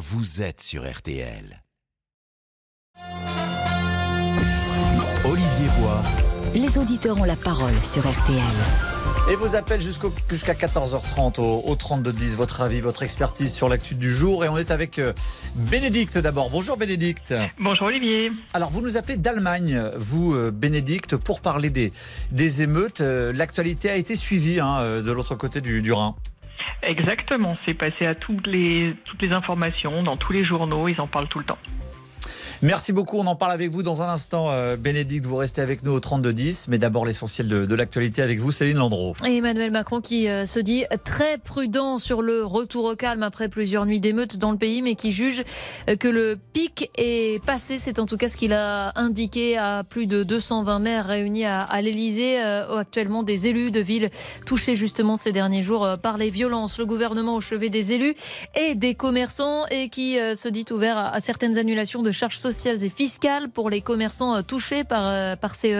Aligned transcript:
vous 0.00 0.40
êtes 0.40 0.62
sur 0.62 0.90
RTL. 0.90 1.62
Olivier 5.26 5.68
Bois. 5.78 6.02
Les 6.54 6.78
auditeurs 6.78 7.20
ont 7.20 7.24
la 7.24 7.36
parole 7.36 7.74
sur 7.84 8.00
RTL. 8.10 8.40
Et 9.30 9.36
vos 9.36 9.54
appels 9.54 9.82
jusqu'au- 9.82 10.12
jusqu'à 10.30 10.54
14h30 10.54 11.38
au, 11.38 11.62
au 11.66 11.76
3210, 11.76 12.34
votre 12.34 12.62
avis, 12.62 12.80
votre 12.80 13.02
expertise 13.02 13.52
sur 13.52 13.68
l'actu 13.68 13.94
du 13.94 14.10
jour. 14.10 14.42
Et 14.44 14.48
on 14.48 14.56
est 14.56 14.70
avec 14.70 14.98
euh, 14.98 15.12
Bénédicte 15.70 16.16
d'abord. 16.16 16.48
Bonjour 16.48 16.78
Bénédicte. 16.78 17.34
Bonjour 17.58 17.88
Olivier. 17.88 18.32
Alors 18.54 18.70
vous 18.70 18.80
nous 18.80 18.96
appelez 18.96 19.18
d'Allemagne, 19.18 19.80
vous 19.96 20.34
euh, 20.34 20.50
Bénédicte, 20.50 21.16
pour 21.16 21.42
parler 21.42 21.68
des, 21.68 21.92
des 22.32 22.62
émeutes. 22.62 23.02
Euh, 23.02 23.32
L'actualité 23.34 23.90
a 23.90 23.96
été 23.96 24.14
suivie 24.16 24.60
hein, 24.60 25.02
de 25.02 25.12
l'autre 25.12 25.34
côté 25.34 25.60
du, 25.60 25.82
du 25.82 25.92
Rhin. 25.92 26.16
Exactement, 26.82 27.56
c'est 27.66 27.74
passé 27.74 28.06
à 28.06 28.14
toutes 28.14 28.46
les, 28.46 28.94
toutes 29.04 29.20
les 29.22 29.32
informations, 29.32 30.02
dans 30.02 30.16
tous 30.16 30.32
les 30.32 30.44
journaux, 30.44 30.88
ils 30.88 31.00
en 31.00 31.06
parlent 31.06 31.28
tout 31.28 31.38
le 31.38 31.44
temps. 31.44 31.58
Merci 32.62 32.92
beaucoup, 32.92 33.16
on 33.16 33.26
en 33.26 33.36
parle 33.36 33.52
avec 33.52 33.70
vous 33.70 33.82
dans 33.82 34.02
un 34.02 34.08
instant. 34.10 34.50
euh, 34.50 34.76
Bénédicte, 34.76 35.24
vous 35.24 35.36
restez 35.36 35.62
avec 35.62 35.82
nous 35.82 35.92
au 35.92 36.00
3210. 36.00 36.68
Mais 36.68 36.76
d'abord 36.76 37.06
l'essentiel 37.06 37.48
de, 37.48 37.64
de 37.64 37.74
l'actualité 37.74 38.20
avec 38.20 38.38
vous, 38.38 38.52
Céline 38.52 38.76
Landreau. 38.76 39.14
Et 39.26 39.38
Emmanuel 39.38 39.70
Macron 39.70 40.02
qui 40.02 40.28
euh, 40.28 40.44
se 40.44 40.60
dit 40.60 40.84
très 41.02 41.38
prudent 41.38 41.96
sur 41.96 42.20
le 42.20 42.44
retour 42.44 42.84
au 42.84 42.96
calme 42.96 43.22
après 43.22 43.48
plusieurs 43.48 43.86
nuits 43.86 43.98
d'émeutes 43.98 44.36
dans 44.36 44.50
le 44.50 44.58
pays, 44.58 44.82
mais 44.82 44.94
qui 44.94 45.10
juge 45.10 45.42
euh, 45.88 45.96
que 45.96 46.06
le 46.06 46.38
pic 46.52 46.90
est 46.98 47.42
passé. 47.46 47.78
C'est 47.78 47.98
en 47.98 48.04
tout 48.04 48.18
cas 48.18 48.28
ce 48.28 48.36
qu'il 48.36 48.52
a 48.52 48.92
indiqué 48.94 49.56
à 49.56 49.82
plus 49.82 50.04
de 50.06 50.22
220 50.22 50.80
maires 50.80 51.06
réunis 51.06 51.46
à, 51.46 51.62
à 51.62 51.80
l'Elysée. 51.80 52.38
Actuellement, 52.40 53.22
des 53.22 53.46
élus 53.46 53.70
de 53.70 53.80
villes 53.80 54.10
touchés 54.44 54.76
justement 54.76 55.16
ces 55.16 55.32
derniers 55.32 55.62
jours 55.62 55.88
par 56.02 56.18
les 56.18 56.28
violences. 56.28 56.78
Le 56.78 56.84
gouvernement 56.84 57.36
au 57.36 57.40
chevet 57.40 57.70
des 57.70 57.94
élus 57.94 58.14
et 58.54 58.74
des 58.74 58.94
commerçants 58.94 59.64
et 59.70 59.88
qui 59.88 60.16
se 60.34 60.48
dit 60.48 60.66
ouvert 60.70 60.98
à, 60.98 61.08
à 61.14 61.20
certaines 61.20 61.56
annulations 61.56 62.02
de 62.02 62.10
charges 62.10 62.36
sociales 62.36 62.49
et 62.50 62.88
fiscales 62.88 63.48
pour 63.48 63.70
les 63.70 63.80
commerçants 63.80 64.34
euh, 64.34 64.42
touchés 64.42 64.82
par, 64.82 65.02
euh, 65.04 65.36
par 65.36 65.54
ces. 65.54 65.70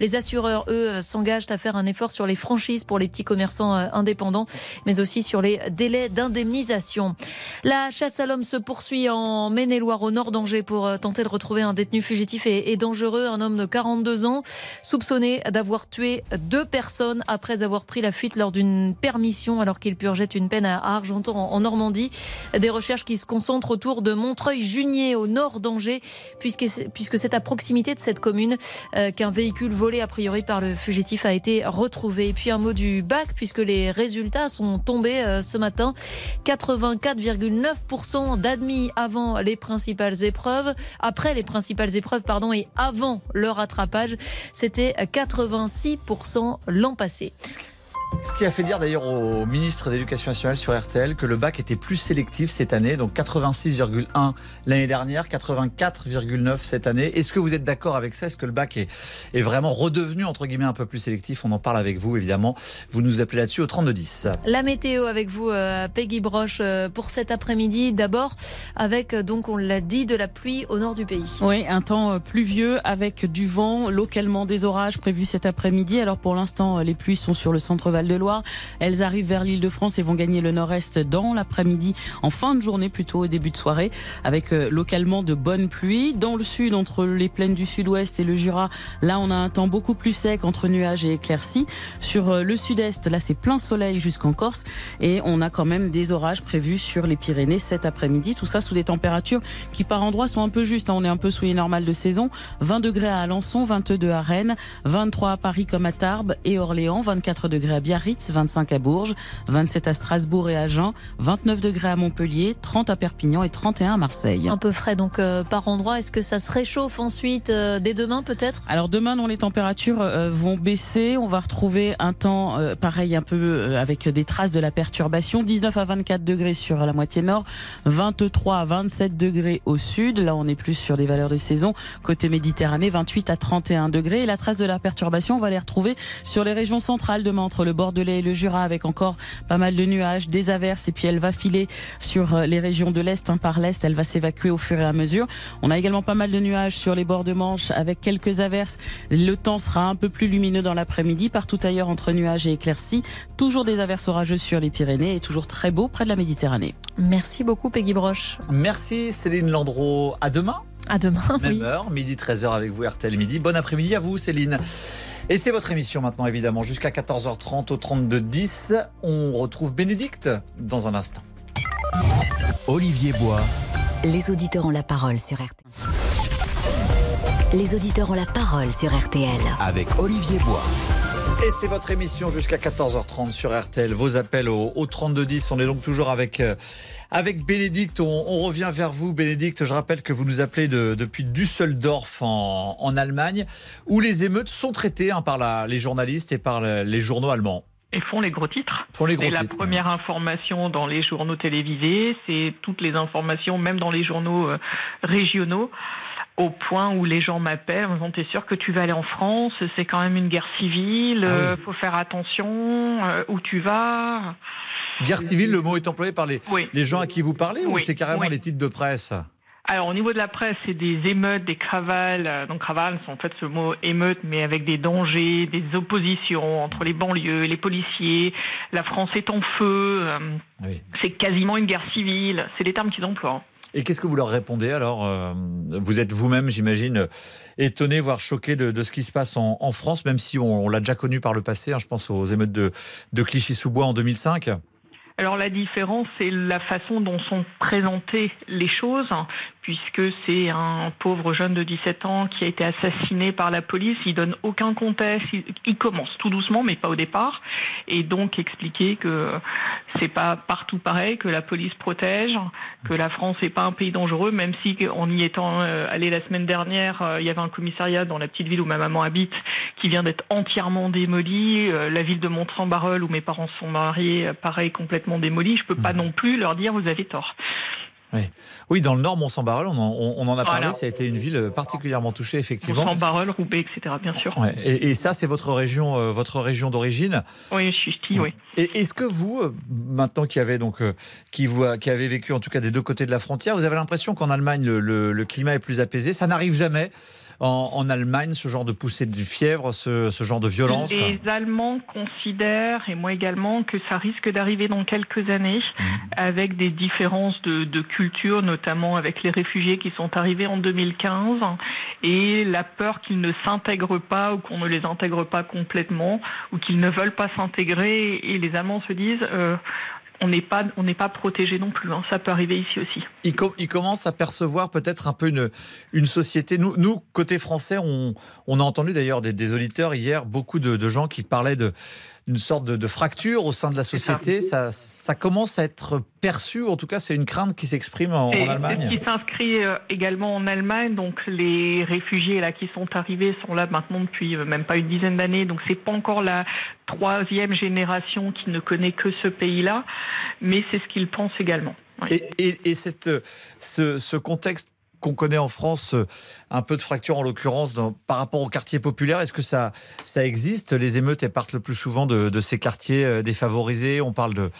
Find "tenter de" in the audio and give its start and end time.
10.98-11.28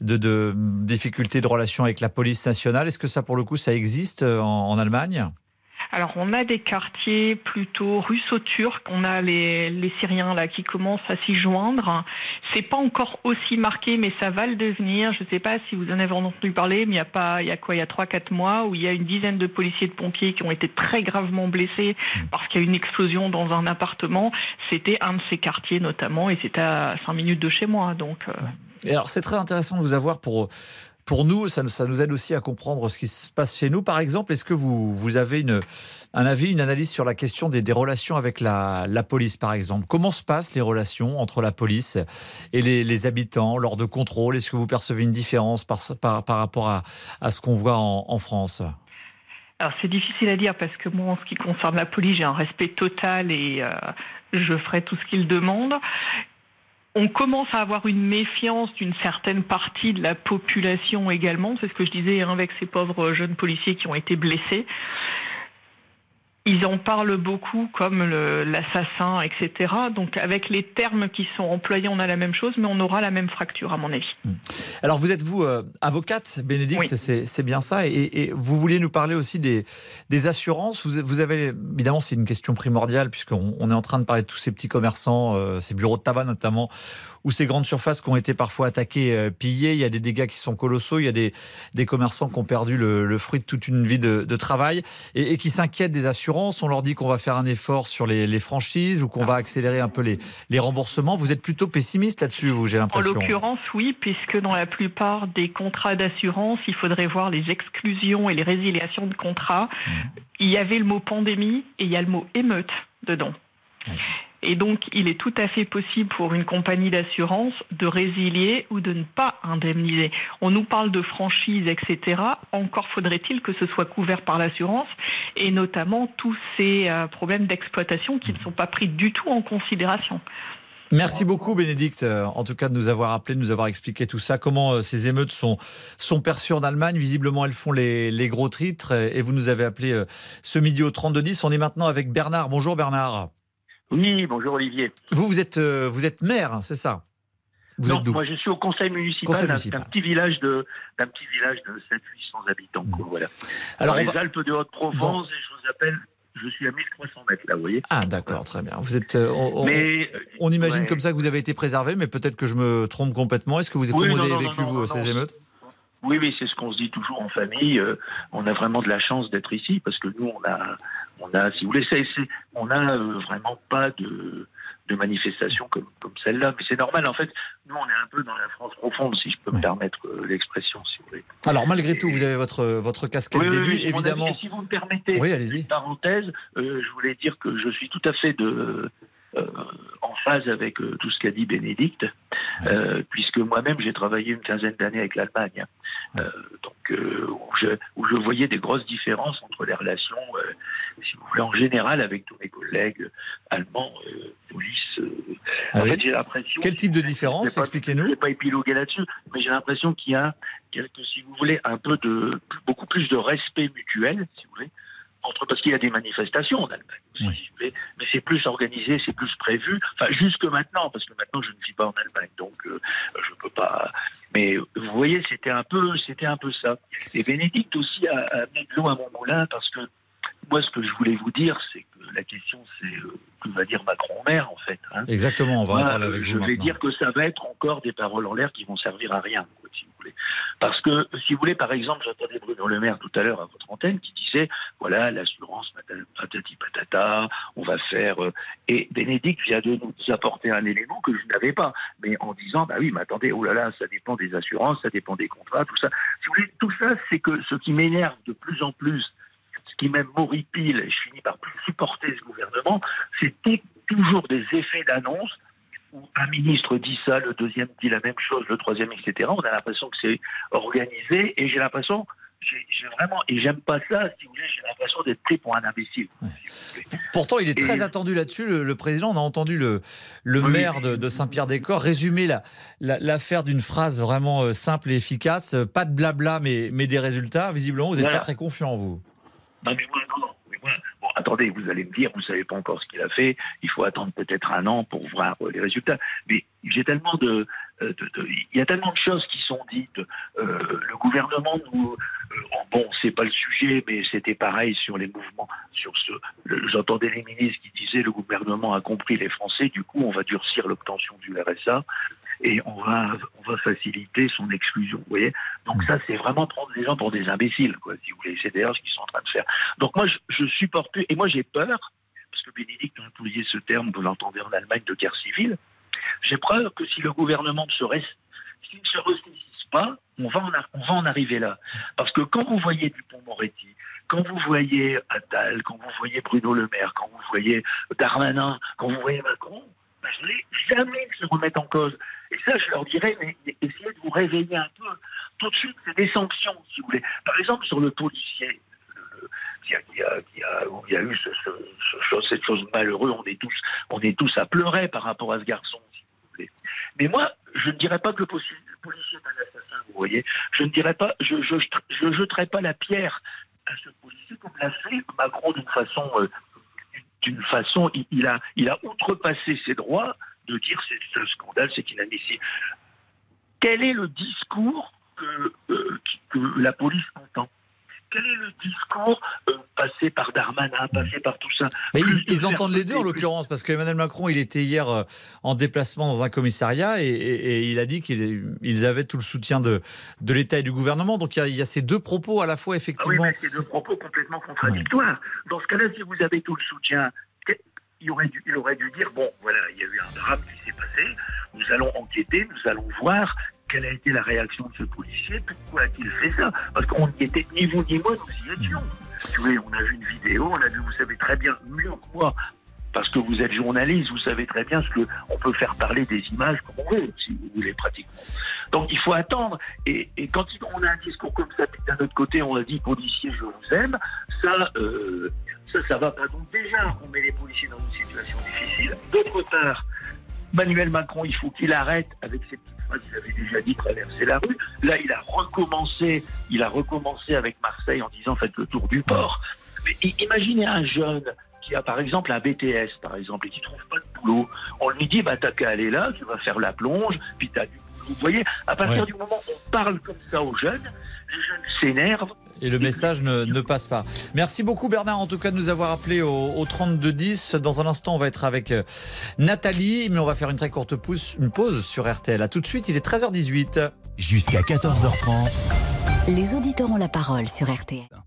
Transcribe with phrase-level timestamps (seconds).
[0.00, 2.86] de, difficultés de relations avec la police nationale.
[2.88, 5.30] Est-ce que ça, pour le coup, ça existe euh, en Allemagne?
[5.94, 8.80] Alors, on a des quartiers plutôt russo-turcs.
[8.88, 12.02] On a les, les Syriens là qui commencent à s'y joindre.
[12.54, 15.12] C'est pas encore aussi marqué, mais ça va le devenir.
[15.12, 17.42] Je ne sais pas si vous en avez entendu parler, mais il y a pas,
[17.42, 19.04] il y a quoi, il y a trois, quatre mois où il y a une
[19.04, 21.94] dizaine de policiers de pompiers qui ont été très gravement blessés
[22.30, 24.32] parce qu'il y a eu une explosion dans un appartement.
[24.70, 27.92] C'était un de ces quartiers notamment, et c'était à cinq minutes de chez moi.
[27.92, 28.16] Donc.
[28.28, 28.32] Euh...
[28.86, 30.48] Et alors, c'est très intéressant de vous avoir pour
[31.04, 33.82] pour nous, ça, nous aide aussi à comprendre ce qui se passe chez nous.
[33.82, 35.44] Par exemple, est-ce que vous, avez
[36.14, 39.86] un avis, une analyse sur la question des, relations avec la, police, par exemple?
[39.88, 41.98] Comment se passent les relations entre la police
[42.52, 44.36] et les, habitants lors de contrôles?
[44.36, 45.80] Est-ce que vous percevez une différence par,
[46.26, 48.62] rapport à, ce qu'on voit en, en France?
[49.62, 52.24] Alors c'est difficile à dire parce que moi, en ce qui concerne la police, j'ai
[52.24, 53.70] un respect total et euh,
[54.32, 55.74] je ferai tout ce qu'ils demandent
[56.94, 61.56] on commence à avoir une méfiance d'une certaine partie de la population également.
[61.60, 64.66] C'est ce que je disais avec ces pauvres jeunes policiers qui ont été blessés.
[66.44, 69.72] Ils en parlent beaucoup comme l'assassin, etc.
[69.94, 73.00] Donc avec les termes qui sont employés, on a la même chose, mais on aura
[73.00, 74.04] la même fracture, à mon avis.
[74.82, 77.22] Alors vous êtes, vous, euh, avocate, Bénédicte, oui.
[77.26, 77.86] c'est bien ça.
[77.86, 79.64] Et, et, vous vouliez nous parler aussi des,
[80.10, 80.84] des assurances.
[80.84, 84.22] Vous, vous, avez, évidemment, c'est une question primordiale, puisqu'on on est en train de parler
[84.22, 86.68] de tous ces petits commerçants, euh, ces bureaux de tabac notamment,
[87.22, 89.74] ou ces grandes surfaces qui ont été parfois attaquées, euh, pillées.
[89.74, 90.98] Il y a des dégâts qui sont colossaux.
[90.98, 91.32] Il y a des,
[91.74, 94.82] des commerçants qui ont perdu le, le fruit de toute une vie de, de travail
[95.14, 98.06] et, et qui s'inquiètent des assurances on leur dit qu'on va faire un effort sur
[98.06, 100.18] les, les franchises ou qu'on va accélérer un peu les,
[100.50, 101.16] les, remboursements.
[101.16, 103.12] Vous êtes plutôt pessimiste là-dessus, vous, j'ai l'impression.
[103.12, 108.30] En l'occurrence, oui, puisque dans la plupart des contrats d'assurance, il faudrait voir les exclusions
[108.30, 109.68] et les résiliations de contrats.
[109.86, 109.90] Mmh.
[110.40, 112.70] Il y avait le mot pandémie et il y a le mot émeute
[113.06, 113.32] dedans.
[113.86, 113.92] Mmh.
[114.42, 118.80] Et donc, il est tout à fait possible pour une compagnie d'assurance de résilier ou
[118.80, 120.10] de ne pas indemniser.
[120.40, 122.20] On nous parle de franchise, etc.
[122.50, 124.88] Encore faudrait-il que ce soit couvert par l'assurance
[125.36, 129.42] et notamment tous ces euh, problèmes d'exploitation qui ne sont pas pris du tout en
[129.42, 130.20] considération.
[130.90, 134.06] Merci beaucoup Bénédicte, euh, en tout cas de nous avoir appelé, de nous avoir expliqué
[134.06, 135.56] tout ça, comment euh, ces émeutes sont,
[136.22, 136.98] perçues en Allemagne?
[136.98, 140.02] Visiblement, elles font les, les gros titres et vous nous avez appelé
[140.42, 141.44] ce midi au 3210.
[141.44, 142.48] On est maintenant avec Bernard.
[142.48, 143.30] Bonjour Bernard.
[143.92, 144.90] Oui, bonjour Olivier.
[145.12, 147.04] Vous, vous êtes, euh, vous êtes maire, c'est ça?
[147.78, 149.80] Vous non, moi je suis au conseil municipal d'un municipal.
[149.80, 150.64] d'un petit village de
[150.98, 152.84] d'un petit village de 700-800 habitants.
[152.92, 153.26] quoi, voilà.
[153.78, 155.98] Alors, Dans les va- Alpes de Haute-Provence, et je vous appelle,
[156.42, 157.82] je suis à 1300 mètres là, vous voyez.
[157.90, 158.76] Ah, d'accord, très bien.
[158.78, 159.14] Vous êtes.
[159.14, 160.86] euh, on, Mais on imagine ouais.
[160.86, 163.58] comme ça que vous avez été préservé, mais peut-être que je me trompe complètement.
[163.58, 165.34] Est-ce que vous, Oui, comment non, vous avez non, vécu, vous, ces émeutes?
[166.02, 167.78] Oui, oui, c'est ce qu'on se dit toujours en famille.
[167.78, 167.96] euh,
[168.32, 170.76] on a vraiment de la chance d'être ici parce que nous, on a,
[171.20, 172.04] on a, si vous voulez, c'est-
[172.54, 174.48] on a euh, vraiment pas de,
[174.88, 176.54] de manifestations comme, comme celle-là.
[176.58, 177.30] Mais c'est normal, en fait.
[177.68, 180.26] Nous, on est un peu dans la France profonde, si je peux me permettre euh,
[180.26, 181.24] l'expression, si vous voulez.
[181.46, 184.34] Alors, malgré tout, vous avez votre, votre casquette Oui, avis, évidemment.
[184.40, 185.64] si vous me permettez, Oui, allez-y.
[185.64, 188.90] parenthèse, euh, je voulais dire que je suis tout à fait de,
[189.36, 189.46] euh,
[190.02, 192.04] en phase avec euh, tout ce qu'a dit Bénédicte,
[192.66, 195.64] euh, puisque moi-même j'ai travaillé une quinzaine d'années avec l'Allemagne,
[196.18, 196.28] Euh,
[196.62, 200.52] donc euh, où, je, où je voyais des grosses différences entre les relations, euh,
[201.02, 203.08] si vous voulez, en général avec tous mes collègues
[203.50, 204.98] allemands, euh, police.
[204.98, 205.10] euh.
[205.72, 206.60] Ah en oui fait, j'ai l'impression.
[206.62, 208.04] Quel type de différence pas- Je Expliquez-nous.
[208.04, 209.04] ne vais pas épiloguer là-dessus,
[209.34, 210.34] mais j'ai l'impression qu'il y a,
[210.70, 214.70] quelque, si vous voulez, un peu de, beaucoup plus de respect mutuel, si vous voulez,
[215.22, 217.50] entre, parce qu'il y a des manifestations en Allemagne, aussi, Oui.
[217.58, 221.50] voulez, mais c'est plus organisé, c'est plus prévu, enfin, jusque maintenant, parce que maintenant je
[221.50, 222.80] ne vis pas en Allemagne, donc euh,
[223.16, 223.92] je peux pas.
[224.34, 226.76] Mais vous voyez, c'était un peu, c'était un peu ça.
[227.14, 229.80] Et Bénédicte aussi a, a mis de l'eau à mon moulin, parce que
[230.50, 233.64] moi, ce que je voulais vous dire, c'est que la question, c'est euh, que va
[233.64, 234.78] dire Macron maire, en fait.
[234.94, 235.04] hein.
[235.08, 236.64] Exactement, on va en parler avec je vous vais maintenant.
[236.64, 239.46] dire que ça va être encore des paroles en l'air qui vont servir à rien,
[239.60, 240.14] quoi, si vous voulez.
[240.60, 240.90] Parce que,
[241.26, 243.98] si vous voulez, par exemple, j'entendais Bruno Le Maire tout à l'heure à votre antenne
[244.00, 248.22] qui disait, voilà, l'assurance, patati patati patata, on va faire...
[248.22, 248.32] euh,
[248.68, 251.72] Et Bénédicte vient de nous apporter un élément que je n'avais pas,
[252.04, 254.90] mais en disant, bah oui, mais attendez, oh là là, ça dépend des assurances, ça
[254.90, 255.88] dépend des contrats, tout ça.
[256.20, 259.12] Si vous voulez, tout ça, c'est que ce qui m'énerve de plus en plus,
[259.72, 262.80] ce qui même m'horripile, et je finis par plus supporter ce gouvernement,
[263.42, 265.30] tout- toujours des effets d'annonce
[265.92, 269.28] où un ministre dit ça, le deuxième dit la même chose, le troisième, etc.
[269.30, 270.20] On a l'impression que c'est
[270.52, 272.06] organisé et j'ai l'impression,
[272.40, 275.62] j'ai vraiment, et j'aime pas ça, si vous voulez, j'ai l'impression d'être pris pour un
[275.64, 276.08] imbécile.
[277.12, 278.46] Pourtant, il est très Et- attendu là-dessus.
[278.46, 279.82] Le, le président, on a entendu le,
[280.24, 280.50] le Oui.
[280.50, 282.42] maire de, de Saint-Pierre-des-Corps résumer la-
[282.80, 285.54] la- l'affaire d'une phrase vraiment euh, simple et efficace.
[285.74, 287.52] Pas de blabla, mais, mais des résultats.
[287.52, 288.18] Visiblement, vous n'êtes Voilà.
[288.18, 289.00] pas très confiant, vous.
[289.64, 292.56] Non, mais moi, non, mais moi, bon, attendez, vous allez me dire, vous savez pas
[292.56, 295.60] encore ce qu'il a fait, il faut attendre peut-être un an pour voir euh, les
[295.60, 295.98] résultats.
[296.28, 297.44] Mais j'ai tellement euh,
[297.80, 299.98] de- il y a tellement de choses qui sont dites.
[300.38, 302.34] Euh, le gouvernement nous, euh,
[302.70, 306.12] bon, c'est pas le sujet, mais c'était pareil sur les mouvements, sur ce.
[306.72, 310.22] J'entendais les ministres qui disaient le gouvernement a compris les Français, du coup, on va
[310.22, 311.84] durcir l'obtention du RSA
[312.42, 314.98] et on va, on va faciliter son exclusion.
[314.98, 315.32] Vous voyez
[315.66, 318.38] Donc ça, c'est vraiment prendre les gens pour des imbéciles, quoi, si vous voulez.
[318.42, 319.44] C'est d'ailleurs ce qu'ils sont en train de faire.
[319.78, 321.06] Donc moi, je, je supporte plus.
[321.08, 321.66] Et moi, j'ai peur,
[322.30, 325.56] parce que Bénédicte a employé ce terme, vous l'entendez en Allemagne, de guerre civile.
[326.22, 328.16] J'ai peur que si le gouvernement ne se, reste,
[328.68, 331.58] s'il ne se ressaisisse pas, on va, en, on va en arriver là.
[331.96, 333.74] Parce que quand vous voyez Dupont-Moretti,
[334.08, 337.62] quand vous voyez Attal, quand vous voyez Bruno Le Maire, quand vous voyez
[337.98, 339.62] Darmanin, quand vous voyez Macron,
[340.02, 341.96] ben, je n'ai jamais se remettre en cause.
[342.44, 344.88] Ça, je leur dirais, mais essayez de vous réveiller un peu.
[345.38, 347.02] Tout de suite, c'est des sanctions, si vous voulez.
[347.24, 348.60] Par exemple, sur le policier,
[350.68, 351.18] où il y a eu
[352.28, 353.54] cette chose malheureuse, on est, tous,
[353.90, 356.50] on est tous à pleurer par rapport à ce garçon, si vous voulez.
[356.98, 360.24] Mais moi, je ne dirais pas que le policier, est un assassin, vous voyez.
[360.52, 361.56] Je ne dirais pas, je ne je,
[361.90, 363.22] je jeterai pas la pierre
[363.66, 366.28] à ce policier comme l'a fait Macron d'une façon, euh,
[367.22, 370.16] d'une façon, il a, il a outrepassé ses droits
[370.48, 372.42] de dire c'est ce scandale, c'est inadmissible.
[373.60, 377.48] Quel est le discours que, euh, que la police entend?
[378.10, 379.18] Quel est le discours
[379.48, 381.64] euh, passé par Darmanin, passé par tout ça?
[381.94, 384.62] Mais ils, de ils entendent les deux en l'occurrence, parce que Emmanuel Macron, il était
[384.62, 385.04] hier euh,
[385.42, 389.16] en déplacement dans un commissariat et, et- et il a dit qu'ils ils avaient tout
[389.16, 389.80] le soutien de,
[390.20, 391.16] de l'État et du gouvernement.
[391.16, 392.82] Donc il y, a, il y a ces deux propos à la fois Ah oui,
[392.82, 393.22] effectivement.
[393.24, 395.18] mais c'est deux propos complètement contradictoires.
[395.48, 397.10] Dans ce cas-là, si vous avez tout le soutien,
[398.02, 400.40] il aurait, dû, il aurait dû dire bon, voilà, il y a eu un drame
[400.40, 401.08] qui s'est passé,
[401.54, 403.34] nous allons enquêter, nous allons voir
[403.68, 407.22] quelle a été la réaction de ce policier, pourquoi a-t-il fait ça Parce qu'on n'y
[407.26, 408.82] était, ni vous ni moi, nous y étions.
[409.32, 411.90] Tu vois, on a vu une vidéo, on a vu, vous savez très bien, mieux
[411.90, 412.34] que moi,
[412.92, 416.04] parce que vous êtes journaliste, vous savez très bien ce que on peut faire parler
[416.04, 418.22] des images comme on veut, si vous voulez pratiquement.
[418.72, 419.58] Donc il faut attendre.
[419.86, 420.44] Et, quand
[420.74, 423.52] on a un discours comme ça, d'un autre côté on a dit policiers, je vous
[423.72, 423.98] aime,
[424.42, 425.32] ça, euh,
[425.72, 426.26] ça, ça va pas.
[426.28, 428.96] Donc déjà, on met les policiers dans une situation difficile.
[429.12, 429.84] D'autre part,
[430.52, 434.24] Manuel Macron, il faut qu'il arrête avec ces petites phrases qu'il avait déjà dit traverser
[434.24, 434.56] la rue.
[434.82, 439.02] Là, il a recommencé, il a recommencé avec Marseille en disant faites le tour du
[439.02, 439.40] port.
[439.86, 441.24] Mais imaginez un jeune
[441.62, 444.48] qui a par exemple un BTS, par exemple, et qui trouve pas de boulot,
[444.80, 447.66] on lui dit, bah, t'as qu'à aller là, tu vas faire la plonge, puis t'as
[447.66, 449.06] du Vous voyez, à partir Ouais.
[449.06, 450.82] du moment où on parle comme ça aux jeunes,
[451.28, 452.32] les jeunes s'énervent.
[452.62, 454.04] Et le message ne, ne passe pas.
[454.34, 457.56] Merci beaucoup Bernard en tout cas de nous avoir appelé au, au 3210.
[457.56, 458.82] Dans un instant on va être avec euh,
[459.38, 462.40] Nathalie, mais on va faire une très courte pouce, une pause sur RTL.
[462.40, 463.90] À tout de suite, il est 13h18.
[464.16, 465.72] Jusqu'à 14h30.
[466.28, 468.21] Les auditeurs ont la parole sur RTL.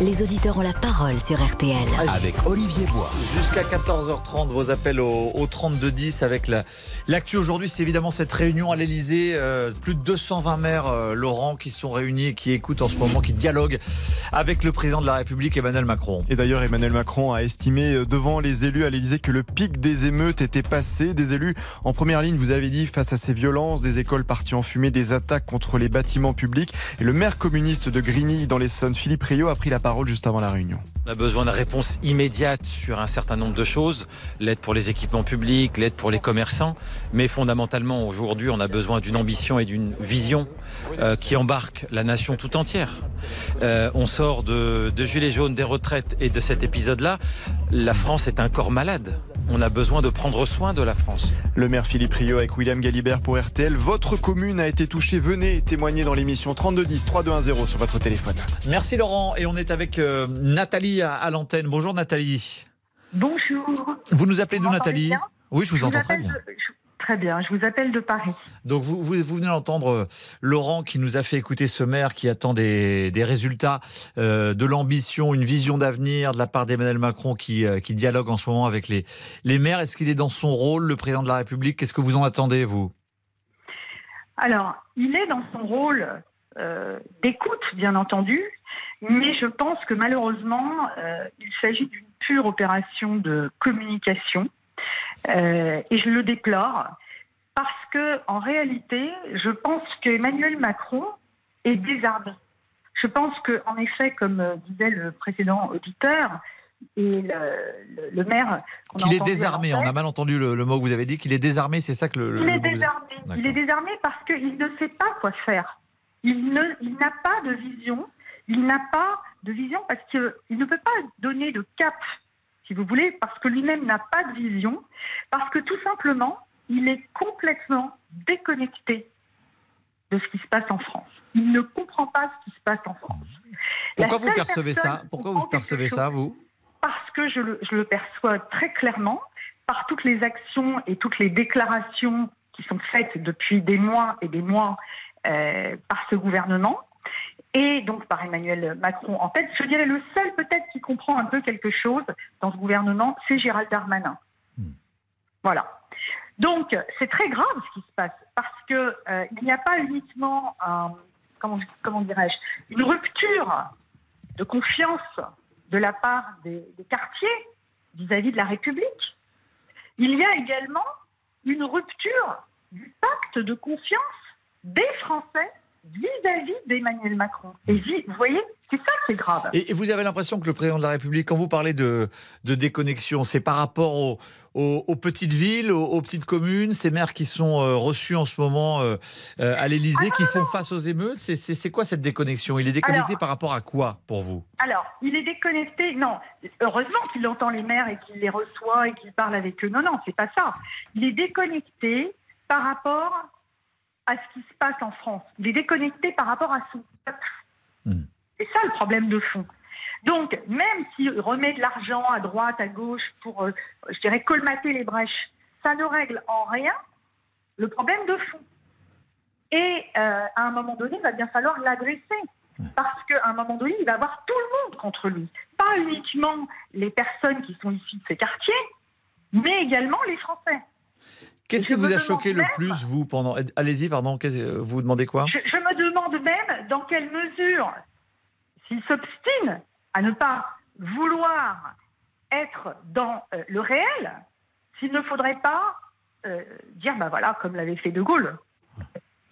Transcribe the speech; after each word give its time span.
Les 0.00 0.22
auditeurs 0.22 0.58
ont 0.58 0.62
la 0.62 0.72
parole 0.72 1.20
sur 1.20 1.40
RTL. 1.42 1.76
Avec 2.08 2.34
Olivier 2.46 2.84
Bois. 2.86 3.10
Jusqu'à 3.36 3.62
14h30, 3.62 4.48
vos 4.48 4.68
appels 4.70 4.98
au, 5.00 5.30
au 5.34 5.46
3210 5.46 6.22
avec 6.24 6.48
la- 6.48 6.64
l'actu 7.06 7.36
aujourd'hui, 7.36 7.68
c'est 7.68 7.82
évidemment 7.82 8.10
cette 8.10 8.32
réunion 8.32 8.72
à 8.72 8.76
l'Elysée. 8.76 9.38
plus 9.80 9.94
de 9.94 10.02
220 10.02 10.56
maires, 10.56 10.86
euh, 10.88 11.14
Laurent, 11.14 11.54
qui 11.54 11.70
sont 11.70 11.90
réunis 11.90 12.26
et 12.26 12.34
qui 12.34 12.50
écoutent 12.50 12.82
en 12.82 12.88
ce 12.88 12.96
moment, 12.96 13.20
qui 13.20 13.32
dialoguent 13.32 13.78
avec 14.32 14.64
le 14.64 14.72
président 14.72 15.00
de 15.00 15.06
la 15.06 15.14
République, 15.14 15.56
Emmanuel 15.56 15.84
Macron. 15.84 16.22
Et 16.28 16.34
d'ailleurs, 16.36 16.62
Emmanuel 16.62 16.92
Macron 16.92 17.32
a 17.32 17.42
estimé 17.42 17.94
euh, 17.94 18.04
devant 18.04 18.40
les 18.40 18.64
élus 18.64 18.84
à 18.84 18.90
l'Élysée 18.90 19.20
que 19.20 19.30
le 19.30 19.44
pic 19.44 19.80
des 19.80 20.06
émeutes 20.06 20.40
était 20.40 20.62
passé. 20.62 21.14
Des 21.14 21.34
élus 21.34 21.54
en 21.84 21.92
première 21.92 22.20
ligne, 22.20 22.36
vous 22.36 22.50
avez 22.50 22.68
dit, 22.68 22.86
face 22.86 23.12
à 23.12 23.16
ces 23.16 23.32
violences, 23.32 23.80
des 23.80 24.00
écoles 24.00 24.24
parties 24.24 24.56
en 24.56 24.62
fumée, 24.62 24.90
des 24.90 25.12
attaques 25.12 25.46
contre 25.46 25.78
les 25.78 25.88
bâtiments 25.88 26.34
publics. 26.34 26.72
Et 27.00 27.04
le 27.04 27.12
maire 27.12 27.38
communiste 27.38 27.88
de 27.88 28.00
Grigny 28.00 28.46
dans 28.48 28.58
l'Essonne, 28.58 28.94
Philippe 28.96 29.22
Rio, 29.22 29.48
a 29.48 29.54
pris 29.54 29.70
la 29.70 29.78
On 31.06 31.10
a 31.10 31.14
besoin 31.14 31.44
de 31.44 31.50
réponses 31.50 31.98
immédiates 32.02 32.64
sur 32.64 33.00
un 33.00 33.06
certain 33.06 33.36
nombre 33.36 33.54
de 33.54 33.64
choses, 33.64 34.06
l'aide 34.40 34.58
pour 34.58 34.72
les 34.72 34.88
équipements 34.88 35.22
publics, 35.22 35.76
l'aide 35.76 35.92
pour 35.92 36.10
les 36.10 36.20
commerçants, 36.20 36.74
mais 37.12 37.28
fondamentalement 37.28 38.08
aujourd'hui 38.08 38.48
on 38.48 38.60
a 38.60 38.68
besoin 38.68 39.00
d'une 39.00 39.16
ambition 39.16 39.58
et 39.58 39.66
d'une 39.66 39.94
vision 40.00 40.48
euh, 40.98 41.16
qui 41.16 41.36
embarque 41.36 41.86
la 41.90 42.02
nation 42.02 42.36
tout 42.36 42.56
entière. 42.56 42.92
Euh, 43.60 43.90
on 43.94 44.06
sort 44.06 44.42
de, 44.42 44.90
de 44.94 45.04
Gilets 45.04 45.30
jaunes, 45.30 45.54
des 45.54 45.62
retraites 45.62 46.16
et 46.18 46.30
de 46.30 46.40
cet 46.40 46.64
épisode-là, 46.64 47.18
la 47.70 47.92
France 47.92 48.26
est 48.26 48.40
un 48.40 48.48
corps 48.48 48.70
malade. 48.70 49.20
On 49.50 49.60
a 49.60 49.68
besoin 49.68 50.02
de 50.02 50.08
prendre 50.08 50.46
soin 50.46 50.72
de 50.74 50.82
la 50.82 50.94
France. 50.94 51.32
Le 51.54 51.68
maire 51.68 51.86
Philippe 51.86 52.14
Rio 52.14 52.38
avec 52.38 52.56
William 52.56 52.80
Galibert 52.80 53.20
pour 53.20 53.38
RTL. 53.38 53.74
Votre 53.74 54.16
commune 54.16 54.58
a 54.58 54.66
été 54.66 54.86
touchée. 54.86 55.18
Venez 55.18 55.60
témoigner 55.60 56.02
dans 56.04 56.14
l'émission 56.14 56.54
3210 56.54 57.04
3210 57.04 57.64
sur 57.66 57.78
votre 57.78 57.98
téléphone. 57.98 58.34
Merci 58.66 58.96
Laurent, 58.96 59.36
et 59.36 59.46
on 59.46 59.56
est 59.56 59.70
avec 59.70 59.98
euh, 59.98 60.26
Nathalie 60.28 61.02
à, 61.02 61.14
à 61.14 61.30
l'antenne. 61.30 61.66
Bonjour 61.66 61.94
Nathalie. 61.94 62.64
Bonjour. 63.12 63.66
Vous 64.10 64.26
nous 64.26 64.40
appelez 64.40 64.60
d'où 64.60 64.70
Nathalie 64.70 65.12
Oui, 65.50 65.64
je 65.64 65.70
vous, 65.72 65.84
entends 65.84 66.00
très 66.02 66.18
bien. 66.18 66.28
de- 66.32 66.34
je- 66.48 66.72
Très 67.04 67.18
bien, 67.18 67.42
je 67.42 67.54
vous 67.54 67.62
appelle 67.66 67.92
de 67.92 68.00
Paris. 68.00 68.30
Donc 68.64 68.82
vous, 68.82 69.02
vous, 69.02 69.22
vous 69.22 69.36
venez 69.36 69.46
d'entendre 69.46 69.90
euh, 69.90 70.08
Laurent 70.40 70.82
qui 70.82 70.98
nous 70.98 71.18
a 71.18 71.22
fait 71.22 71.36
écouter 71.36 71.66
ce 71.66 71.84
maire 71.84 72.14
qui 72.14 72.30
attend 72.30 72.54
des, 72.54 73.10
des 73.10 73.24
résultats, 73.24 73.80
euh, 74.16 74.54
de 74.54 74.64
l'ambition, 74.64 75.34
une 75.34 75.44
vision 75.44 75.76
d'avenir 75.76 76.32
de 76.32 76.38
la 76.38 76.46
part 76.46 76.64
d'Emmanuel 76.64 76.98
Macron 76.98 77.34
qui, 77.34 77.66
euh, 77.66 77.78
qui 77.78 77.94
dialogue 77.94 78.30
en 78.30 78.38
ce 78.38 78.48
moment 78.48 78.64
avec 78.64 78.88
les, 78.88 79.04
les 79.44 79.58
maires. 79.58 79.80
Est-ce 79.80 79.98
qu'il 79.98 80.08
est 80.08 80.14
dans 80.14 80.30
son 80.30 80.54
rôle, 80.54 80.84
le 80.84 80.96
président 80.96 81.22
de 81.22 81.28
la 81.28 81.36
République? 81.36 81.78
Qu'est-ce 81.78 81.92
que 81.92 82.00
vous 82.00 82.16
en 82.16 82.22
attendez, 82.22 82.64
vous? 82.64 82.90
Alors, 84.38 84.72
il 84.96 85.14
est 85.14 85.26
dans 85.26 85.42
son 85.52 85.66
rôle 85.66 86.08
euh, 86.56 86.98
d'écoute, 87.22 87.60
bien 87.74 87.96
entendu, 87.96 88.40
mais 89.02 89.38
je 89.38 89.46
pense 89.46 89.76
que 89.84 89.92
malheureusement, 89.92 90.88
il 91.38 91.52
s'agit 91.60 91.86
d'une 91.86 92.06
pure 92.20 92.46
opération 92.46 93.16
de 93.16 93.50
communication, 93.58 94.48
et 95.28 95.98
je 95.98 96.08
le 96.10 96.22
déplore 96.22 96.88
parce 97.54 97.68
que, 97.92 98.20
en 98.26 98.40
réalité, 98.40 99.10
je 99.34 99.50
pense 99.50 99.82
qu'Emmanuel 100.02 100.58
Macron 100.58 101.04
est 101.64 101.76
désarmé. 101.76 102.32
Je 103.00 103.06
pense 103.06 103.38
que, 103.40 103.62
en 103.66 103.76
effet, 103.76 104.10
comme 104.12 104.40
euh, 104.40 104.56
disait 104.68 104.90
le 104.90 105.12
précédent 105.12 105.68
auditeur 105.72 106.40
et 106.96 107.22
le, 107.22 107.28
le- 107.96 108.10
le 108.12 108.24
maire, 108.24 108.58
Qu'il 108.98 109.14
est 109.14 109.24
désarmé. 109.24 109.74
On 109.74 109.80
a 109.86 109.92
mal 109.92 110.06
entendu 110.06 110.38
le, 110.38 110.54
le 110.54 110.64
mot 110.64 110.76
que 110.78 110.82
vous 110.82 110.92
avez 110.92 111.06
dit. 111.06 111.16
Qu'il 111.18 111.32
est 111.32 111.38
désarmé, 111.38 111.80
c'est 111.80 111.94
ça 111.94 112.08
que 112.08 112.18
le. 112.18 112.42
il 112.42 112.48
est 112.50 112.56
vous 112.56 112.60
désarmé. 112.60 113.14
Il 113.36 113.46
est 113.46 113.52
désarmé 113.52 113.90
parce 114.02 114.22
qu'il 114.26 114.56
ne 114.58 114.68
sait 114.78 114.88
pas 114.88 115.14
quoi 115.20 115.32
faire. 115.46 115.80
Il 116.22 116.52
ne, 116.52 116.60
il 116.80 116.94
n'a 116.96 117.12
pas 117.22 117.40
de 117.44 117.52
vision. 117.54 118.06
Il 118.48 118.66
n'a 118.66 118.80
pas 118.92 119.20
de 119.44 119.52
vision 119.52 119.80
parce 119.88 120.00
qu'il 120.10 120.32
ne 120.58 120.64
peut 120.64 120.80
pas 120.84 120.90
donner 121.18 121.52
de 121.52 121.64
cap, 121.78 121.94
si 122.66 122.74
vous 122.74 122.84
voulez, 122.84 123.12
parce 123.20 123.38
que 123.40 123.48
lui-même 123.48 123.84
n'a 123.84 123.98
pas 123.98 124.24
de 124.24 124.32
vision, 124.34 124.82
parce 125.30 125.48
que 125.50 125.58
tout 125.58 125.78
simplement, 125.82 126.38
il 126.68 126.88
est 126.88 127.06
complètement 127.12 127.96
déconnecté 128.26 129.08
de 130.10 130.18
ce 130.18 130.28
qui 130.28 130.38
se 130.38 130.46
passe 130.48 130.70
en 130.70 130.78
France. 130.78 131.08
Il 131.34 131.52
ne 131.52 131.60
comprend 131.60 132.06
pas 132.06 132.30
ce 132.38 132.44
qui 132.44 132.56
se 132.56 132.62
passe 132.64 132.80
en 132.86 132.94
France. 132.94 133.26
Pourquoi 133.96 134.18
vous 134.18 134.32
percevez 134.32 134.74
ça 134.74 135.02
Pourquoi 135.10 135.32
vous 135.32 135.46
percevez 135.46 135.88
ça, 135.88 136.08
vous 136.08 136.36
parce 136.84 137.10
que 137.12 137.30
je 137.30 137.40
le, 137.40 137.58
je 137.62 137.76
le 137.76 137.84
perçois 137.84 138.38
très 138.38 138.70
clairement 138.74 139.22
par 139.66 139.86
toutes 139.86 140.04
les 140.04 140.22
actions 140.22 140.82
et 140.86 140.96
toutes 140.96 141.18
les 141.18 141.30
déclarations 141.30 142.28
qui 142.52 142.62
sont 142.64 142.78
faites 142.92 143.16
depuis 143.16 143.62
des 143.62 143.78
mois 143.78 144.18
et 144.20 144.28
des 144.28 144.42
mois 144.42 144.76
euh, 145.26 145.76
par 145.88 146.06
ce 146.10 146.16
gouvernement 146.16 146.80
et 147.54 147.80
donc 147.82 148.06
par 148.06 148.24
Emmanuel 148.24 148.76
Macron 148.80 149.16
en 149.20 149.28
tête. 149.30 149.48
Je 149.58 149.64
dirais 149.64 149.86
le 149.86 150.02
seul 150.16 150.34
peut-être 150.34 150.66
qui 150.72 150.80
comprend 150.80 151.16
un 151.18 151.24
peu 151.24 151.40
quelque 151.40 151.70
chose 151.70 152.04
dans 152.40 152.52
ce 152.52 152.56
gouvernement, 152.56 153.16
c'est 153.26 153.38
Gérald 153.38 153.70
Darmanin. 153.70 154.18
Voilà. 155.42 155.80
Donc 156.38 156.76
c'est 156.98 157.06
très 157.08 157.28
grave 157.28 157.62
ce 157.68 157.80
qui 157.80 157.86
se 157.86 157.92
passe 157.94 158.12
parce 158.34 158.62
que 158.68 158.96
euh, 159.08 159.26
il 159.36 159.44
n'y 159.44 159.52
a 159.52 159.58
pas 159.58 159.78
uniquement 159.78 160.56
un, 160.60 160.92
comment, 161.38 161.56
comment 161.82 162.00
dirais-je 162.00 162.74
une 162.74 162.82
rupture 162.82 163.70
de 164.36 164.42
confiance 164.42 165.20
de 165.70 165.78
la 165.78 165.92
part 165.92 166.24
des, 166.42 166.66
des 166.76 166.84
quartiers 166.84 167.46
vis-à-vis 167.94 168.32
de 168.32 168.36
la 168.36 168.44
République. 168.44 169.16
Il 169.98 170.18
y 170.18 170.24
a 170.24 170.34
également 170.34 170.84
une 171.44 171.62
rupture 171.62 172.42
du 172.72 172.92
pacte 173.00 173.38
de 173.38 173.54
confiance 173.54 174.00
des 174.64 174.88
Français 175.00 175.52
vis-à-vis 175.92 176.54
d'Emmanuel 176.66 177.16
Macron. 177.16 177.52
Et 177.68 177.74
vous 178.06 178.14
voyez, 178.16 178.40
c'est 178.70 178.76
ça 178.78 178.92
qui 179.06 179.12
est 179.12 179.18
grave. 179.18 179.50
Et, 179.52 179.72
vous 179.72 179.90
avez 179.90 180.02
l'impression 180.02 180.40
que 180.40 180.46
le 180.46 180.54
président 180.54 180.78
de 180.78 180.82
la 180.82 180.90
République, 180.90 181.28
quand 181.28 181.36
vous 181.36 181.48
parlez 181.48 181.72
de, 181.74 182.08
de 182.44 182.54
déconnexion, 182.54 183.22
c'est 183.24 183.40
par 183.40 183.56
rapport 183.56 183.94
aux, 183.94 184.18
aux- 184.54 184.84
aux 184.86 184.96
petites 184.96 185.32
villes, 185.34 185.70
aux, 185.70 185.84
aux 185.84 186.00
petites 186.00 186.24
communes, 186.24 186.72
ces 186.72 186.90
maires 186.90 187.12
qui 187.12 187.26
sont 187.26 187.60
euh, 187.60 187.76
reçus 187.76 188.16
en 188.16 188.24
ce 188.24 188.40
moment 188.40 188.80
euh, 188.80 188.96
euh, 189.40 189.54
à 189.58 189.68
l'Élysée, 189.68 190.10
qui 190.12 190.24
font 190.24 190.44
face 190.46 190.72
aux 190.72 190.78
émeutes 190.78 191.18
C'est- 191.20 191.36
C'est 191.36 191.54
c'est 191.54 191.70
quoi 191.70 191.84
cette 191.84 192.00
déconnexion? 192.00 192.58
Il 192.58 192.66
est 192.66 192.72
déconnecté 192.72 193.12
Alors- 193.12 193.18
par 193.18 193.28
rapport 193.28 193.52
à 193.54 193.60
quoi 193.60 193.98
pour 194.06 194.22
vous? 194.22 194.42
Alors, 194.58 194.84
il 195.02 195.14
est 195.14 195.22
déconnecté. 195.24 195.94
Non, 195.94 196.16
heureusement 196.62 197.00
qu'il 197.12 197.26
entend 197.26 197.50
les 197.50 197.62
maires 197.62 197.88
et 197.88 197.98
qu'il 198.06 198.20
les 198.20 198.30
reçoit 198.30 198.88
et 198.88 198.94
qu'il 198.94 199.12
parle 199.12 199.34
avec 199.34 199.62
eux. 199.64 199.68
Non, 199.68 199.82
non, 199.82 199.98
c'est 200.06 200.16
pas 200.16 200.28
ça. 200.36 200.54
Il 200.94 201.04
est 201.04 201.12
déconnecté 201.12 202.12
par 202.48 202.62
rapport 202.62 203.12
à 204.06 204.14
ce 204.14 204.34
qui 204.34 204.40
se 204.40 204.54
passe 204.58 204.80
en 204.80 204.90
France. 204.90 205.22
Il 205.38 205.48
est 205.48 205.52
déconnecté 205.52 206.12
par 206.12 206.26
rapport 206.26 206.52
à 206.52 206.60
son 206.72 206.82
peuple. 207.04 207.30
Hmm. 207.84 208.04
C'est 208.38 208.48
ça 208.52 208.60
le 208.64 208.70
problème 208.70 209.08
de 209.08 209.20
fond. 209.20 209.46
Donc, 210.04 210.38
même 210.46 210.84
s'il 210.94 211.18
remet 211.20 211.54
de 211.54 211.60
l'argent 211.60 212.04
à 212.06 212.20
droite, 212.20 212.60
à 212.60 212.68
gauche 212.68 213.14
pour, 213.22 213.44
euh, 213.44 213.52
je 213.88 213.98
dirais, 214.00 214.22
colmater 214.22 214.72
les 214.72 214.84
brèches, 214.84 215.30
ça 215.62 215.74
ne 215.74 215.84
règle 215.84 216.22
en 216.28 216.44
rien 216.44 216.74
le 217.56 217.68
problème 217.68 218.04
de 218.06 218.16
fond. 218.16 218.40
Et 219.52 219.84
euh, 219.96 220.26
à 220.36 220.48
un 220.48 220.50
moment 220.50 220.74
donné, 220.76 220.96
il 220.96 221.02
va 221.02 221.12
bien 221.12 221.28
falloir 221.28 221.58
l'adresser. 221.60 222.00
Parce 222.76 223.02
qu'à 223.08 223.20
un 223.24 223.32
moment 223.32 223.56
donné, 223.56 223.74
il 223.80 223.86
va 223.86 223.94
avoir 223.94 224.24
tout 224.26 224.34
le 224.34 224.70
monde 224.70 224.80
contre 224.80 225.08
lui. 225.08 225.28
Pas 225.56 225.76
uniquement 225.76 226.46
les 226.72 226.90
personnes 226.90 227.42
qui 227.42 227.56
sont 227.60 227.70
issues 227.72 227.96
de 227.96 228.02
ces 228.06 228.16
quartiers, 228.16 228.54
mais 229.32 229.62
également 229.62 230.00
les 230.06 230.16
Français. 230.18 230.60
Qu'est-ce 231.48 231.66
qui 231.66 231.74
vous 231.74 231.92
a 231.92 231.98
choqué 231.98 232.32
le 232.32 232.42
plus, 232.54 232.84
vous, 232.84 233.04
pendant. 233.04 233.34
Allez-y, 233.56 233.88
pardon, 233.88 234.16
qu'est-ce- 234.18 234.38
euh, 234.38 234.58
vous 234.58 234.76
vous 234.76 234.82
demandez 234.82 235.06
quoi? 235.06 235.26
Je, 235.26 235.38
je 235.38 235.56
me 235.56 235.74
demande 235.90 236.14
même 236.24 236.68
dans 236.68 236.80
quelle 236.82 237.10
mesure, 237.10 237.72
s'il 238.66 238.82
s'obstine 238.84 239.60
à 239.92 240.02
ne 240.02 240.10
pas 240.12 240.46
vouloir 240.78 241.74
être 242.32 242.74
dans 242.86 243.22
euh, 243.34 243.42
le 243.48 243.60
réel, 243.60 244.12
s'il 244.78 244.90
ne 244.92 245.02
faudrait 245.02 245.38
pas 245.42 245.76
euh, 246.26 246.42
dire, 246.76 246.96
ben 246.96 247.08
voilà, 247.08 247.36
comme 247.42 247.54
l'avait 247.56 247.76
fait 247.76 247.90
De 247.92 248.00
Gaulle. 248.02 248.38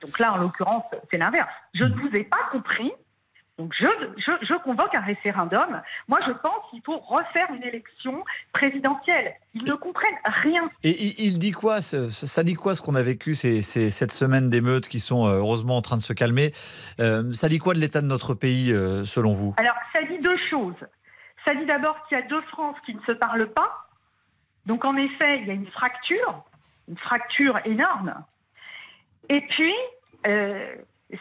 Donc 0.03 0.18
là, 0.18 0.35
en 0.35 0.37
l'occurrence, 0.38 0.85
c'est 1.11 1.16
l'inverse. 1.18 1.48
Je 1.75 1.85
ne 1.85 1.94
vous 1.94 2.14
ai 2.14 2.25
pas 2.25 2.48
compris. 2.51 2.92
Donc 3.58 3.72
je, 3.78 3.86
je, 4.16 4.32
je 4.46 4.54
convoque 4.62 4.94
un 4.94 5.00
référendum. 5.02 5.82
Moi, 6.08 6.18
je 6.26 6.32
pense 6.32 6.70
qu'il 6.70 6.80
faut 6.82 6.98
refaire 6.98 7.48
une 7.54 7.62
élection 7.62 8.24
présidentielle. 8.52 9.34
Ils 9.54 9.64
ne 9.64 9.74
comprennent 9.74 10.18
rien. 10.42 10.68
Et 10.82 11.22
il, 11.22 11.38
dit 11.38 11.52
quoi 11.52 11.82
Ça 11.82 12.42
dit 12.44 12.54
quoi 12.54 12.74
ce 12.74 12.80
qu'on 12.82 12.94
a 12.94 13.02
vécu 13.02 13.34
ces, 13.34 13.60
ces- 13.60 13.90
cette 13.90 14.10
semaine 14.12 14.48
d'émeutes 14.48 14.88
qui 14.88 14.98
sont 14.98 15.26
euh, 15.26 15.36
heureusement 15.38 15.76
en 15.76 15.82
train 15.82 15.96
de 15.96 16.02
se 16.02 16.14
calmer 16.14 16.52
Euh, 16.98 17.32
Ça 17.34 17.48
dit 17.50 17.58
quoi 17.58 17.74
de 17.74 17.78
l'état 17.78 18.00
de 18.00 18.06
notre 18.06 18.32
pays, 18.34 18.72
euh, 18.72 19.04
selon 19.04 19.32
vous? 19.32 19.54
Alors, 19.58 19.76
ça 19.94 20.02
dit 20.04 20.18
deux 20.18 20.38
choses. 20.50 20.74
Ça 21.46 21.54
dit 21.54 21.66
d'abord 21.66 21.96
qu'il 22.08 22.18
y 22.18 22.22
a 22.22 22.26
deux 22.26 22.40
France 22.42 22.76
qui 22.86 22.94
ne 22.94 23.00
se 23.02 23.12
parlent 23.12 23.50
pas. 23.52 23.86
Donc 24.64 24.84
en 24.84 24.96
effet, 24.96 25.40
il 25.40 25.46
y 25.48 25.50
a 25.50 25.54
une 25.54 25.66
fracture, 25.66 26.44
une 26.88 26.96
fracture 26.96 27.58
énorme. 27.64 28.14
Et 29.28 29.40
puis, 29.42 29.74
euh, 30.26 30.74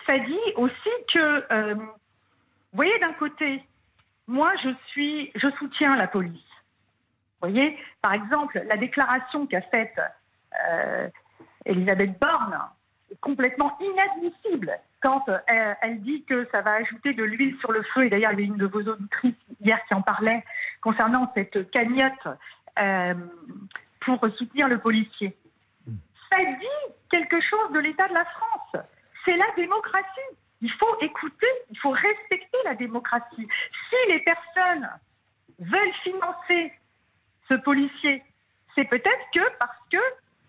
ça 0.08 0.18
dit 0.20 0.54
aussi 0.56 0.90
que, 1.14 1.44
euh, 1.54 1.76
vous 2.72 2.78
voyez, 2.78 2.98
d'un 3.00 3.14
côté, 3.14 3.64
moi, 4.28 4.52
je 4.64 4.70
suis, 4.88 5.32
je 5.36 5.50
soutiens 5.60 5.96
la 5.96 6.08
police. 6.08 6.40
Vous 7.42 7.50
voyez, 7.50 7.78
par 8.02 8.14
exemple, 8.14 8.64
la 8.68 8.78
déclaration 8.78 9.48
qu'a 9.48 9.62
faite 9.62 10.00
euh, 10.70 11.10
Elisabeth 11.66 12.20
Borne 12.20 12.58
est 13.12 13.20
complètement 13.20 13.78
inadmissible 13.80 14.72
quand 15.02 15.26
elle, 15.48 15.76
elle 15.82 16.02
dit 16.02 16.24
que 16.24 16.48
ça 16.52 16.62
va 16.62 16.74
ajouter 16.74 17.14
de 17.14 17.24
l'huile 17.24 17.58
sur 17.60 17.72
le 17.72 17.82
feu. 17.94 18.06
Et 18.06 18.10
d'ailleurs, 18.10 18.34
il 18.34 18.40
y 18.40 18.44
a 18.44 18.46
une 18.46 18.58
de 18.58 18.68
vos 18.68 18.82
auditrices 18.82 19.36
hier 19.60 19.80
qui 19.88 19.96
en 19.96 20.02
parlait 20.02 20.44
concernant 20.82 21.32
cette 21.36 21.70
cagnotte 21.72 22.28
euh, 22.80 23.14
pour 24.02 24.20
soutenir 24.38 24.68
le 24.68 24.78
policier. 24.78 25.36
Ça 26.32 26.38
dit 26.38 26.94
quelque 27.10 27.42
chose 27.42 27.72
de 27.74 27.80
l'état 27.80 28.08
de 28.08 28.14
la 28.14 28.26
France. 28.26 28.86
C'est 29.26 29.36
la 29.36 29.46
démocratie. 29.56 30.38
Il 30.62 30.72
faut 30.74 30.96
écouter, 31.02 31.48
il 31.70 31.78
faut 31.80 31.92
respecter 31.92 32.58
la 32.66 32.76
démocratie. 32.76 33.48
Si 33.90 33.96
les 34.12 34.20
personnes 34.20 34.90
veulent 35.60 35.94
financer 36.04 36.74
ce 37.50 37.56
policier, 37.56 38.24
c'est 38.76 38.86
peut-être 38.86 39.26
que 39.34 39.42
parce 39.58 39.78
que 39.92 39.98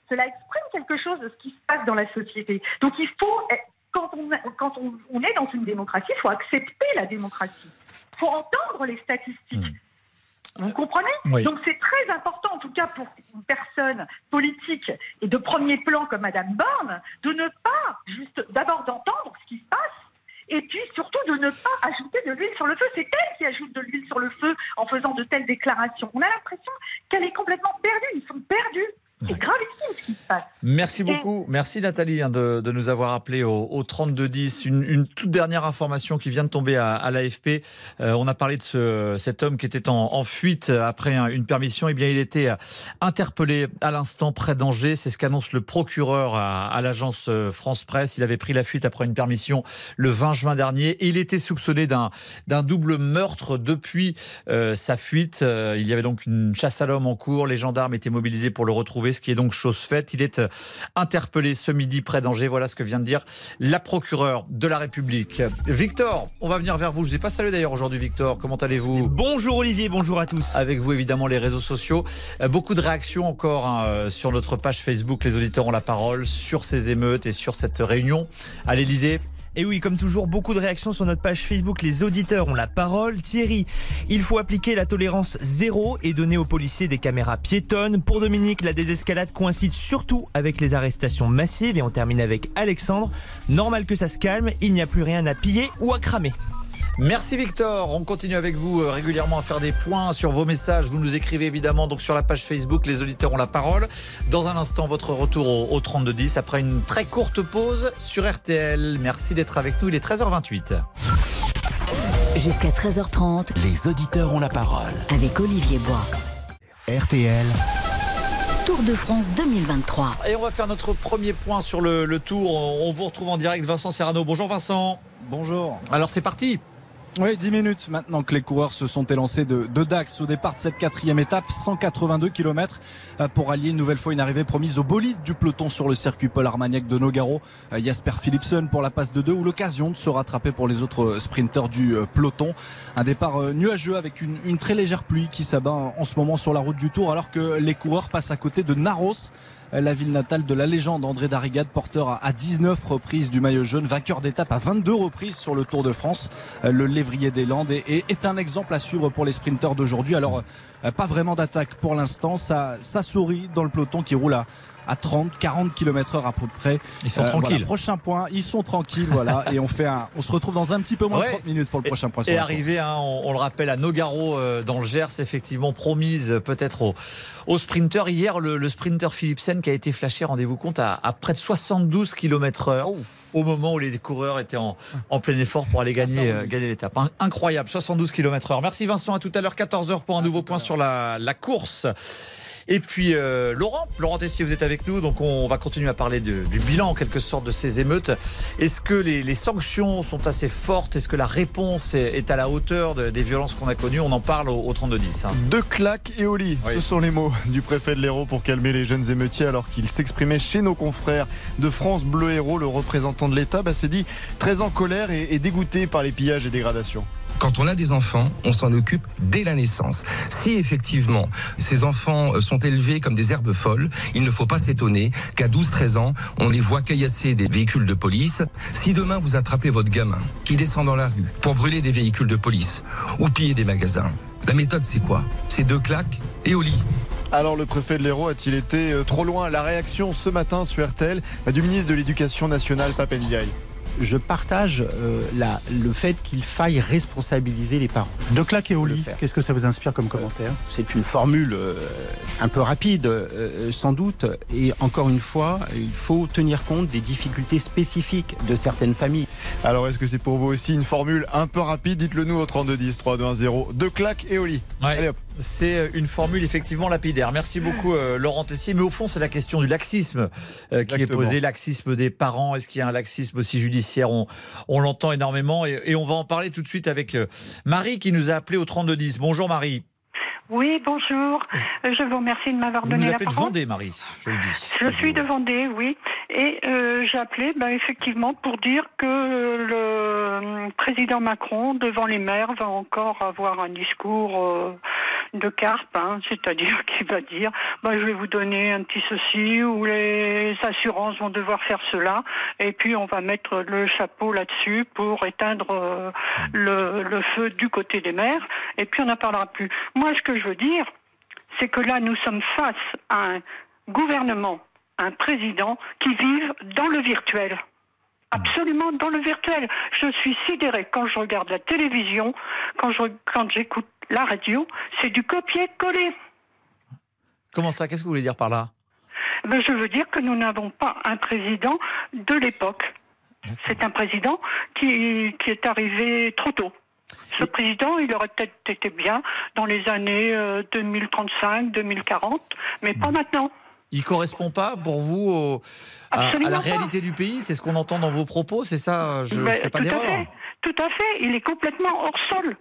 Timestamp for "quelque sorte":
196.95-197.45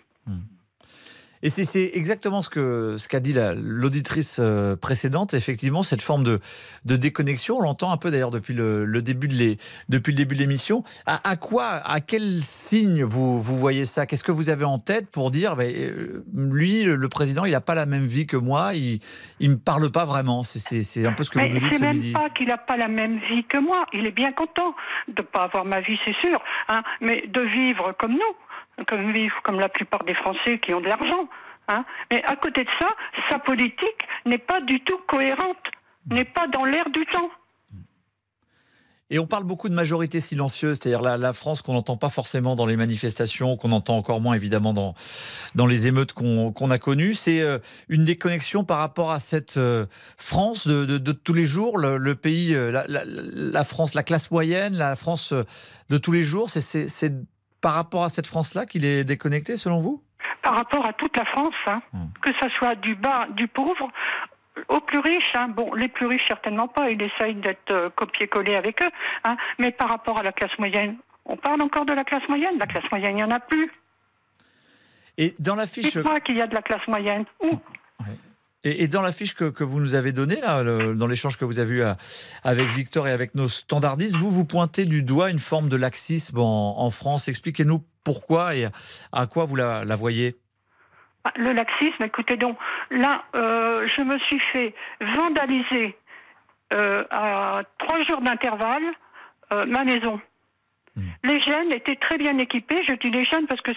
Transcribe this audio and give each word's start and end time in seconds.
Et 1.44 1.50
c'est- 1.50 1.92
exactement 1.94 2.42
ce 2.42 2.50
que 2.50 2.96
ce 2.98 3.08
qu'a 3.08 3.20
dit 3.20 3.34
la- 3.34 3.54
l'auditrice 3.56 4.38
euh, 4.40 4.76
précédente. 4.76 5.34
Effectivement, 5.34 5.82
cette 5.84 6.02
forme 6.02 6.24
de, 6.24 6.40
de 6.86 6.96
déconnexion, 6.96 7.58
on 7.58 7.62
l'entend 7.62 7.92
un 7.92 7.98
peu 7.98 8.12
d'ailleurs 8.12 8.30
depuis 8.32 8.54
le, 8.54 8.86
le 8.86 9.02
début 9.02 9.28
de 9.28 9.34
l'é- 9.36 9.58
depuis 9.90 10.12
le 10.12 10.18
début 10.18 10.36
de 10.36 10.40
l'émission. 10.42 10.84
À, 11.06 11.28
à 11.30 11.36
quoi, 11.38 11.66
à 11.66 12.00
quel 12.02 12.40
signe 12.42 13.04
vous, 13.04 13.42
vous 13.42 13.58
voyez 13.58 13.86
ça? 13.86 14.06
Qu'est-ce 14.06 14.24
que 14.24 14.32
vous 14.32 14.50
avez 14.50 14.66
en 14.66 14.78
tête 14.80 15.10
pour 15.12 15.32
dire, 15.32 15.56
ben, 15.56 15.74
euh, 15.76 16.24
lui, 16.36 16.84
le, 16.84 16.96
le 16.96 17.10
président, 17.10 17.46
il 17.46 17.52
n'a 17.52 17.62
pas 17.62 17.76
la 17.76 17.86
même 17.86 18.06
vie 18.06 18.28
que 18.28 18.38
moi, 18.38 18.74
il 18.76 19.00
il 19.40 19.50
me 19.50 19.58
parle 19.58 19.92
pas 19.92 20.06
vraiment? 20.06 20.44
C'est- 20.44 21.06
un 21.06 21.14
peu 21.14 21.24
ce 21.24 21.30
que 21.32 21.40
vous 21.40 21.46
Mais 21.46 21.50
nous 21.54 21.60
dites 21.60 21.74
c'est 21.74 21.80
ce 21.80 21.84
même 21.84 21.96
midi. 21.98 22.12
pas 22.12 22.30
qu'il 22.30 22.48
n'a 22.48 22.58
pas 22.58 22.78
la 22.78 22.88
même 22.88 23.18
vie 23.30 23.44
que 23.46 23.58
moi. 23.58 23.86
Il 23.94 24.06
est 24.06 24.12
bien 24.12 24.32
content 24.32 24.76
de 25.08 25.22
ne 25.22 25.28
pas 25.28 25.42
avoir 25.44 25.66
ma 25.66 25.82
vie, 25.82 25.98
c'est 26.06 26.16
sûr. 26.22 26.40
hein, 26.70 26.84
mais 27.02 27.26
de 27.28 27.42
vivre 27.42 27.94
comme 28.00 28.12
nous, 28.14 28.36
comme 28.88 29.12
vivre 29.14 29.36
comme 29.44 29.60
la 29.60 29.70
plupart 29.70 30.04
des 30.04 30.16
Français 30.16 30.60
qui 30.60 30.74
ont 30.74 30.82
de 30.82 30.88
l'argent. 30.88 31.28
hein. 31.68 31.86
Mais 32.12 32.24
à 32.26 32.36
côté 32.36 32.64
de 32.64 32.70
ça, 32.80 32.88
sa 33.30 33.40
politique 33.40 34.08
n'est 34.26 34.38
pas 34.38 34.62
du 34.62 34.80
tout 34.84 35.00
cohérente, 35.08 35.58
n'est 36.10 36.26
pas 36.26 36.48
dans 36.48 36.66
l'air 36.66 36.90
du 36.90 37.06
temps. 37.08 37.30
Et 39.14 39.20
on 39.20 39.28
parle 39.28 39.44
beaucoup 39.44 39.68
de 39.68 39.74
majorité 39.74 40.22
silencieuse, 40.22 40.80
c'est-à-dire 40.82 41.02
la, 41.02 41.34
France 41.34 41.62
qu'on 41.62 41.74
n'entend 41.74 41.98
pas 41.98 42.08
forcément 42.08 42.56
dans 42.56 42.66
les 42.66 42.78
manifestations, 42.78 43.58
qu'on 43.58 43.74
entend 43.74 43.98
encore 43.98 44.22
moins 44.22 44.36
évidemment 44.36 44.72
dans, 44.74 44.96
dans 45.54 45.66
les 45.66 45.88
émeutes 45.88 46.14
qu'on 46.14 46.54
qu'on 46.54 46.72
a 46.72 46.78
connues. 46.78 47.14
C'est 47.14 47.42
euh, 47.42 47.60
une 47.90 48.06
déconnexion 48.06 48.64
par 48.64 48.78
rapport 48.78 49.12
à 49.12 49.20
cette 49.20 49.58
euh, 49.58 49.86
France 50.18 50.66
de, 50.66 50.86
de- 50.86 51.12
tous 51.12 51.34
les 51.34 51.44
jours, 51.44 51.78
le, 51.78 52.16
pays, 52.16 52.56
euh, 52.56 52.72
la, 52.72 52.86
la- 52.88 53.64
France, 53.66 53.96
la 53.96 54.04
classe 54.04 54.32
moyenne, 54.32 54.78
la 54.78 54.96
France 54.96 55.34
de 55.90 55.98
tous 55.98 56.14
les 56.14 56.24
jours. 56.24 56.50
C'est 56.50 57.14
par 57.62 57.74
rapport 57.74 58.04
à 58.04 58.10
cette 58.10 58.28
France-là 58.28 58.66
qu'il 58.66 58.86
est 58.86 59.04
déconnecté 59.04 59.58
selon 59.58 59.80
vous? 59.80 60.04
Par 60.42 60.56
rapport 60.56 60.86
à 60.88 60.94
toute 60.94 61.16
la 61.16 61.26
France, 61.26 61.54
hein, 61.68 61.82
que 62.22 62.32
ce 62.42 62.50
soit 62.50 62.76
du 62.76 62.96
bas, 62.96 63.28
du 63.32 63.48
pauvre, 63.48 63.90
aux 64.68 64.82
plus 64.82 65.00
riches, 65.00 65.32
hein. 65.36 65.48
bon, 65.48 65.74
les 65.74 65.88
plus 65.88 66.08
riches 66.08 66.26
certainement 66.28 66.68
pas, 66.68 66.90
il 66.90 67.02
essaye 67.02 67.36
d'être 67.36 67.72
euh, 67.72 67.90
copié-collé 67.90 68.56
avec 68.56 68.82
eux, 68.82 68.90
hein. 69.24 69.38
mais 69.60 69.72
par 69.72 69.90
rapport 69.90 70.20
à 70.20 70.24
la 70.24 70.32
classe 70.32 70.58
moyenne, 70.60 70.98
on 71.26 71.38
parle 71.38 71.62
encore 71.62 71.86
de 71.86 71.94
la 71.94 72.04
classe 72.04 72.28
moyenne, 72.28 72.58
la 72.60 72.66
classe 72.66 72.90
moyenne, 72.92 73.12
il 73.12 73.16
n'y 73.16 73.24
en 73.24 73.32
a 73.32 73.40
plus. 73.40 73.72
Et 75.18 75.36
dans 75.40 75.56
la 75.56 75.68
fiche. 75.68 75.94
Dites-moi 75.94 76.20
qu'il 76.22 76.38
y 76.38 76.42
a 76.42 76.48
de 76.48 76.56
la 76.56 76.62
classe 76.62 76.86
moyenne. 76.88 77.26
Où? 77.42 77.52
Et, 78.64 78.84
et 78.84 78.88
dans 78.88 79.02
la 79.02 79.12
fiche 79.12 79.34
que, 79.34 79.46
que 79.50 79.64
vous 79.64 79.80
nous 79.80 79.96
avez 79.96 80.12
donnée, 80.12 80.40
là, 80.40 80.62
le- 80.64 80.94
dans 80.94 81.08
l'échange 81.08 81.38
que 81.38 81.46
vous 81.46 81.58
avez 81.60 81.74
eu 81.76 81.82
à- 81.82 81.98
avec 82.44 82.68
Victor 82.70 83.08
et 83.08 83.12
avec 83.12 83.34
nos 83.36 83.48
standardistes, 83.48 84.16
vous 84.18 84.30
vous 84.30 84.46
pointez 84.46 84.86
du 84.86 85.02
doigt 85.04 85.30
une 85.32 85.40
forme 85.40 85.68
de 85.70 85.76
laxisme 85.78 86.40
en, 86.40 86.80
en 86.80 86.92
France. 86.92 87.28
Expliquez-nous 87.28 87.84
pourquoi 88.04 88.56
et 88.56 88.68
à 89.12 89.26
quoi 89.28 89.46
vous 89.46 89.56
la, 89.56 89.84
la 89.84 89.96
voyez. 89.96 90.36
Ah, 91.24 91.32
Le 91.36 91.54
laxisme, 91.54 92.04
écoutez 92.04 92.36
donc, 92.38 92.58
là, 92.92 93.24
euh, 93.36 93.88
je 93.98 94.02
me 94.04 94.18
suis 94.20 94.40
fait 94.54 94.74
vandaliser 95.16 95.98
euh, 96.74 97.04
à 97.12 97.62
trois 97.80 98.04
jours 98.06 98.22
d'intervalle 98.22 98.84
euh, 99.54 99.66
ma 99.66 99.84
maison. 99.84 100.20
Les 101.24 101.40
jeunes 101.42 101.72
étaient 101.72 101.96
très 101.96 102.18
bien 102.18 102.38
équipés. 102.38 102.82
Je 102.88 102.94
dis 102.96 103.10
les 103.12 103.24
jeunes 103.26 103.48
parce 103.48 103.62
que, 103.62 103.72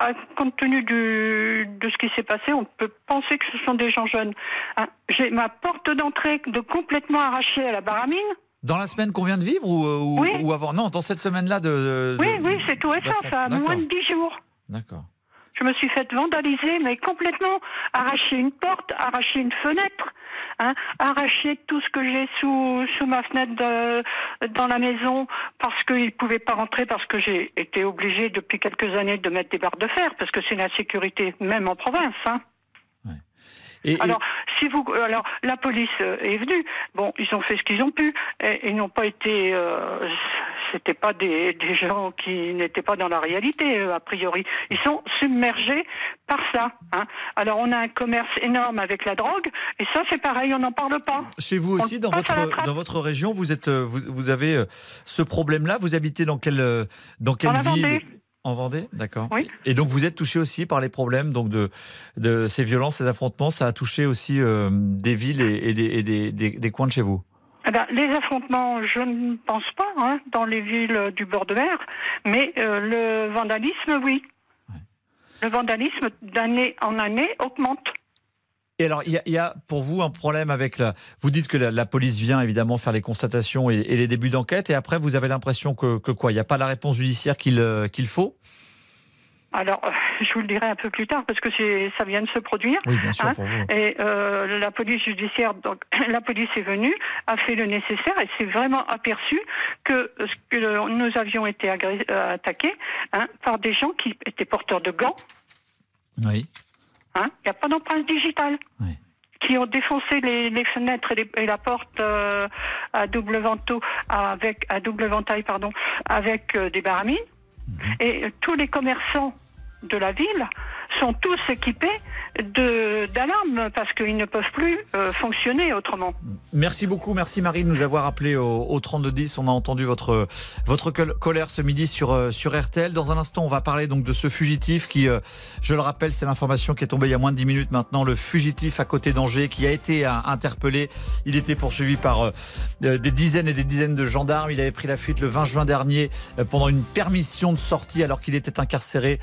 à- 0.00 0.12
compte 0.36 0.56
tenu 0.56 0.82
du- 0.82 1.66
de 1.80 1.88
ce 1.90 1.96
qui 1.98 2.12
s'est 2.16 2.22
passé, 2.24 2.52
on 2.52 2.64
peut 2.64 2.90
penser 3.06 3.38
que 3.38 3.44
ce 3.52 3.58
sont 3.64 3.74
des 3.74 3.90
gens 3.90 4.06
jeunes. 4.06 4.32
Hein, 4.76 4.86
J'ai 5.08 5.30
ma 5.30 5.48
porte 5.48 5.90
d'entrée 5.90 6.40
de 6.46 6.60
complètement 6.60 7.20
arrachée 7.20 7.64
à 7.66 7.72
la 7.72 7.80
baramine. 7.80 8.18
Dans 8.62 8.76
la 8.78 8.86
semaine 8.86 9.12
qu'on 9.12 9.24
vient 9.24 9.38
de 9.38 9.44
vivre 9.44 9.66
ou, 9.66 9.84
ou- 9.86 10.20
Oui. 10.20 10.30
ou 10.42 10.52
avant? 10.52 10.72
Non, 10.72 10.88
dans 10.90 11.00
cette 11.00 11.18
semaine-là 11.20 11.60
de, 11.60 11.68
de- 11.68 12.16
Oui, 12.20 12.28
oui, 12.42 12.58
c'est 12.68 12.78
tout 12.78 12.90
récent. 12.90 13.10
Ça 13.30 13.44
a 13.44 13.48
moins 13.48 13.76
de 13.76 13.84
dix 13.84 14.02
jours. 14.10 14.36
D'accord. 14.68 15.04
Je 15.60 15.64
me 15.66 15.72
suis 15.74 15.88
fait 15.90 16.10
vandaliser, 16.12 16.78
mais 16.78 16.96
complètement. 16.96 17.60
Arracher 17.92 18.36
une 18.36 18.52
porte, 18.52 18.92
arracher 18.98 19.40
une 19.40 19.52
fenêtre, 19.62 20.08
hein, 20.58 20.74
arracher 20.98 21.58
tout 21.66 21.80
ce 21.82 21.88
que 21.90 22.02
j'ai 22.02 22.28
sous, 22.40 22.86
sous 22.98 23.06
ma 23.06 23.22
fenêtre 23.24 23.54
de- 23.56 24.48
dans 24.48 24.66
la 24.68 24.78
maison 24.78 25.26
parce 25.58 25.82
qu'ils 25.84 26.06
ne 26.06 26.10
pouvaient 26.10 26.38
pas 26.38 26.54
rentrer, 26.54 26.86
parce 26.86 27.04
que 27.06 27.20
j'ai 27.20 27.52
été 27.56 27.84
obligée 27.84 28.30
depuis 28.30 28.58
quelques 28.58 28.96
années 28.98 29.18
de 29.18 29.28
mettre 29.30 29.50
des 29.50 29.58
barres 29.58 29.76
de 29.78 29.88
fer, 29.88 30.14
parce 30.18 30.30
que 30.30 30.40
c'est 30.48 30.56
la 30.56 30.68
sécurité, 30.76 31.34
même 31.40 31.68
en 31.68 31.76
province. 31.76 32.14
Hein. 32.26 32.40
Et, 33.84 33.92
et- 33.94 34.00
Alors, 34.02 34.20
si 34.60 34.68
vous, 34.68 34.84
alors, 35.04 35.24
la 35.42 35.56
police 35.56 35.88
est 36.00 36.36
venue. 36.36 36.64
Bon, 36.94 37.14
ils 37.18 37.34
ont 37.34 37.40
fait 37.40 37.56
ce 37.56 37.62
qu'ils 37.62 37.82
ont 37.82 37.90
pu. 37.90 38.12
Et, 38.42 38.68
ils 38.68 38.76
n'ont 38.76 38.90
pas 38.90 39.06
été. 39.06 39.54
Euh, 39.54 40.06
C'était 40.72 40.94
pas 40.94 41.12
des, 41.12 41.52
des 41.54 41.74
gens 41.74 42.12
qui 42.12 42.54
n'étaient 42.54 42.82
pas 42.82 42.96
dans 42.96 43.08
la 43.08 43.18
réalité 43.20 43.78
euh, 43.78 43.94
a 43.94 44.00
priori. 44.00 44.44
Ils 44.70 44.78
sont 44.84 45.02
submergés 45.20 45.84
par 46.26 46.38
ça. 46.54 46.72
Hein. 46.92 47.04
Alors, 47.36 47.58
on 47.60 47.70
a 47.72 47.78
un 47.78 47.88
commerce 47.88 48.28
énorme 48.42 48.78
avec 48.78 49.04
la 49.04 49.14
drogue, 49.14 49.48
et 49.78 49.84
ça, 49.94 50.02
c'est 50.10 50.20
pareil, 50.20 50.52
on 50.54 50.58
n'en 50.60 50.72
parle 50.72 51.02
pas. 51.04 51.24
Chez 51.38 51.58
vous 51.58 51.72
aussi, 51.72 51.98
dans 51.98 52.10
votre, 52.10 52.24
trappe. 52.24 52.66
dans 52.66 52.74
votre 52.74 53.00
région, 53.00 53.32
vous, 53.32 53.52
êtes, 53.52 53.68
euh, 53.68 53.84
vous, 53.84 54.00
vous 54.06 54.28
avez 54.30 54.56
euh, 54.56 54.64
ce 55.04 55.22
problème-là. 55.22 55.78
Vous 55.80 55.94
habitez 55.94 56.24
dans 56.24 56.38
quelle, 56.38 56.86
dans 57.20 57.34
quelle 57.34 57.50
ville? 57.50 57.62
Vendée. 57.64 58.00
En 58.42 58.54
Vendée, 58.54 58.88
d'accord. 58.94 59.28
Oui. 59.32 59.46
Et 59.66 59.74
donc 59.74 59.88
vous 59.88 60.06
êtes 60.06 60.14
touché 60.14 60.38
aussi 60.38 60.64
par 60.64 60.80
les 60.80 60.88
problèmes 60.88 61.30
donc 61.30 61.50
de, 61.50 61.68
de 62.16 62.46
ces 62.46 62.64
violences, 62.64 62.96
ces 62.96 63.06
affrontements. 63.06 63.50
Ça 63.50 63.66
a 63.66 63.72
touché 63.72 64.06
aussi 64.06 64.40
euh, 64.40 64.70
des 64.72 65.14
villes 65.14 65.42
et, 65.42 65.68
et 65.68 65.74
des, 65.74 65.84
et 65.84 66.02
des- 66.02 66.32
des- 66.32 66.50
des 66.52 66.70
coins 66.70 66.86
de 66.86 66.92
chez 66.92 67.02
vous. 67.02 67.22
Eh 67.66 67.70
ben, 67.72 67.86
les 67.90 68.08
affrontements, 68.16 68.82
je 68.82 69.00
ne 69.00 69.36
pense 69.36 69.64
pas, 69.76 69.92
hein, 69.98 70.18
dans 70.32 70.44
les 70.44 70.60
villes 70.62 71.12
du 71.14 71.26
bord 71.26 71.44
de 71.46 71.54
mer, 71.54 71.78
mais 72.24 72.52
euh, 72.58 72.80
le 72.80 73.32
vandalisme, 73.34 74.00
oui. 74.04 74.22
Le 75.42 75.48
vandalisme 75.48 76.08
d'année 76.22 76.76
en 76.82 76.98
année 76.98 77.28
augmente. 77.38 77.86
Et 78.78 78.86
alors, 78.86 79.02
il 79.04 79.12
y, 79.12 79.18
a- 79.18 79.22
il 79.26 79.32
y 79.32 79.38
a 79.38 79.54
pour 79.68 79.82
vous 79.82 80.00
un 80.00 80.08
problème 80.10 80.48
avec 80.50 80.78
la. 80.78 80.94
Vous 81.20 81.30
dites 81.30 81.48
que 81.48 81.58
la, 81.58 81.70
la 81.70 81.84
police 81.86 82.18
vient 82.18 82.40
évidemment 82.40 82.78
faire 82.78 82.94
les 82.94 83.02
constatations 83.02 83.70
et, 83.70 83.76
et 83.80 83.96
les 83.96 84.08
débuts 84.08 84.30
d'enquête, 84.30 84.70
et 84.70 84.74
après, 84.74 84.98
vous 84.98 85.16
avez 85.16 85.28
l'impression 85.28 85.74
que, 85.74 85.98
que 85.98 86.12
quoi? 86.12 86.32
Il 86.32 86.34
n'y 86.36 86.40
a 86.40 86.44
pas 86.44 86.56
la 86.56 86.66
réponse 86.66 86.96
judiciaire 86.96 87.36
qu'il 87.36 87.58
euh, 87.58 87.88
qu'il 87.88 88.06
faut? 88.06 88.36
Alors, 89.52 89.80
euh, 89.84 89.90
je 90.20 90.32
vous 90.34 90.40
le 90.40 90.46
dirai 90.46 90.66
un 90.68 90.76
peu 90.76 90.90
plus 90.90 91.06
tard 91.06 91.24
parce 91.26 91.40
que 91.40 91.48
ça 91.98 92.04
vient 92.04 92.22
de 92.22 92.28
se 92.28 92.38
produire. 92.38 92.78
Oui, 92.86 92.96
bien 92.98 93.12
sûr, 93.12 93.26
hein. 93.28 93.34
pour 93.34 93.44
vous. 93.44 93.64
Et 93.70 93.96
euh, 94.00 94.58
la 94.58 94.70
police 94.70 95.02
judiciaire, 95.04 95.54
donc 95.54 95.82
la 96.08 96.20
police 96.20 96.48
est 96.56 96.62
venue, 96.62 96.94
a 97.26 97.36
fait 97.36 97.54
le 97.56 97.66
nécessaire 97.66 98.14
et 98.22 98.28
s'est 98.38 98.50
vraiment 98.50 98.84
aperçu 98.86 99.40
que, 99.84 100.10
le- 100.52 100.88
nous 100.94 101.10
avions 101.18 101.46
été 101.46 101.68
euh, 101.70 102.34
attaqués 102.34 102.74
hein, 103.12 103.26
par 103.44 103.58
des 103.58 103.72
gens 103.74 103.90
qui 104.02 104.16
étaient 104.26 104.44
porteurs 104.44 104.80
de 104.80 104.90
gants. 104.90 105.16
Oui. 106.26 106.46
hein. 107.14 107.30
Il 107.44 107.46
n'y 107.46 107.50
a 107.50 107.54
pas 107.54 107.68
d'empreinte 107.68 108.06
digitale. 108.08 108.58
Qui 109.48 109.56
ont 109.56 109.64
défoncé 109.66 110.20
les, 110.22 110.50
les 110.50 110.64
fenêtres 110.66 111.12
et, 111.12 111.14
les- 111.14 111.42
et 111.42 111.46
la 111.46 111.56
porte 111.56 111.98
euh, 111.98 112.46
à 112.92 113.06
double 113.06 113.38
ventaux 113.38 113.80
avec 114.10 114.66
à 114.68 114.80
double 114.80 115.06
ventail 115.06 115.42
pardon 115.42 115.70
avec 116.04 116.54
euh, 116.56 116.68
des 116.68 116.82
baramines 116.82 117.16
et 118.00 118.24
euh, 118.26 118.30
tous 118.42 118.54
les 118.54 118.68
commerçants 118.68 119.32
de 119.82 119.96
la 119.96 120.12
ville 120.12 120.48
sont 121.00 121.12
tous 121.14 121.38
équipés 121.48 122.00
de 122.42 123.06
d'alarmes 123.12 123.70
parce 123.74 123.92
qu'ils 123.94 124.16
ne 124.16 124.24
peuvent 124.24 124.42
plus 124.54 124.78
euh, 124.94 125.12
fonctionner 125.12 125.72
autrement. 125.72 126.12
Merci 126.52 126.86
beaucoup, 126.86 127.14
merci 127.14 127.42
Marie 127.42 127.64
de 127.64 127.68
nous 127.68 127.82
avoir 127.82 128.06
appelé 128.06 128.36
au, 128.36 128.66
au 128.68 128.80
3210. 128.80 129.38
On 129.38 129.48
a 129.48 129.50
entendu 129.50 129.84
votre 129.84 130.28
votre 130.66 130.90
col- 130.90 131.14
colère 131.18 131.50
ce 131.50 131.62
midi 131.62 131.86
sur 131.86 132.12
euh, 132.12 132.30
sur 132.30 132.58
RTL. 132.58 132.92
Dans 132.92 133.12
un 133.12 133.18
instant, 133.18 133.44
on 133.44 133.48
va 133.48 133.60
parler 133.60 133.86
donc 133.86 134.04
de 134.04 134.12
ce 134.12 134.28
fugitif 134.28 134.88
qui, 134.88 135.08
euh, 135.08 135.20
je 135.62 135.74
le 135.74 135.80
rappelle, 135.80 136.12
c'est 136.12 136.26
l'information 136.26 136.74
qui 136.74 136.84
est 136.84 136.88
tombée 136.88 137.08
il 137.08 137.10
y 137.10 137.14
a 137.14 137.18
moins 137.18 137.32
de 137.32 137.36
10 137.36 137.44
minutes 137.46 137.70
maintenant. 137.70 138.04
Le 138.04 138.14
fugitif 138.16 138.80
à 138.80 138.84
côté 138.84 139.12
d'Angers 139.12 139.48
qui 139.48 139.66
a 139.66 139.70
été 139.72 140.04
interpellé. 140.04 140.88
Il 141.26 141.36
était 141.36 141.54
poursuivi 141.54 141.96
par 141.96 142.32
des 142.80 142.98
dizaines 143.10 143.48
et 143.48 143.52
des 143.54 143.64
dizaines 143.64 143.94
de 143.94 144.04
gendarmes. 144.04 144.50
Il 144.50 144.60
avait 144.60 144.70
pris 144.72 144.88
la 144.88 144.96
fuite 144.96 145.20
le 145.20 145.26
20 145.26 145.44
juin 145.44 145.64
dernier 145.64 146.10
pendant 146.50 146.68
une 146.68 146.82
permission 146.82 147.52
de 147.52 147.58
sortie 147.58 148.02
alors 148.04 148.20
qu'il 148.20 148.34
était 148.34 148.60
incarcéré 148.60 149.18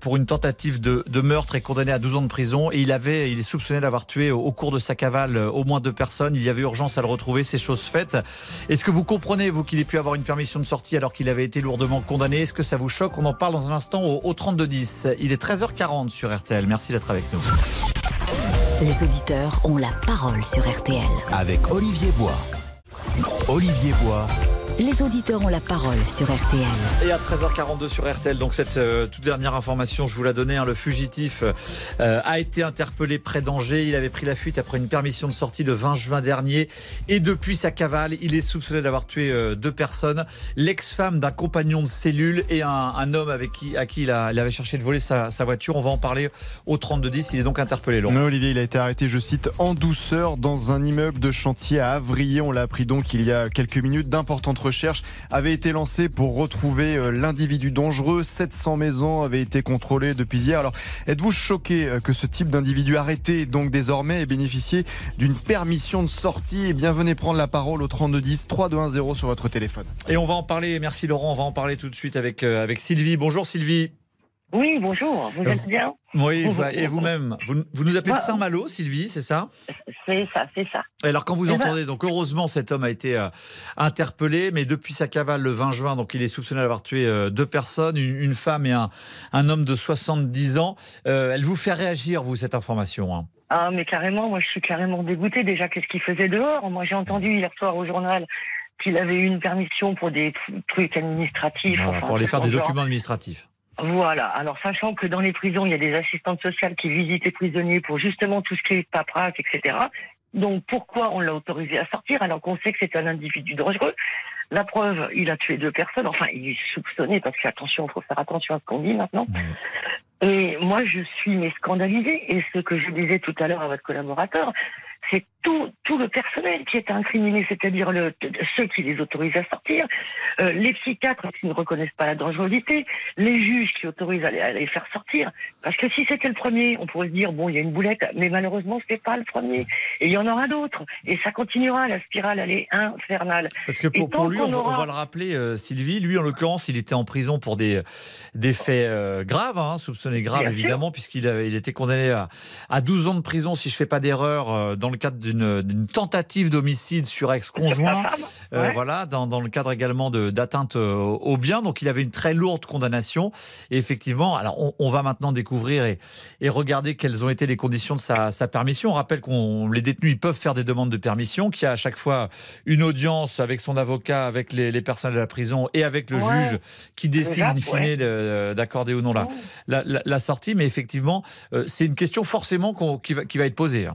pour 0.00 0.16
une 0.16 0.26
tentative 0.26 0.80
de, 0.80 1.04
de 1.06 1.20
meurtre 1.20 1.54
et 1.54 1.60
condamné 1.60 1.92
à 1.92 1.98
12 1.98 2.16
ans 2.16 2.22
de 2.22 2.26
prison. 2.28 2.55
Et 2.72 2.80
il 2.80 2.92
avait, 2.92 3.30
il 3.30 3.38
est 3.38 3.42
soupçonné 3.42 3.80
d'avoir 3.80 4.06
tué 4.06 4.30
au, 4.30 4.40
au 4.40 4.52
cours 4.52 4.70
de 4.70 4.78
sa 4.78 4.94
cavale 4.94 5.36
euh, 5.36 5.50
au 5.50 5.64
moins 5.64 5.80
deux 5.80 5.92
personnes. 5.92 6.34
Il 6.34 6.42
y 6.42 6.48
avait 6.48 6.62
urgence 6.62 6.98
à 6.98 7.02
le 7.02 7.06
retrouver. 7.06 7.44
C'est 7.44 7.58
chose 7.58 7.82
faite. 7.82 8.16
Est-ce 8.68 8.84
que 8.84 8.90
vous 8.90 9.04
comprenez, 9.04 9.50
vous, 9.50 9.64
qu'il 9.64 9.78
ait 9.78 9.84
pu 9.84 9.98
avoir 9.98 10.14
une 10.14 10.22
permission 10.22 10.60
de 10.60 10.64
sortie 10.64 10.96
alors 10.96 11.12
qu'il 11.12 11.28
avait 11.28 11.44
été 11.44 11.60
lourdement 11.60 12.00
condamné? 12.00 12.42
Est-ce 12.42 12.52
que 12.52 12.62
ça 12.62 12.76
vous 12.76 12.88
choque? 12.88 13.18
On 13.18 13.24
en 13.24 13.34
parle 13.34 13.52
dans 13.52 13.70
un 13.70 13.74
instant 13.74 14.02
au, 14.02 14.20
au 14.24 14.34
3210. 14.34 15.08
Il 15.20 15.32
est 15.32 15.42
13h40 15.42 16.08
sur 16.08 16.34
RTL. 16.34 16.66
Merci 16.66 16.92
d'être 16.92 17.10
avec 17.10 17.24
nous. 17.32 17.40
Les 18.82 19.02
auditeurs 19.02 19.60
ont 19.64 19.76
la 19.76 19.92
parole 20.06 20.44
sur 20.44 20.68
RTL. 20.68 21.02
Avec 21.32 21.70
Olivier 21.70 22.12
Bois. 22.18 22.36
Olivier 23.48 23.94
Bois. 24.02 24.26
Les 24.78 25.00
auditeurs 25.00 25.42
ont 25.42 25.48
la 25.48 25.60
parole 25.60 25.96
sur 26.06 26.26
RTL. 26.26 26.60
Et 27.06 27.10
à 27.10 27.16
13h42 27.16 27.88
sur 27.88 28.04
RTL, 28.12 28.36
donc 28.36 28.52
cette 28.52 28.76
euh, 28.76 29.06
toute 29.06 29.24
dernière 29.24 29.54
information, 29.54 30.06
je 30.06 30.14
vous 30.14 30.22
la 30.22 30.34
donnais, 30.34 30.56
hein, 30.56 30.66
le 30.66 30.74
fugitif 30.74 31.42
euh, 31.98 32.20
a 32.22 32.38
été 32.40 32.62
interpellé 32.62 33.18
près 33.18 33.40
d'Angers. 33.40 33.88
Il 33.88 33.94
avait 33.96 34.10
pris 34.10 34.26
la 34.26 34.34
fuite 34.34 34.58
après 34.58 34.76
une 34.76 34.88
permission 34.88 35.28
de 35.28 35.32
sortie 35.32 35.64
le 35.64 35.72
20 35.72 35.94
juin 35.94 36.20
dernier. 36.20 36.68
Et 37.08 37.20
depuis 37.20 37.56
sa 37.56 37.70
cavale, 37.70 38.18
il 38.20 38.34
est 38.34 38.42
soupçonné 38.42 38.82
d'avoir 38.82 39.06
tué 39.06 39.30
euh, 39.32 39.54
deux 39.54 39.72
personnes, 39.72 40.26
l'ex-femme 40.56 41.20
d'un 41.20 41.30
compagnon 41.30 41.80
de 41.80 41.86
cellule 41.88 42.44
et 42.50 42.60
un, 42.60 42.68
un 42.68 43.14
homme 43.14 43.30
avec 43.30 43.52
qui, 43.52 43.78
à 43.78 43.86
qui 43.86 44.02
il, 44.02 44.10
a- 44.10 44.30
il 44.30 44.38
avait 44.38 44.50
cherché 44.50 44.76
de 44.76 44.82
voler 44.82 44.98
sa, 45.00 45.30
sa 45.30 45.46
voiture. 45.46 45.76
On 45.76 45.80
va 45.80 45.88
en 45.90 45.96
parler 45.98 46.28
au 46.66 46.76
3210. 46.76 47.30
Il 47.32 47.40
est 47.40 47.44
donc 47.44 47.58
interpellé, 47.58 48.02
Laurent. 48.02 48.14
Olivier, 48.16 48.50
il 48.50 48.58
a 48.58 48.62
été 48.62 48.76
arrêté, 48.76 49.08
je 49.08 49.18
cite, 49.18 49.48
en 49.58 49.72
douceur 49.72 50.36
dans 50.36 50.70
un 50.70 50.84
immeuble 50.84 51.18
de 51.18 51.30
chantier 51.30 51.80
à 51.80 51.92
Avrier. 51.94 52.42
On 52.42 52.52
l'a 52.52 52.60
appris 52.62 52.84
donc 52.84 53.14
il 53.14 53.22
y 53.22 53.32
a 53.32 53.48
quelques 53.48 53.78
minutes. 53.78 54.10
D'importantes 54.10 54.58
recherches 54.66 55.02
avaient 55.30 55.52
été 55.52 55.72
lancées 55.72 56.08
pour 56.08 56.36
retrouver 56.36 56.96
euh, 56.96 57.10
l'individu 57.10 57.70
dangereux. 57.70 58.22
700 58.22 58.76
maisons 58.76 59.22
avaient 59.22 59.40
été 59.40 59.62
contrôlées 59.62 60.14
depuis 60.14 60.38
hier. 60.38 60.60
Alors, 60.60 60.72
êtes-vous 61.06 61.32
choqué 61.32 61.86
euh, 61.86 62.00
que 62.00 62.12
ce 62.12 62.26
type 62.26 62.50
d'individu 62.50 62.96
arrêté, 62.96 63.46
donc 63.46 63.70
désormais, 63.70 64.22
ait 64.22 64.26
bénéficié 64.26 64.84
d'une 65.18 65.34
permission 65.34 66.02
de 66.02 66.08
sortie? 66.08 66.66
Eh 66.68 66.72
bien, 66.72 66.92
venez 66.92 67.14
prendre 67.14 67.38
la 67.38 67.48
parole 67.48 67.82
au 67.82 67.88
3210 67.88 68.48
3210 68.48 69.14
sur 69.14 69.28
votre 69.28 69.48
téléphone. 69.48 69.86
Et 70.08 70.16
on 70.16 70.26
va 70.26 70.34
en 70.34 70.42
parler, 70.42 70.78
merci 70.78 71.06
Laurent, 71.06 71.32
on 71.32 71.36
va 71.36 71.44
en 71.44 71.52
parler 71.52 71.76
tout 71.76 71.88
de 71.88 71.94
suite 71.94 72.16
avec, 72.16 72.42
euh, 72.42 72.62
avec 72.62 72.78
Sylvie. 72.78 73.16
Bonjour 73.16 73.46
Sylvie. 73.46 73.90
Oui, 74.56 74.78
bonjour, 74.80 75.30
vous 75.36 75.44
êtes 75.44 75.66
bien 75.66 75.92
Oui, 76.14 76.44
vous- 76.44 76.62
et 76.64 76.86
vous-même? 76.86 77.36
Vous, 77.46 77.62
vous 77.74 77.84
nous 77.84 77.90
appelez 77.96 78.12
de 78.12 78.16
Moi- 78.16 78.16
Saint-Malo, 78.16 78.68
Sylvie, 78.68 79.08
c'est 79.10 79.20
ça? 79.22 79.48
C'est 80.06 80.26
ça, 80.34 80.46
c'est 80.54 80.66
ça. 80.72 80.82
Et 81.04 81.08
Alors 81.08 81.24
quand 81.26 81.34
vous 81.34 81.44
Eh 81.44 81.48
ben- 81.48 81.56
entendez, 81.64 81.84
donc 81.84 82.04
heureusement 82.04 82.46
cet 82.48 82.72
homme 82.72 82.84
a 82.84 82.90
été 82.90 83.18
euh, 83.18 83.28
interpellé, 83.76 84.50
mais 84.52 84.64
depuis 84.64 84.94
sa 84.94 85.08
cavale 85.08 85.42
le 85.42 85.50
20 85.50 85.72
juin, 85.72 85.94
donc 85.94 86.14
il 86.14 86.22
est 86.22 86.28
soupçonné 86.28 86.60
d'avoir 86.62 86.82
tué 86.82 87.04
euh, 87.06 87.28
deux 87.28 87.44
personnes, 87.46 87.96
une, 87.98 88.16
une 88.16 88.34
femme 88.34 88.64
et 88.66 88.72
un, 88.72 88.88
un 89.32 89.48
homme 89.50 89.64
de 89.66 89.74
70 89.74 90.56
ans. 90.58 90.76
Euh, 91.06 91.32
elle 91.34 91.44
vous 91.44 91.56
fait 91.56 91.72
réagir, 91.74 92.22
vous, 92.22 92.36
cette 92.36 92.54
information 92.54 93.14
hein? 93.14 93.26
Ah, 93.50 93.70
mais 93.70 93.84
carrément, 93.84 94.28
moi 94.28 94.40
je 94.40 94.46
suis 94.46 94.60
carrément 94.60 95.02
dégoûtée 95.02 95.44
déjà. 95.44 95.68
Qu'est-ce 95.68 95.86
qu'il 95.86 96.00
faisait 96.00 96.28
dehors? 96.28 96.68
Moi 96.70 96.84
j'ai 96.84 96.94
entendu 96.96 97.36
hier 97.38 97.50
soir 97.58 97.76
au 97.76 97.84
journal 97.86 98.26
qu'il 98.82 98.96
avait 98.98 99.14
eu 99.14 99.26
une 99.26 99.38
permission 99.38 99.94
pour 99.94 100.10
des 100.10 100.32
trucs 100.68 100.96
administratifs. 100.96 101.76
Voilà, 101.82 101.98
enfin, 101.98 102.06
Pour 102.06 102.16
aller 102.16 102.26
faire 102.26 102.40
des 102.40 102.50
genre. 102.50 102.62
documents 102.62 102.82
administratifs. 102.82 103.48
Voilà. 103.78 104.26
Alors, 104.26 104.58
sachant 104.62 104.94
que 104.94 105.06
dans 105.06 105.20
les 105.20 105.32
prisons, 105.32 105.66
il 105.66 105.72
y 105.72 105.74
a 105.74 105.78
des 105.78 105.94
assistantes 105.94 106.40
sociales 106.40 106.74
qui 106.76 106.88
visitent 106.88 107.24
les 107.24 107.30
prisonniers 107.30 107.80
pour 107.80 107.98
justement 107.98 108.42
tout 108.42 108.56
ce 108.56 108.62
qui 108.62 108.74
est 108.74 108.90
paperasse, 108.90 109.34
etc. 109.38 109.76
Donc, 110.34 110.64
pourquoi 110.66 111.12
on 111.12 111.20
l'a 111.20 111.34
autorisé 111.34 111.78
à 111.78 111.86
sortir 111.86 112.22
alors 112.22 112.40
qu'on 112.40 112.56
sait 112.58 112.72
que 112.72 112.78
c'est 112.80 112.96
un 112.96 113.06
individu 113.06 113.54
dangereux? 113.54 113.94
La 114.50 114.64
preuve, 114.64 115.10
il 115.14 115.30
a 115.30 115.36
tué 115.36 115.56
deux 115.56 115.72
personnes. 115.72 116.06
Enfin, 116.06 116.26
il 116.32 116.50
est 116.50 116.58
soupçonné 116.74 117.20
parce 117.20 117.36
qu'attention, 117.42 117.86
il 117.88 117.92
faut 117.92 118.00
faire 118.02 118.18
attention 118.18 118.54
à 118.54 118.58
ce 118.60 118.64
qu'on 118.64 118.78
dit 118.78 118.94
maintenant. 118.94 119.26
Et 120.22 120.56
moi, 120.58 120.84
je 120.84 121.00
suis 121.18 121.36
mais 121.36 121.50
scandalisée. 121.56 122.34
Et 122.34 122.44
ce 122.54 122.60
que 122.60 122.78
je 122.78 122.90
disais 122.90 123.18
tout 123.18 123.34
à 123.40 123.48
l'heure 123.48 123.62
à 123.62 123.68
votre 123.68 123.82
collaborateur, 123.82 124.52
c'est 125.10 125.24
tout, 125.46 125.68
tout 125.84 125.96
le 125.96 126.08
personnel 126.08 126.64
qui 126.68 126.76
est 126.76 126.90
incriminé, 126.90 127.46
c'est-à-dire 127.48 127.92
le, 127.92 128.12
ceux 128.56 128.66
qui 128.66 128.82
les 128.82 128.98
autorisent 129.00 129.36
à 129.36 129.44
sortir, 129.48 129.86
euh, 130.40 130.50
les 130.50 130.72
psychiatres 130.74 131.28
qui 131.38 131.46
ne 131.46 131.52
reconnaissent 131.52 131.94
pas 131.96 132.06
la 132.06 132.16
dangerosité, 132.16 132.84
les 133.16 133.38
juges 133.44 133.70
qui 133.80 133.86
autorisent 133.86 134.24
à 134.24 134.32
les, 134.32 134.40
à 134.40 134.52
les 134.52 134.66
faire 134.66 134.84
sortir. 134.92 135.30
Parce 135.62 135.76
que 135.76 135.88
si 135.90 136.04
c'était 136.04 136.26
le 136.26 136.34
premier, 136.34 136.76
on 136.80 136.86
pourrait 136.86 137.06
se 137.06 137.12
dire, 137.12 137.30
bon, 137.32 137.48
il 137.48 137.54
y 137.54 137.58
a 137.58 137.60
une 137.60 137.70
boulette, 137.72 138.00
mais 138.16 138.28
malheureusement, 138.28 138.80
ce 138.88 138.92
n'est 138.92 138.98
pas 138.98 139.16
le 139.16 139.22
premier. 139.24 139.60
Et 140.00 140.06
il 140.06 140.12
y 140.12 140.16
en 140.16 140.26
aura 140.26 140.48
d'autres. 140.48 140.82
Et 141.06 141.16
ça 141.22 141.30
continuera, 141.30 141.86
la 141.86 142.00
spirale, 142.00 142.40
elle 142.40 142.50
est 142.50 142.66
infernale. 142.72 143.48
Parce 143.66 143.78
que 143.78 143.86
pour, 143.88 144.10
pour 144.10 144.28
lui, 144.28 144.40
on 144.40 144.50
va, 144.50 144.56
on 144.56 144.60
aura- 144.60 144.78
va 144.78 144.86
le 144.86 144.90
rappeler, 144.92 145.34
euh, 145.34 145.56
Sylvie, 145.56 146.00
lui 146.00 146.18
en 146.18 146.22
l'occurrence, 146.22 146.66
il 146.68 146.76
était 146.76 146.94
en 146.94 147.04
prison 147.04 147.38
pour 147.38 147.56
des, 147.56 147.82
des 148.34 148.52
faits 148.52 148.88
euh, 148.88 149.22
graves, 149.22 149.58
hein, 149.58 149.76
soupçonnés 149.78 150.22
graves 150.22 150.40
Bien 150.40 150.50
évidemment, 150.50 150.90
puisqu'il 150.90 151.24
il 151.46 151.54
était 151.54 151.72
condamné 151.72 152.10
à, 152.10 152.28
à 152.68 152.80
12 152.80 153.06
ans 153.06 153.14
de 153.14 153.20
prison, 153.20 153.54
si 153.54 153.70
je 153.70 153.76
fais 153.76 153.86
pas 153.86 154.00
d'erreur, 154.00 154.52
euh, 154.52 154.74
dans 154.76 154.90
le 154.90 154.96
cadre 154.96 155.18
d'une 155.18 155.35
d'une 155.62 155.86
tentative 155.86 156.50
d'homicide 156.50 157.06
sur 157.06 157.32
ex-conjoint. 157.32 158.02
Femme, 158.10 158.20
Euh, 158.54 158.62
ouais. 158.68 158.72
Voilà, 158.72 159.06
dans, 159.06 159.26
dans 159.26 159.40
le 159.40 159.48
cadre 159.48 159.72
également 159.72 160.10
d'atteinte 160.10 160.76
euh, 160.76 160.94
au 160.94 161.36
bien. 161.36 161.62
Donc 161.62 161.82
il 161.82 161.88
avait 161.88 162.02
une 162.02 162.10
très 162.10 162.32
lourde 162.34 162.64
condamnation. 162.64 163.32
Et 163.70 163.76
effectivement, 163.78 164.36
alors 164.36 164.60
on, 164.62 164.72
on 164.78 164.88
va 164.90 165.02
maintenant 165.02 165.32
découvrir 165.32 165.84
et, 165.84 165.98
et 166.40 166.48
regarder 166.48 166.94
quelles 166.94 167.24
ont 167.24 167.28
été 167.28 167.46
les 167.46 167.56
conditions 167.56 167.96
de 167.96 168.00
sa, 168.00 168.30
sa 168.30 168.46
permission. 168.48 168.90
On 168.90 168.94
rappelle 168.94 169.20
qu'on 169.20 169.68
les 169.68 169.82
détenus 169.82 170.12
ils 170.12 170.20
peuvent 170.20 170.36
faire 170.38 170.54
des 170.54 170.62
demandes 170.64 170.90
de 170.90 170.96
permission, 170.96 171.50
qu'il 171.50 171.64
y 171.64 171.66
a 171.66 171.72
à 171.72 171.76
chaque 171.76 171.96
fois 171.96 172.28
une 172.66 172.82
audience 172.84 173.40
avec 173.40 173.60
son 173.60 173.76
avocat, 173.76 174.26
avec 174.26 174.52
les, 174.52 174.70
les 174.70 174.80
personnes 174.82 175.12
de 175.12 175.18
la 175.18 175.26
prison 175.26 175.68
et 175.74 175.82
avec 175.82 176.10
le 176.10 176.16
Ouais. 176.16 176.44
juge 176.48 176.58
qui 176.96 177.08
décide 177.08 177.42
in 177.42 177.58
fine 177.58 177.74
ouais. 177.80 178.54
d'accorder 178.54 178.94
ou 178.94 179.02
non 179.02 179.12
la, 179.12 179.28
la, 179.66 179.82
la- 179.84 180.02
la 180.04 180.18
sortie. 180.18 180.54
Mais 180.54 180.64
effectivement, 180.66 181.22
euh, 181.52 181.64
c'est 181.66 181.84
une 181.84 181.94
question 181.94 182.24
forcément 182.24 182.72
qui, 183.02 183.12
va, 183.12 183.24
qui 183.24 183.38
va 183.38 183.44
être 183.46 183.54
posée. 183.54 183.88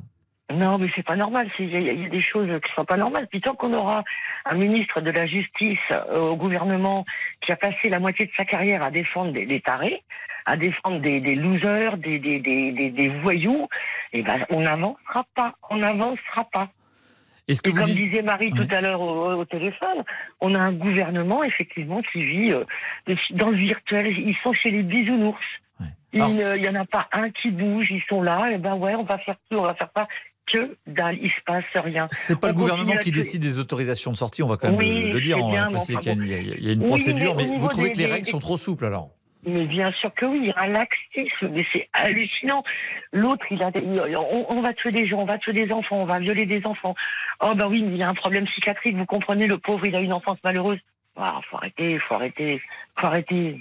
Non, 0.54 0.78
mais 0.78 0.90
c'est 0.96 1.04
pas 1.06 1.16
normal. 1.16 1.50
Il 1.60 1.70
y, 1.70 1.76
a- 1.76 1.80
il 1.80 2.02
y 2.04 2.06
a 2.06 2.10
des 2.10 2.22
choses 2.22 2.50
qui 2.66 2.74
sont 2.76 2.86
pas 2.86 2.98
normales. 2.98 3.28
Puis 3.30 3.42
tant 3.42 3.56
qu'on 3.56 3.74
aura 3.74 4.04
un 4.46 4.56
ministre 4.56 5.02
de 5.02 5.12
la 5.12 5.26
Justice 5.28 5.80
euh, 5.92 6.20
au 6.20 6.36
gouvernement 6.36 7.06
qui 7.42 7.52
a 7.52 7.56
passé 7.56 7.90
la 7.90 8.00
moitié 8.00 8.26
de 8.26 8.32
sa 8.38 8.46
carrière 8.46 8.84
à 8.84 8.92
défendre 8.92 9.32
des, 9.32 9.46
des 9.46 9.62
tarés, 9.62 10.04
à 10.46 10.56
défendre 10.58 11.00
des, 11.00 11.20
des 11.22 11.36
losers, 11.36 11.98
des, 11.98 12.20
des, 12.20 12.40
des, 12.40 12.72
des, 12.72 12.90
des 12.90 13.10
voyous, 13.22 13.68
eh 14.14 14.22
ben, 14.24 14.46
on 14.50 14.62
n'avancera 14.62 15.26
pas. 15.36 15.54
On 15.70 15.78
n'avancera 15.78 16.44
pas. 16.52 16.70
Est-ce 17.48 17.62
que 17.62 17.70
Et 17.70 17.74
vous 17.74 17.80
comme 17.80 17.86
disait 17.88 18.22
Marie 18.22 18.52
Ouais. 18.54 18.66
tout 18.68 18.74
à 18.76 18.82
l'heure 18.82 19.02
au, 19.02 19.34
au 19.34 19.46
téléphone, 19.46 20.04
on 20.40 20.54
a 20.56 20.60
un 20.60 20.74
gouvernement 20.74 21.44
effectivement 21.44 22.02
qui 22.12 22.24
vit 22.24 22.54
euh, 22.54 22.64
dans 23.32 23.50
le 23.50 23.58
virtuel. 23.58 24.08
Ils 24.08 24.36
sont 24.44 24.54
chez 24.54 24.72
les 24.72 24.84
bisounours. 24.84 25.40
Il 26.14 26.22
Alors- 26.22 26.34
ne- 26.34 26.58
il 26.58 26.64
y 26.64 26.70
en 26.70 26.76
a 26.76 26.86
pas 26.86 27.08
un 27.14 27.30
qui 27.30 27.50
bouge. 27.52 27.88
Ils 27.90 28.04
sont 28.10 28.22
là. 28.22 28.52
Et 28.52 28.58
ben 28.58 28.76
ouais, 28.76 28.96
on 28.96 29.04
va 29.04 29.18
faire 29.18 29.36
ci, 29.50 29.56
on 29.58 29.64
va 29.64 29.74
faire 29.76 29.90
ça. 29.96 30.08
Que 30.52 30.76
dalle, 30.88 31.18
il 31.22 31.30
se 31.30 31.42
passe 31.46 31.64
rien. 31.76 32.08
C'est 32.12 32.40
pas 32.40 32.48
On 32.48 32.50
le 32.50 32.56
gouvernement 32.56 32.98
qui 32.98 33.12
décide 33.12 33.42
des 33.42 33.58
autorisations 33.60 34.12
de 34.12 34.18
sortie, 34.18 34.44
on 34.44 34.48
va 34.48 34.58
quand 34.58 34.68
même 34.70 34.78
Oui, 34.78 35.04
le, 35.06 35.14
le 35.14 35.22
dire, 35.22 35.38
on 35.44 35.50
bien, 35.50 35.68
va 35.70 35.80
qu'il 35.80 35.94
y 35.96 36.10
a 36.10 36.12
une- 36.14 36.20
bon. 36.20 36.26
il 36.26 36.32
y 36.32 36.34
a, 36.34 36.38
il 36.40 36.66
y 36.66 36.70
a 36.70 36.74
une 36.74 36.82
Oui, 36.82 36.88
procédure, 36.88 37.36
mais 37.36 37.46
vous 37.58 37.68
trouvez 37.70 37.88
des- 37.90 37.94
que 37.94 37.98
les 38.00 38.06
des- 38.08 38.12
règles 38.12 38.28
sont 38.28 38.40
trop 38.40 38.58
souples 38.58 38.86
alors 38.86 39.12
Mais 39.48 39.66
bien 39.66 39.92
sûr 39.94 40.14
que 40.14 40.26
oui, 40.26 40.52
un 40.58 40.68
laxisme, 40.68 41.50
mais 41.52 41.66
c'est 41.72 41.88
hallucinant. 41.94 42.64
L'autre, 43.14 43.46
il 43.50 43.64
a, 43.64 43.72
on, 44.20 44.46
on 44.50 44.62
va 44.62 44.74
tuer 44.74 44.92
des 44.92 45.08
gens, 45.08 45.20
on 45.20 45.26
va 45.26 45.38
tuer 45.38 45.54
des 45.54 45.72
enfants, 45.72 46.02
on 46.02 46.06
va 46.06 46.20
violer 46.20 46.46
des 46.46 46.62
enfants. 46.66 46.96
Oh 47.40 47.54
bah 47.56 47.68
oui, 47.70 47.82
mais 47.84 47.96
il 47.96 48.02
a 48.04 48.10
un 48.10 48.14
problème 48.14 48.46
psychiatrique, 48.46 48.96
vous 48.98 49.06
comprenez, 49.06 49.48
le 49.48 49.58
pauvre, 49.58 49.86
il 49.86 49.96
a 49.96 50.00
une 50.00 50.14
enfance 50.14 50.38
malheureuse. 50.44 50.80
Ah, 51.18 51.40
faut 51.50 51.58
arrêter, 51.58 52.00
faut 52.08 52.16
arrêter, 52.16 52.62
faut 53.00 53.08
arrêter. 53.08 53.60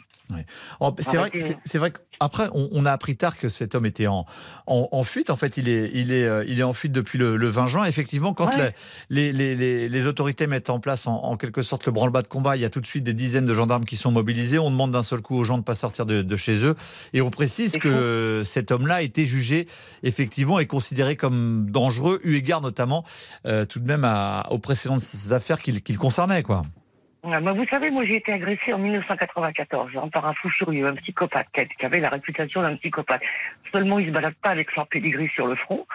Oh, 0.80 0.94
c'est 0.98 1.10
vrai, 1.16 1.18
Arrêtez. 1.30 1.40
c'est- 1.40 1.56
c'est 1.64 1.78
vrai 1.78 1.92
qu'après, 1.92 2.48
on, 2.52 2.68
on 2.72 2.84
a 2.86 2.92
appris 2.92 3.16
tard 3.16 3.36
que 3.38 3.48
cet 3.48 3.74
homme 3.74 3.86
était 3.86 4.06
en, 4.06 4.26
en, 4.66 4.88
en 4.92 5.02
fuite. 5.02 5.30
En 5.30 5.36
fait, 5.36 5.56
il 5.56 5.68
est, 5.68 5.90
il 5.94 6.12
est, 6.12 6.24
euh, 6.26 6.44
il 6.46 6.58
est 6.60 6.62
en 6.62 6.72
fuite 6.72 6.92
depuis 6.92 7.18
le, 7.18 7.36
le 7.36 7.48
20 7.48 7.66
juin. 7.66 7.84
Effectivement, 7.84 8.34
quand 8.34 8.50
Ouais. 8.56 8.74
les, 9.10 9.32
les, 9.32 9.54
les, 9.54 9.88
les 9.88 10.06
autorités 10.06 10.46
mettent 10.46 10.70
en 10.70 10.80
place 10.80 11.06
en, 11.06 11.14
en 11.22 11.36
quelque 11.36 11.62
sorte 11.62 11.86
le 11.86 11.92
branle-bas 11.92 12.22
de 12.22 12.28
combat, 12.28 12.56
il 12.56 12.62
y 12.62 12.64
a 12.64 12.70
tout 12.70 12.80
de 12.80 12.86
suite 12.86 13.04
des 13.04 13.12
dizaines 13.14 13.46
de 13.46 13.54
gendarmes 13.54 13.84
qui 13.84 13.96
sont 13.96 14.10
mobilisés. 14.10 14.58
On 14.58 14.70
demande 14.70 14.90
d'un 14.92 15.02
seul 15.02 15.20
coup 15.22 15.36
aux 15.36 15.44
gens 15.44 15.54
de 15.54 15.60
ne 15.60 15.64
pas 15.64 15.74
sortir 15.74 16.06
de, 16.06 16.22
de 16.22 16.36
chez 16.36 16.64
eux. 16.64 16.74
Et 17.12 17.20
on 17.22 17.30
précise 17.30 17.76
que 17.78 18.42
cet 18.44 18.70
homme-là 18.72 18.96
a 18.96 19.02
été 19.02 19.24
jugé 19.24 19.66
effectivement 20.02 20.58
et 20.58 20.66
considéré 20.66 21.16
comme 21.16 21.70
dangereux, 21.70 22.20
eu 22.24 22.34
égard 22.36 22.60
notamment 22.60 23.04
euh, 23.46 23.64
tout 23.64 23.78
de 23.80 23.86
même 23.86 24.04
à- 24.04 24.46
aux 24.50 24.58
précédentes 24.58 25.02
affaires 25.30 25.60
qu'il 25.62 25.82
qu'il 25.82 25.96
concernait. 25.98 26.42
Quoi. 26.42 26.62
Ah, 27.22 27.38
vous 27.40 27.66
savez, 27.66 27.90
moi 27.90 28.04
j'ai 28.06 28.16
été 28.16 28.32
agressée 28.32 28.72
en 28.72 28.78
1994 28.78 29.90
hein, 29.94 30.08
par 30.08 30.26
un 30.26 30.32
fou 30.34 30.48
furieux, 30.48 30.86
un 30.86 30.94
psychopathe 30.94 31.48
qui, 31.52 31.84
avait 31.84 32.00
la 32.00 32.08
réputation 32.08 32.62
d'un 32.62 32.76
psychopathe. 32.76 33.22
Seulement, 33.72 33.98
il 33.98 34.06
se 34.06 34.12
balade 34.12 34.34
pas 34.42 34.50
avec 34.50 34.70
son 34.70 34.84
pédigree 34.86 35.28
sur 35.28 35.46
le 35.46 35.54
front. 35.54 35.86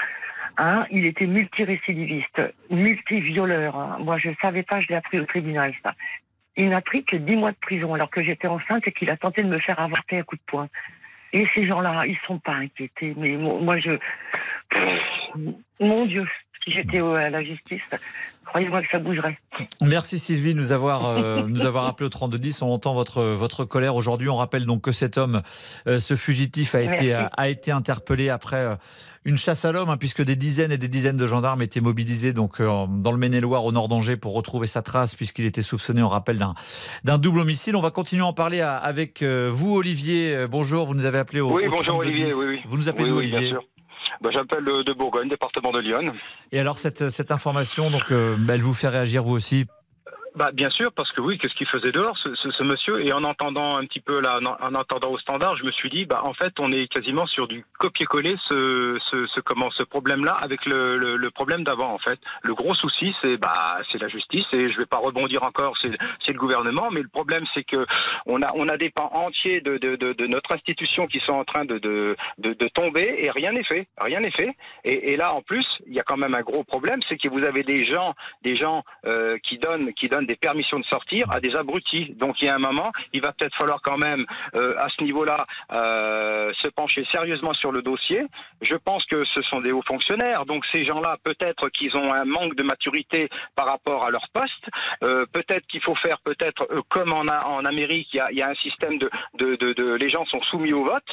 Hein, 0.58 0.86
il 0.92 1.06
était 1.06 1.26
multirécidiviste, 1.26 2.42
multivioleur. 2.70 3.76
Hein. 3.76 3.98
Moi, 4.00 4.18
je 4.20 4.30
savais 4.42 4.64
pas, 4.64 4.82
je 4.82 4.88
l'ai 4.88 4.96
appris 4.96 5.20
au 5.20 5.26
tribunal, 5.26 5.74
ça. 5.84 5.94
Il 6.58 6.70
n'a 6.70 6.82
pris 6.82 7.04
que 7.04 7.18
10 7.18 7.36
mois 7.36 7.52
de 7.52 7.58
prison 7.58 7.94
alors 7.94 8.10
que 8.10 8.24
j'étais 8.24 8.48
enceinte 8.48 8.88
et 8.88 8.92
qu'il 8.92 9.10
a 9.10 9.18
tenté 9.18 9.44
de 9.44 9.50
me 9.50 9.60
faire 9.60 9.80
avorter 9.80 10.20
à 10.20 10.24
coup 10.24 10.36
de 10.36 10.42
poing. 10.46 10.70
Et 11.34 11.46
ces 11.54 11.68
gens-là, 11.68 12.04
ils 12.08 12.18
sont 12.28 12.40
pas 12.40 12.54
inquiétés. 12.54 13.14
Mais 13.18 13.32
mo- 13.32 13.60
moi, 13.60 13.78
je... 13.80 13.98
Mon 15.82 16.06
Dieu, 16.06 16.26
si 16.66 16.72
j'étais 16.74 17.00
au- 17.00 17.14
à 17.14 17.30
la 17.30 17.44
justice, 17.44 17.82
croyez-moi 18.46 18.82
que 18.82 18.88
ça 18.92 19.00
bougerait. 19.00 19.38
Merci 19.82 20.20
Sylvie 20.20 20.54
de 20.54 20.60
nous 20.60 20.72
avoir, 20.72 21.06
euh, 21.06 21.44
nous 21.48 21.66
avoir 21.66 21.86
appelé 21.86 22.08
au 22.08 22.10
3210. 22.10 22.62
On 22.62 22.70
entend 22.72 22.94
votre, 22.94 23.22
votre 23.24 23.64
colère 23.66 23.96
aujourd'hui. 23.96 24.28
On 24.30 24.36
rappelle 24.36 24.66
donc 24.66 24.82
que 24.82 24.92
cet 24.92 25.18
homme, 25.18 25.42
euh, 25.88 26.00
ce 26.00 26.16
fugitif, 26.16 26.76
a 26.76 26.82
été, 26.82 27.14
a, 27.14 27.50
été 27.50 27.72
interpellé 27.72 28.30
après 28.30 28.58
euh, 28.58 28.76
une 29.26 29.38
chasse 29.38 29.66
à 29.66 29.72
l'homme, 29.72 29.90
hein, 29.90 29.98
puisque 29.98 30.22
des 30.24 30.36
dizaines 30.36 30.72
et 30.72 30.78
des 30.78 30.88
dizaines 30.88 31.18
de 31.18 31.26
gendarmes 31.28 31.62
étaient 31.62 31.82
mobilisés 31.82 32.34
donc, 32.34 32.60
euh, 32.62 32.86
dans 32.88 33.12
le 33.12 33.18
Maine-et-Loire, 33.18 33.66
au 33.66 33.72
nord 33.72 33.88
d'Angers, 33.88 34.18
pour 34.18 34.34
retrouver 34.34 34.68
sa 34.68 34.82
trace, 34.82 35.16
puisqu'il 35.16 35.46
était 35.46 35.62
soupçonné, 35.64 36.02
on 36.04 36.10
rappelle, 36.10 36.38
d'un 36.38 36.54
d'un 37.04 37.18
double 37.18 37.40
homicide. 37.40 37.76
On 37.76 37.82
va 37.82 37.92
continuer 37.92 38.22
à 38.24 38.28
en 38.28 38.34
parler 38.34 38.62
à- 38.62 38.76
avec 38.76 39.22
euh, 39.22 39.50
vous, 39.52 39.76
Olivier. 39.76 40.36
Euh, 40.36 40.48
Bonjour, 40.48 40.86
vous 40.86 40.94
nous 40.96 41.06
avez 41.06 41.18
appelé 41.20 41.40
au, 41.42 41.52
Oui, 41.54 41.66
au 41.68 41.70
bonjour 41.72 41.86
3210. 41.86 42.24
Olivier, 42.24 42.34
oui, 42.34 42.46
oui. 42.56 42.62
Vous 42.68 42.78
nous 42.78 42.88
appelez 42.90 43.06
Oui, 43.06 43.10
d'où, 43.12 43.18
oui, 43.18 43.26
bien 43.28 43.38
Olivier? 43.38 43.52
sûr. 43.54 43.64
Bah, 44.26 44.32
J'appelle 44.34 44.66
de 44.66 44.94
Bourgogne, 44.94 45.30
département 45.30 45.72
de 45.72 45.82
Lyon. 45.82 46.12
Et 46.52 46.60
alors, 46.60 46.80
cette, 46.80 47.32
information, 47.32 47.92
euh, 48.10 48.36
elle 48.50 48.62
vous 48.64 48.74
fait 48.74 48.88
réagir 48.90 49.24
vous 49.24 49.34
aussi 49.34 49.68
Bah, 50.36 50.52
bien 50.52 50.70
sûr, 50.70 50.92
parce 50.92 51.10
que 51.14 51.22
oui, 51.22 51.38
qu'est-ce 51.38 51.54
qu'il 51.54 51.68
faisait 51.68 51.94
dehors, 51.94 52.18
ce, 52.18 52.64
monsieur? 52.64 53.06
Et 53.06 53.14
en 53.14 53.24
entendant 53.24 53.78
un 53.78 53.84
petit 53.84 54.02
peu 54.02 54.20
là, 54.20 54.40
en, 54.44 54.68
en 54.68 54.76
entendant 54.76 55.12
au 55.12 55.18
standard, 55.18 55.56
je 55.56 55.64
me 55.64 55.72
suis 55.72 55.90
dit, 55.90 56.06
bah, 56.06 56.22
en 56.26 56.34
fait, 56.34 56.54
on 56.60 56.74
est 56.74 56.92
quasiment 56.92 57.26
sur 57.26 57.48
du 57.48 57.64
copier-coller 57.80 58.36
ce, 58.50 59.00
ce, 59.10 59.40
comment, 59.40 59.72
ce 59.72 59.84
problème-là 59.84 60.34
avec 60.34 60.66
le, 60.66 60.98
le, 60.98 61.32
problème 61.32 61.64
d'avant, 61.64 61.94
en 61.94 62.00
fait. 62.00 62.20
Le 62.42 62.54
gros 62.54 62.76
souci, 62.76 63.16
c'est 63.22 63.38
bah, 63.38 63.80
la 64.00 64.08
justice, 64.10 64.46
et 64.52 64.70
je 64.72 64.78
vais 64.78 64.86
pas 64.86 64.98
rebondir 64.98 65.44
encore, 65.44 65.78
c'est 65.82 66.32
le 66.34 66.40
gouvernement, 66.40 66.90
mais 66.92 67.02
le 67.02 67.08
problème, 67.08 67.46
c'est 67.54 67.64
que 67.64 67.86
on 68.26 68.42
a, 68.42 68.52
on 68.56 68.68
a 68.68 68.76
des 68.76 68.90
pans 68.90 69.12
entiers 69.14 69.62
de, 69.62 69.78
de, 69.78 70.28
notre 70.28 70.54
institution 70.54 71.08
qui 71.08 71.20
sont 71.20 71.34
en 71.34 71.46
train 71.46 71.64
de, 71.64 71.78
de, 71.78 72.16
de, 72.38 72.68
tomber, 72.70 73.20
et 73.20 73.32
rien 73.32 73.54
n'est 73.54 73.64
fait. 73.64 73.88
Rien 73.98 74.20
n'est 74.20 74.32
fait. 74.32 74.52
Et, 74.84 75.14
et 75.14 75.18
là, 75.18 75.34
en 75.34 75.42
plus, 75.42 75.66
il 75.88 75.94
y 75.94 76.00
a 76.00 76.04
quand 76.04 76.18
même 76.18 76.36
un 76.36 76.42
gros 76.42 76.64
problème, 76.64 77.00
c'est 77.08 77.18
que 77.18 77.30
vous 77.30 77.44
avez 77.44 77.64
des 77.64 77.86
gens, 77.86 78.14
des 78.44 78.58
gens 78.58 78.84
euh, 79.06 79.38
qui 79.44 79.58
donnent, 79.58 79.94
qui 79.94 80.10
donnent 80.10 80.25
des 80.26 80.36
permissions 80.36 80.80
de 80.80 80.86
sortir 80.86 81.30
à 81.32 81.40
des 81.40 81.56
abrutis. 81.56 82.14
Donc 82.18 82.42
il 82.42 82.46
y 82.46 82.50
a 82.50 82.56
un 82.56 82.60
moment, 82.60 82.92
il 83.14 83.22
va 83.22 83.32
peut-être 83.32 83.56
falloir 83.56 83.82
quand 83.82 83.98
même, 83.98 84.26
euh, 84.56 84.76
à 84.78 84.88
ce 84.90 85.04
niveau-là, 85.04 85.46
euh, 85.72 86.52
se 86.62 86.68
pencher 86.70 87.06
sérieusement 87.12 87.54
sur 87.54 87.72
le 87.72 87.82
dossier. 87.82 88.24
Je 88.62 88.76
pense 88.76 89.06
que 89.06 89.24
ce 89.24 89.42
sont 89.44 89.62
des 89.62 89.72
hauts 89.72 89.84
fonctionnaires, 89.88 90.46
donc 90.46 90.66
ces 90.72 90.86
gens-là, 90.86 91.18
peut-être 91.24 91.70
qu'ils 91.70 91.96
ont 91.98 92.14
un 92.14 92.26
manque 92.26 92.56
de 92.56 92.64
maturité 92.64 93.30
par 93.56 93.68
rapport 93.68 94.06
à 94.06 94.10
leur 94.12 94.28
poste. 94.34 94.66
Euh, 95.04 95.26
peut-être 95.32 95.66
qu'il 95.68 95.82
faut 95.82 95.96
faire, 95.96 96.20
peut-être 96.24 96.68
euh, 96.72 96.82
comme 96.90 97.14
en, 97.14 97.26
en 97.26 97.66
Amérique, 97.66 98.10
il 98.14 98.18
y 98.18 98.20
a, 98.20 98.28
il 98.32 98.38
y 98.38 98.42
a 98.42 98.50
un 98.50 98.56
système 98.56 98.98
de, 98.98 99.10
de, 99.36 99.56
de, 99.56 99.74
de- 99.74 99.96
les 99.96 100.10
gens 100.10 100.26
sont 100.26 100.42
soumis 100.44 100.74
au 100.74 100.84
vote. 100.84 101.04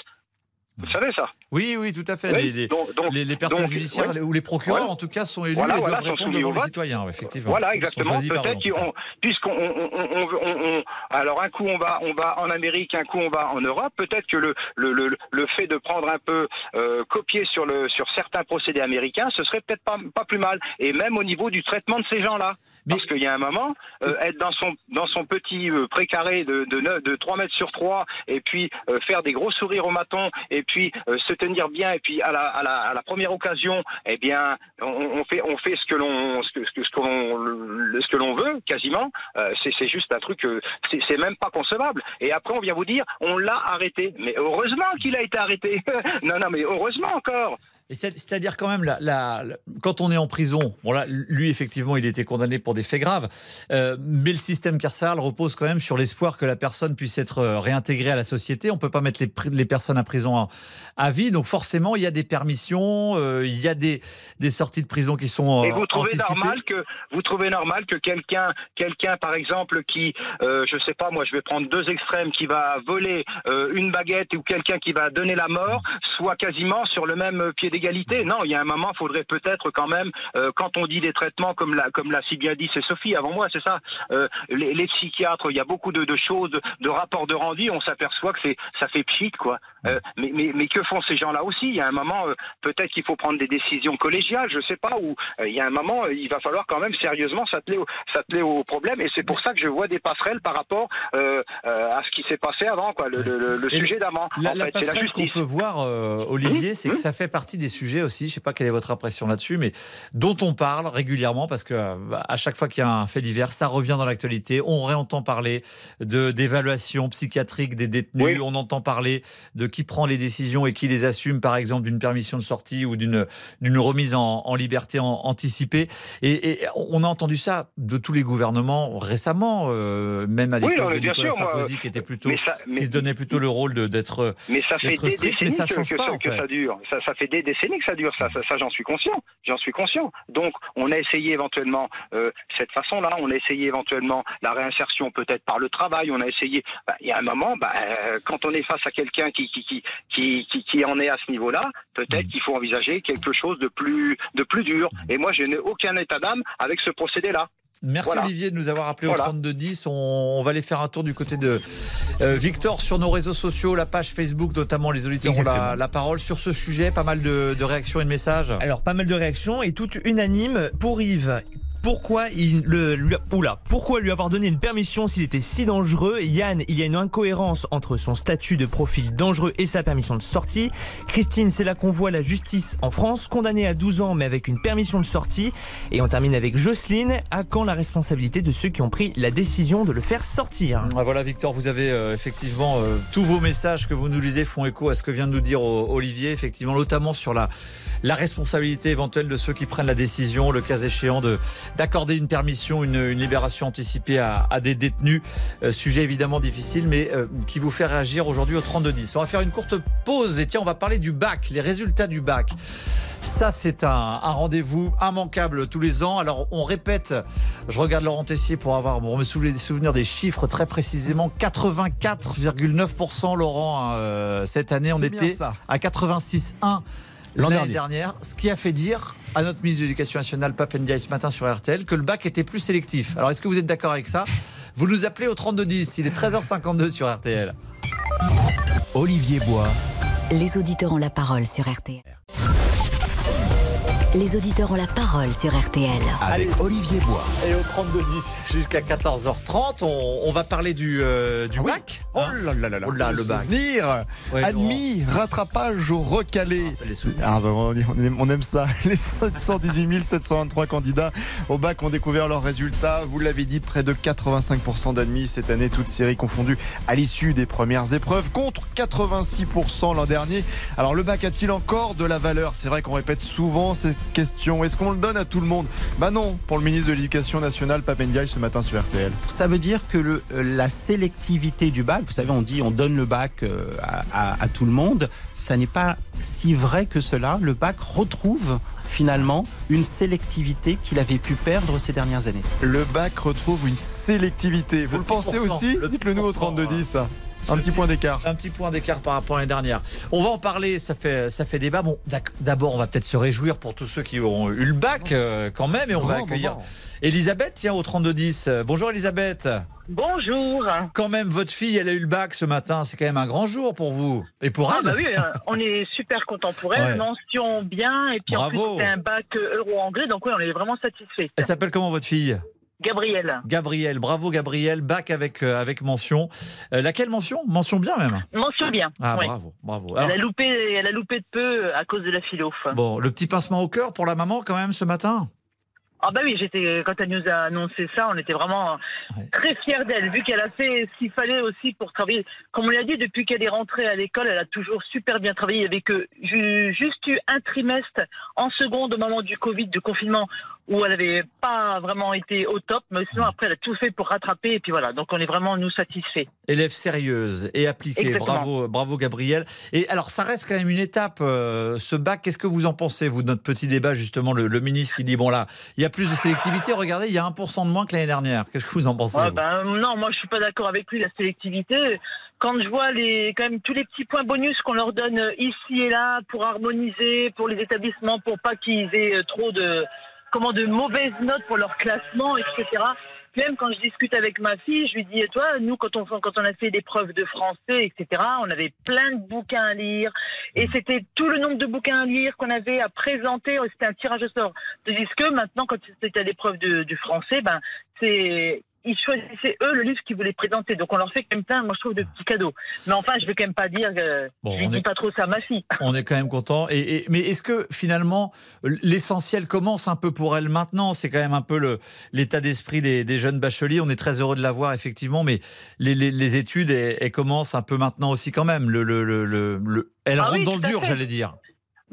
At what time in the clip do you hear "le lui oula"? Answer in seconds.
172.64-173.59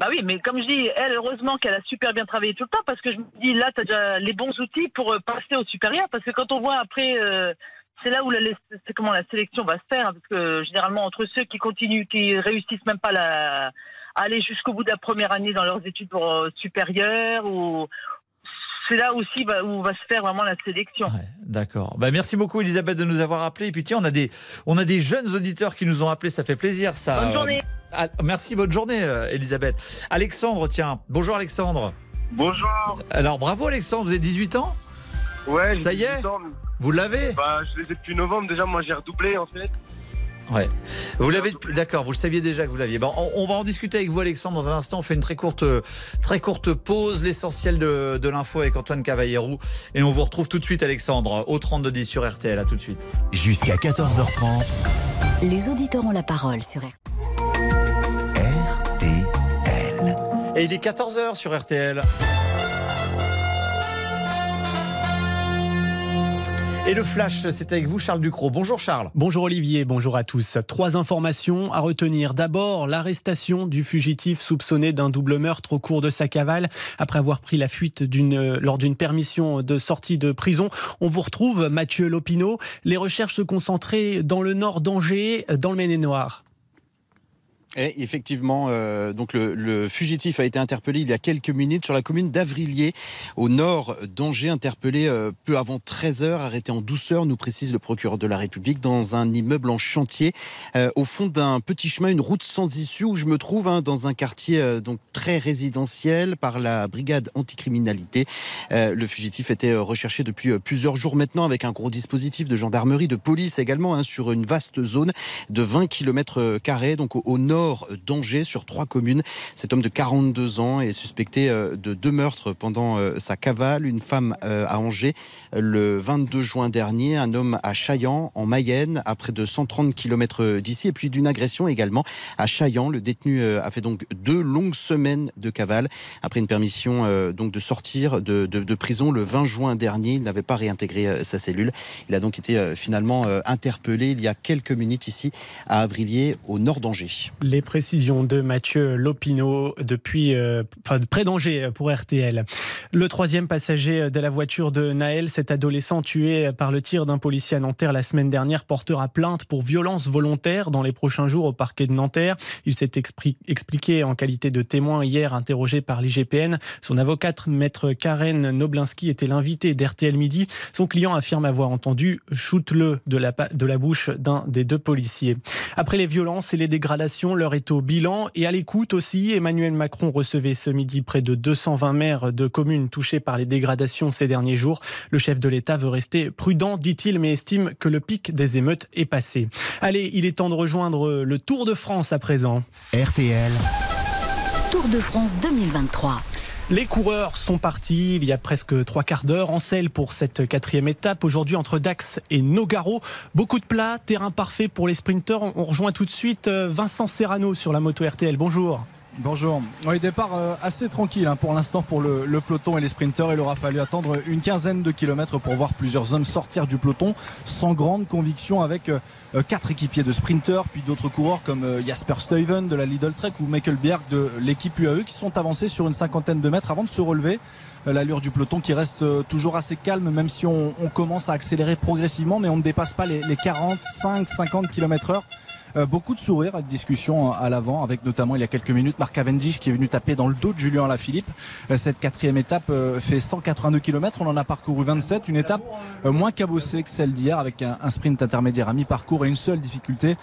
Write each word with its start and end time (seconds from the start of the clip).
Bah 0.00 0.06
oui, 0.08 0.22
mais 0.24 0.40
comme 0.40 0.56
je 0.56 0.66
dis, 0.66 0.90
elle, 0.96 1.12
heureusement 1.12 1.58
qu'elle 1.58 1.74
a 1.74 1.82
super 1.82 2.14
bien 2.14 2.24
travaillé 2.24 2.54
tout 2.54 2.64
le 2.64 2.70
temps, 2.70 2.82
parce 2.86 3.02
que 3.02 3.12
je 3.12 3.18
me 3.18 3.24
dis, 3.38 3.52
là, 3.52 3.68
tu 3.74 3.82
as 3.82 3.84
déjà 3.84 4.18
les 4.18 4.32
bons 4.32 4.58
outils 4.58 4.88
pour 4.94 5.12
euh, 5.12 5.18
passer 5.18 5.56
au 5.56 5.64
supérieur, 5.64 6.06
parce 6.10 6.24
que 6.24 6.30
quand 6.30 6.50
on 6.52 6.60
voit 6.60 6.76
après, 6.76 7.22
euh, 7.22 7.52
c'est 8.02 8.08
là 8.08 8.24
où 8.24 8.30
la, 8.30 8.40
comment 8.96 9.12
la 9.12 9.24
sélection 9.30 9.62
va 9.62 9.74
se 9.74 9.82
faire, 9.92 10.08
hein, 10.08 10.14
parce 10.14 10.26
que 10.30 10.64
généralement, 10.64 11.04
entre 11.04 11.26
ceux 11.36 11.44
qui 11.44 11.58
continuent, 11.58 12.06
qui 12.06 12.34
réussissent 12.40 12.86
même 12.86 12.98
pas 12.98 13.12
la, 13.12 13.72
aller 14.14 14.40
jusqu'au 14.40 14.72
bout 14.72 14.84
de 14.84 14.90
la 14.90 14.96
première 14.96 15.34
année 15.34 15.52
dans 15.52 15.66
leurs 15.66 15.86
études 15.86 16.08
euh, 16.14 16.50
supérieures 16.56 17.44
ou 17.44 17.86
c'est 18.90 18.96
là 18.96 19.14
aussi 19.14 19.44
bah, 19.44 19.62
où 19.62 19.82
va 19.82 19.92
se 19.92 19.98
faire 20.08 20.22
vraiment 20.22 20.42
la 20.42 20.56
sélection. 20.64 21.06
D'accord. 21.46 21.96
Bah, 21.98 22.10
merci 22.10 22.36
beaucoup 22.36 22.60
Elisabeth 22.60 22.98
de 22.98 23.04
nous 23.04 23.20
avoir 23.20 23.42
appelé. 23.42 23.68
Et 23.68 23.72
puis 23.72 23.84
tiens, 23.84 23.98
on 24.00 24.04
a 24.04 24.10
des, 24.10 24.30
on 24.66 24.76
a 24.78 24.84
des 24.84 25.00
jeunes 25.00 25.34
auditeurs 25.34 25.74
qui 25.74 25.86
nous 25.86 26.02
ont 26.02 26.08
appelés, 26.08 26.30
ça 26.30 26.44
fait 26.44 26.56
plaisir 26.56 26.96
ça. 26.96 27.20
Bonne 27.20 27.32
journée. 27.32 27.62
Ah, 27.92 28.08
merci, 28.22 28.56
bonne 28.56 28.72
journée 28.72 29.02
euh, 29.02 29.30
Elisabeth. 29.30 30.04
Alexandre, 30.10 30.68
tiens. 30.68 31.00
Bonjour 31.08 31.36
Alexandre. 31.36 31.92
Bonjour. 32.32 33.00
Alors 33.10 33.38
bravo 33.38 33.66
Alexandre, 33.66 34.04
vous 34.04 34.10
avez 34.10 34.18
18 34.18 34.56
ans 34.56 34.74
Ouais, 35.46 35.74
Ça 35.74 35.92
y 35.92 36.02
est 36.02 36.16
18 36.16 36.26
ans. 36.26 36.38
Vous 36.80 36.92
l'avez 36.92 37.32
Bah, 37.34 37.60
je 37.72 37.80
les 37.80 37.86
ai 37.86 37.94
depuis 37.94 38.14
novembre 38.14 38.48
déjà. 38.48 38.64
Moi, 38.64 38.82
j'ai 38.82 38.94
redoublé 38.94 39.36
en 39.36 39.46
fait. 39.46 39.70
Ouais. 40.50 40.68
Vous 41.18 41.30
l'avez 41.30 41.52
depuis- 41.52 41.72
d'accord, 41.72 42.02
vous 42.04 42.10
le 42.12 42.16
saviez 42.16 42.40
déjà 42.40 42.64
que 42.64 42.70
vous 42.70 42.76
l'aviez. 42.76 42.98
Bon, 42.98 43.12
on, 43.16 43.30
on 43.36 43.46
va 43.46 43.54
en 43.54 43.64
discuter 43.64 43.98
avec 43.98 44.10
vous 44.10 44.20
Alexandre 44.20 44.60
dans 44.62 44.68
un 44.68 44.76
instant. 44.76 44.98
On 44.98 45.02
fait 45.02 45.14
une 45.14 45.20
très 45.20 45.36
courte 45.36 45.64
très 46.20 46.40
courte 46.40 46.72
pause, 46.74 47.22
l'essentiel 47.22 47.78
de, 47.78 48.18
de 48.20 48.28
l'info 48.28 48.60
avec 48.60 48.74
Antoine 48.76 49.02
Cavallero 49.02 49.58
et 49.94 50.02
on 50.02 50.10
vous 50.10 50.24
retrouve 50.24 50.48
tout 50.48 50.58
de 50.58 50.64
suite 50.64 50.82
Alexandre 50.82 51.44
au 51.46 51.58
3210 51.58 52.04
sur 52.06 52.28
RTL. 52.28 52.58
À 52.58 52.64
tout 52.64 52.74
de 52.76 52.80
suite. 52.80 53.06
Jusqu'à 53.32 53.76
14h30. 53.76 54.64
Les 55.42 55.68
auditeurs 55.68 56.04
ont 56.04 56.10
la 56.10 56.22
parole 56.22 56.62
sur 56.62 56.80
RTL. 56.82 56.90
Et 60.56 60.64
il 60.64 60.72
est 60.72 60.82
14h 60.84 61.36
sur 61.36 61.56
RTL. 61.58 62.02
Et 66.86 66.94
le 66.94 67.04
flash, 67.04 67.46
c'est 67.50 67.72
avec 67.72 67.86
vous 67.86 67.98
Charles 67.98 68.20
Ducrot. 68.20 68.50
Bonjour 68.50 68.80
Charles. 68.80 69.10
Bonjour 69.14 69.44
Olivier, 69.44 69.84
bonjour 69.84 70.16
à 70.16 70.24
tous. 70.24 70.56
Trois 70.66 70.96
informations 70.96 71.72
à 71.72 71.78
retenir. 71.78 72.32
D'abord, 72.32 72.86
l'arrestation 72.86 73.66
du 73.66 73.84
fugitif 73.84 74.40
soupçonné 74.40 74.92
d'un 74.92 75.10
double 75.10 75.38
meurtre 75.38 75.74
au 75.74 75.78
cours 75.78 76.00
de 76.00 76.08
sa 76.08 76.26
cavale. 76.26 76.68
Après 76.98 77.18
avoir 77.18 77.40
pris 77.40 77.58
la 77.58 77.68
fuite 77.68 78.02
d'une, 78.02 78.54
lors 78.56 78.78
d'une 78.78 78.96
permission 78.96 79.62
de 79.62 79.78
sortie 79.78 80.16
de 80.16 80.32
prison, 80.32 80.70
on 81.00 81.08
vous 81.08 81.20
retrouve 81.20 81.68
Mathieu 81.68 82.08
Lopineau. 82.08 82.58
Les 82.84 82.96
recherches 82.96 83.34
se 83.34 83.42
concentraient 83.42 84.22
dans 84.22 84.42
le 84.42 84.54
nord 84.54 84.80
d'Angers, 84.80 85.44
dans 85.58 85.70
le 85.70 85.76
Maine-et-Noir. 85.76 86.44
Effectivement, 87.76 88.66
euh, 88.68 89.12
donc 89.12 89.32
le, 89.32 89.88
fugitif 89.88 90.40
a 90.40 90.44
été 90.44 90.58
interpellé 90.58 91.02
il 91.02 91.08
y 91.08 91.12
a 91.12 91.18
quelques 91.18 91.50
minutes 91.50 91.84
sur 91.84 91.94
la 91.94 92.02
commune 92.02 92.32
d'Avrilier, 92.32 92.92
au 93.36 93.48
nord 93.48 93.96
d'Angers, 94.08 94.48
interpellé 94.48 95.06
euh, 95.06 95.30
peu 95.44 95.56
avant 95.56 95.78
13 95.78 96.24
heures, 96.24 96.40
arrêté 96.40 96.72
en 96.72 96.80
douceur, 96.80 97.26
nous 97.26 97.36
précise 97.36 97.72
le 97.72 97.78
procureur 97.78 98.18
de 98.18 98.26
la 98.26 98.38
République, 98.38 98.80
dans 98.80 99.14
un 99.14 99.32
immeuble 99.32 99.70
en 99.70 99.78
chantier, 99.78 100.32
euh, 100.74 100.90
au 100.96 101.04
fond 101.04 101.26
d'un 101.26 101.60
petit 101.60 101.88
chemin, 101.88 102.08
une 102.08 102.20
route 102.20 102.42
sans 102.42 102.76
issue 102.76 103.04
où 103.04 103.14
je 103.14 103.26
me 103.26 103.38
trouve, 103.38 103.68
hein, 103.68 103.82
dans 103.82 104.08
un 104.08 104.14
quartier 104.14 104.80
donc 104.80 104.98
très 105.12 105.38
résidentiel 105.38 106.36
par 106.36 106.58
la 106.58 106.88
brigade 106.88 107.30
anticriminalité. 107.36 108.24
Le 108.70 109.06
fugitif 109.06 109.50
était 109.50 109.76
recherché 109.76 110.24
depuis 110.24 110.58
plusieurs 110.58 110.96
jours 110.96 111.14
maintenant 111.14 111.44
avec 111.44 111.64
un 111.64 111.72
gros 111.72 111.90
dispositif 111.90 112.48
de 112.48 112.56
gendarmerie, 112.56 113.06
de 113.06 113.16
police 113.16 113.58
également, 113.58 113.94
hein, 113.94 114.02
sur 114.02 114.32
une 114.32 114.44
vaste 114.44 114.82
zone 114.84 115.12
de 115.50 115.62
20 115.62 115.86
km 115.86 116.58
carrés, 116.58 116.96
donc 116.96 117.14
au 117.14 117.38
nord 117.38 117.59
d'Angers, 118.06 118.44
sur 118.44 118.64
trois 118.64 118.86
communes. 118.86 119.22
Cet 119.54 119.72
homme 119.72 119.82
de 119.82 119.88
42 119.88 120.60
ans 120.60 120.80
est 120.80 120.92
suspecté 120.92 121.50
euh, 121.50 121.76
de 121.76 121.94
deux 121.94 122.12
meurtres 122.12 122.52
pendant 122.52 122.98
euh, 122.98 123.18
sa 123.18 123.36
cavale. 123.36 123.86
Une 123.86 124.00
femme 124.00 124.34
euh, 124.44 124.66
à 124.68 124.78
Angers 124.78 125.14
euh, 125.54 125.60
le 125.60 125.98
22 125.98 126.42
juin 126.42 126.68
dernier, 126.68 127.16
un 127.16 127.34
homme 127.34 127.58
à 127.62 127.74
Chaillan, 127.74 128.32
en 128.34 128.46
Mayenne, 128.46 129.02
à 129.04 129.14
près 129.14 129.32
de 129.32 129.46
130 129.46 129.94
km 129.94 130.58
d'ici, 130.58 130.88
et 130.88 130.92
puis 130.92 131.10
d'une 131.10 131.26
agression 131.26 131.68
également 131.68 132.04
à 132.38 132.46
Chaillan. 132.46 132.88
Le 132.88 133.00
détenu 133.00 133.40
euh, 133.40 133.62
a 133.62 133.70
fait 133.70 133.80
donc 133.80 134.06
deux 134.14 134.40
longues 134.40 134.74
semaines 134.74 135.30
de 135.36 135.50
cavale 135.50 135.88
après 136.22 136.40
une 136.40 136.46
permission 136.46 137.04
euh, 137.04 137.32
donc 137.32 137.52
de 137.52 137.60
sortir 137.60 138.20
de, 138.20 138.74
prison 138.74 139.10
le 139.10 139.22
20 139.22 139.44
juin 139.44 139.74
dernier. 139.74 140.12
Il 140.12 140.22
n'avait 140.22 140.42
pas 140.42 140.56
réintégré 140.56 141.06
euh, 141.06 141.22
sa 141.22 141.38
cellule. 141.38 141.72
Il 142.08 142.14
a 142.14 142.20
donc 142.20 142.38
été 142.38 142.58
euh, 142.58 142.74
finalement 142.74 143.26
euh, 143.26 143.40
interpellé 143.44 144.10
il 144.10 144.20
y 144.20 144.28
a 144.28 144.34
quelques 144.34 144.72
minutes 144.72 145.08
ici 145.08 145.30
à 145.66 145.82
Avrilier, 145.82 146.36
au 146.46 146.58
nord 146.58 146.80
d'Angers. 146.80 147.30
Les 147.50 147.62
précisions 147.62 148.22
de 148.22 148.42
Mathieu 148.42 148.94
Lopineau 148.94 149.74
depuis 149.80 150.36
euh, 150.36 150.62
enfin, 150.86 151.00
près 151.10 151.24
d'Angers 151.24 151.70
pour 151.74 151.92
RTL. 151.92 152.44
Le 152.92 153.08
troisième 153.08 153.48
passager 153.48 154.08
de 154.08 154.20
la 154.20 154.30
voiture 154.30 154.70
de 154.70 154.92
Naël, 154.92 155.28
cet 155.28 155.50
adolescent 155.50 156.00
tué 156.00 156.52
par 156.52 156.70
le 156.70 156.80
tir 156.80 157.06
d'un 157.06 157.18
policier 157.18 157.56
à 157.56 157.60
Nanterre 157.60 157.92
la 157.92 158.02
semaine 158.02 158.30
dernière, 158.30 158.64
portera 158.64 159.08
plainte 159.08 159.46
pour 159.46 159.62
violence 159.62 160.06
volontaire 160.06 160.70
dans 160.70 160.84
les 160.84 160.92
prochains 160.92 161.26
jours 161.26 161.44
au 161.46 161.52
parquet 161.52 161.88
de 161.88 161.92
Nanterre. 161.92 162.36
Il 162.66 162.74
s'est 162.76 162.92
expliqué 163.48 164.04
en 164.04 164.14
qualité 164.14 164.52
de 164.52 164.62
témoin 164.62 165.04
hier 165.04 165.34
interrogé 165.34 165.80
par 165.80 166.02
l'IGPN. 166.02 166.58
Son 166.80 166.98
avocate, 166.98 167.48
maître 167.48 167.94
Karen 167.94 168.52
Noblinski, 168.52 169.08
était 169.08 169.26
l'invité 169.26 169.74
d'RTL 169.74 170.16
Midi. 170.16 170.46
Son 170.72 170.86
client 170.86 171.14
affirme 171.14 171.46
avoir 171.46 171.70
entendu 171.70 172.20
shoot-le 172.30 173.00
de 173.08 173.16
la, 173.16 173.32
de 173.52 173.66
la 173.66 173.76
bouche 173.76 174.10
d'un 174.10 174.44
des 174.46 174.62
deux 174.62 174.78
policiers. 174.78 175.36
Après 175.76 175.96
les 175.96 176.06
violences 176.06 176.54
et 176.54 176.56
les 176.56 176.68
dégradations, 176.68 177.39
l'heure 177.40 177.54
est 177.54 177.70
au 177.70 177.80
bilan 177.80 178.28
et 178.34 178.46
à 178.46 178.52
l'écoute 178.52 178.92
aussi. 178.92 179.32
Emmanuel 179.32 179.72
Macron 179.72 180.10
recevait 180.10 180.54
ce 180.54 180.68
midi 180.68 181.00
près 181.00 181.22
de 181.22 181.34
220 181.34 181.92
maires 181.94 182.32
de 182.32 182.46
communes 182.46 182.90
touchées 182.90 183.18
par 183.18 183.38
les 183.38 183.46
dégradations 183.46 184.12
ces 184.12 184.28
derniers 184.28 184.56
jours. 184.56 184.80
Le 185.10 185.18
chef 185.18 185.40
de 185.40 185.48
l'État 185.48 185.78
veut 185.78 185.88
rester 185.88 186.30
prudent, 186.30 186.76
dit-il, 186.76 187.18
mais 187.18 187.32
estime 187.32 187.72
que 187.78 187.88
le 187.88 188.00
pic 188.00 188.34
des 188.34 188.58
émeutes 188.58 188.88
est 188.92 189.06
passé. 189.06 189.48
Allez, 189.80 190.10
il 190.12 190.26
est 190.26 190.36
temps 190.36 190.50
de 190.50 190.54
rejoindre 190.54 191.22
le 191.22 191.38
Tour 191.38 191.64
de 191.64 191.72
France 191.72 192.12
à 192.12 192.18
présent. 192.18 192.62
RTL. 192.92 193.52
Tour 194.70 194.86
de 194.88 194.98
France 194.98 195.32
2023. 195.40 196.22
Les 196.70 196.86
coureurs 196.86 197.36
sont 197.36 197.58
partis 197.58 198.14
il 198.14 198.24
y 198.24 198.30
a 198.30 198.38
presque 198.38 198.84
trois 198.84 199.02
quarts 199.02 199.24
d'heure 199.24 199.50
en 199.50 199.58
selle 199.58 199.90
pour 199.90 200.12
cette 200.12 200.46
quatrième 200.46 200.86
étape. 200.86 201.24
Aujourd'hui 201.24 201.56
entre 201.56 201.80
Dax 201.80 202.20
et 202.30 202.42
Nogaro. 202.42 203.00
Beaucoup 203.34 203.58
de 203.58 203.64
plats, 203.64 203.98
terrain 203.98 204.30
parfait 204.30 204.68
pour 204.68 204.86
les 204.86 204.94
sprinteurs. 204.94 205.42
On 205.56 205.64
rejoint 205.64 205.90
tout 205.90 206.04
de 206.04 206.10
suite 206.10 206.46
euh, 206.46 206.68
Vincent 206.70 207.08
Serrano 207.08 207.54
sur 207.54 207.72
la 207.72 207.80
moto 207.80 208.08
RTL. 208.08 208.36
Bonjour. 208.36 208.86
Bonjour. 209.22 209.60
Oui, 209.86 210.00
départ 210.00 210.30
euh, 210.32 210.54
assez 210.62 210.88
tranquille 210.88 211.26
hein, 211.26 211.36
pour 211.36 211.52
l'instant 211.52 211.82
pour 211.82 212.00
le, 212.00 212.40
peloton 212.40 212.78
et 212.78 212.80
les 212.80 212.88
sprinteurs. 212.88 213.34
Il 213.34 213.40
aura 213.40 213.54
fallu 213.54 213.78
attendre 213.78 214.16
une 214.26 214.40
quinzaine 214.40 214.82
de 214.82 214.90
kilomètres 214.92 215.38
pour 215.38 215.54
voir 215.56 215.74
plusieurs 215.74 216.14
hommes 216.14 216.24
sortir 216.24 216.66
du 216.66 216.78
peloton 216.78 217.14
sans 217.44 217.74
grande 217.74 218.08
conviction 218.08 218.62
avec 218.62 218.88
euh, 218.88 218.98
euh, 219.34 219.42
quatre 219.46 219.70
équipiers 219.70 220.04
de 220.04 220.12
sprinteurs, 220.12 220.64
puis 220.72 220.80
d'autres 220.86 221.10
coureurs 221.10 221.42
comme 221.42 221.66
Jasper 221.86 222.14
Stuyven 222.18 222.68
de 222.68 222.74
la 222.76 222.86
Lidl 222.86 223.12
Trek 223.12 223.32
ou 223.40 223.46
Michael 223.46 223.76
Bjerg 223.76 224.00
de 224.10 224.30
l'équipe 224.40 224.78
UAE 224.78 225.02
qui 225.04 225.12
sont 225.12 225.36
avancés 225.36 225.68
sur 225.68 225.86
une 225.86 225.92
cinquantaine 225.92 226.40
de 226.40 226.48
mètres 226.48 226.70
avant 226.70 226.84
de 226.84 226.88
se 226.88 227.02
relever. 227.02 227.40
L'allure 227.84 228.22
du 228.22 228.30
peloton 228.30 228.60
qui 228.60 228.72
reste 228.72 229.04
toujours 229.28 229.56
assez 229.56 229.76
calme, 229.76 230.10
même 230.10 230.28
si 230.28 230.46
on, 230.46 230.72
commence 230.92 231.28
à 231.28 231.32
accélérer 231.32 231.76
progressivement, 231.76 232.38
mais 232.38 232.48
on 232.48 232.56
ne 232.56 232.62
dépasse 232.62 232.92
pas 232.92 233.06
les, 233.06 233.22
les 233.22 233.36
45-50 233.36 234.68
km 234.68 235.10
heure. 235.10 235.24
Euh, 235.76 235.86
beaucoup 235.86 236.14
de 236.14 236.20
sourires 236.20 236.56
et 236.56 236.62
de 236.62 236.68
discussions 236.68 237.32
à 237.32 237.48
l'avant, 237.48 237.82
avec 237.82 238.04
notamment 238.04 238.36
il 238.36 238.40
y 238.40 238.44
a 238.44 238.48
quelques 238.48 238.70
minutes 238.70 238.98
Marc 238.98 239.14
Cavendish 239.14 239.58
qui 239.58 239.70
est 239.70 239.72
venu 239.72 239.88
taper 239.88 240.14
dans 240.14 240.28
le 240.28 240.34
dos 240.34 240.52
de 240.52 240.58
Julien 240.58 240.84
Alaphilippe. 240.84 241.30
Euh, 241.70 241.76
cette 241.76 241.98
quatrième 241.98 242.36
étape 242.36 242.70
euh, 242.70 243.00
fait 243.00 243.20
182 243.20 243.78
km, 243.78 244.18
on 244.22 244.26
en 244.26 244.36
a 244.36 244.44
parcouru 244.44 244.84
27, 244.84 245.28
une 245.28 245.36
étape 245.36 245.62
euh, 246.04 246.12
moins 246.12 246.32
cabossée 246.32 246.82
que 246.82 246.90
celle 246.90 247.12
d'hier, 247.12 247.38
avec 247.38 247.62
un, 247.62 247.90
sprint 247.90 248.22
intermédiaire 248.22 248.68
à 248.68 248.72
mi-parcours 248.72 249.24
et 249.24 249.28
une 249.28 249.36
seule 249.36 249.60
difficulté 249.60 250.16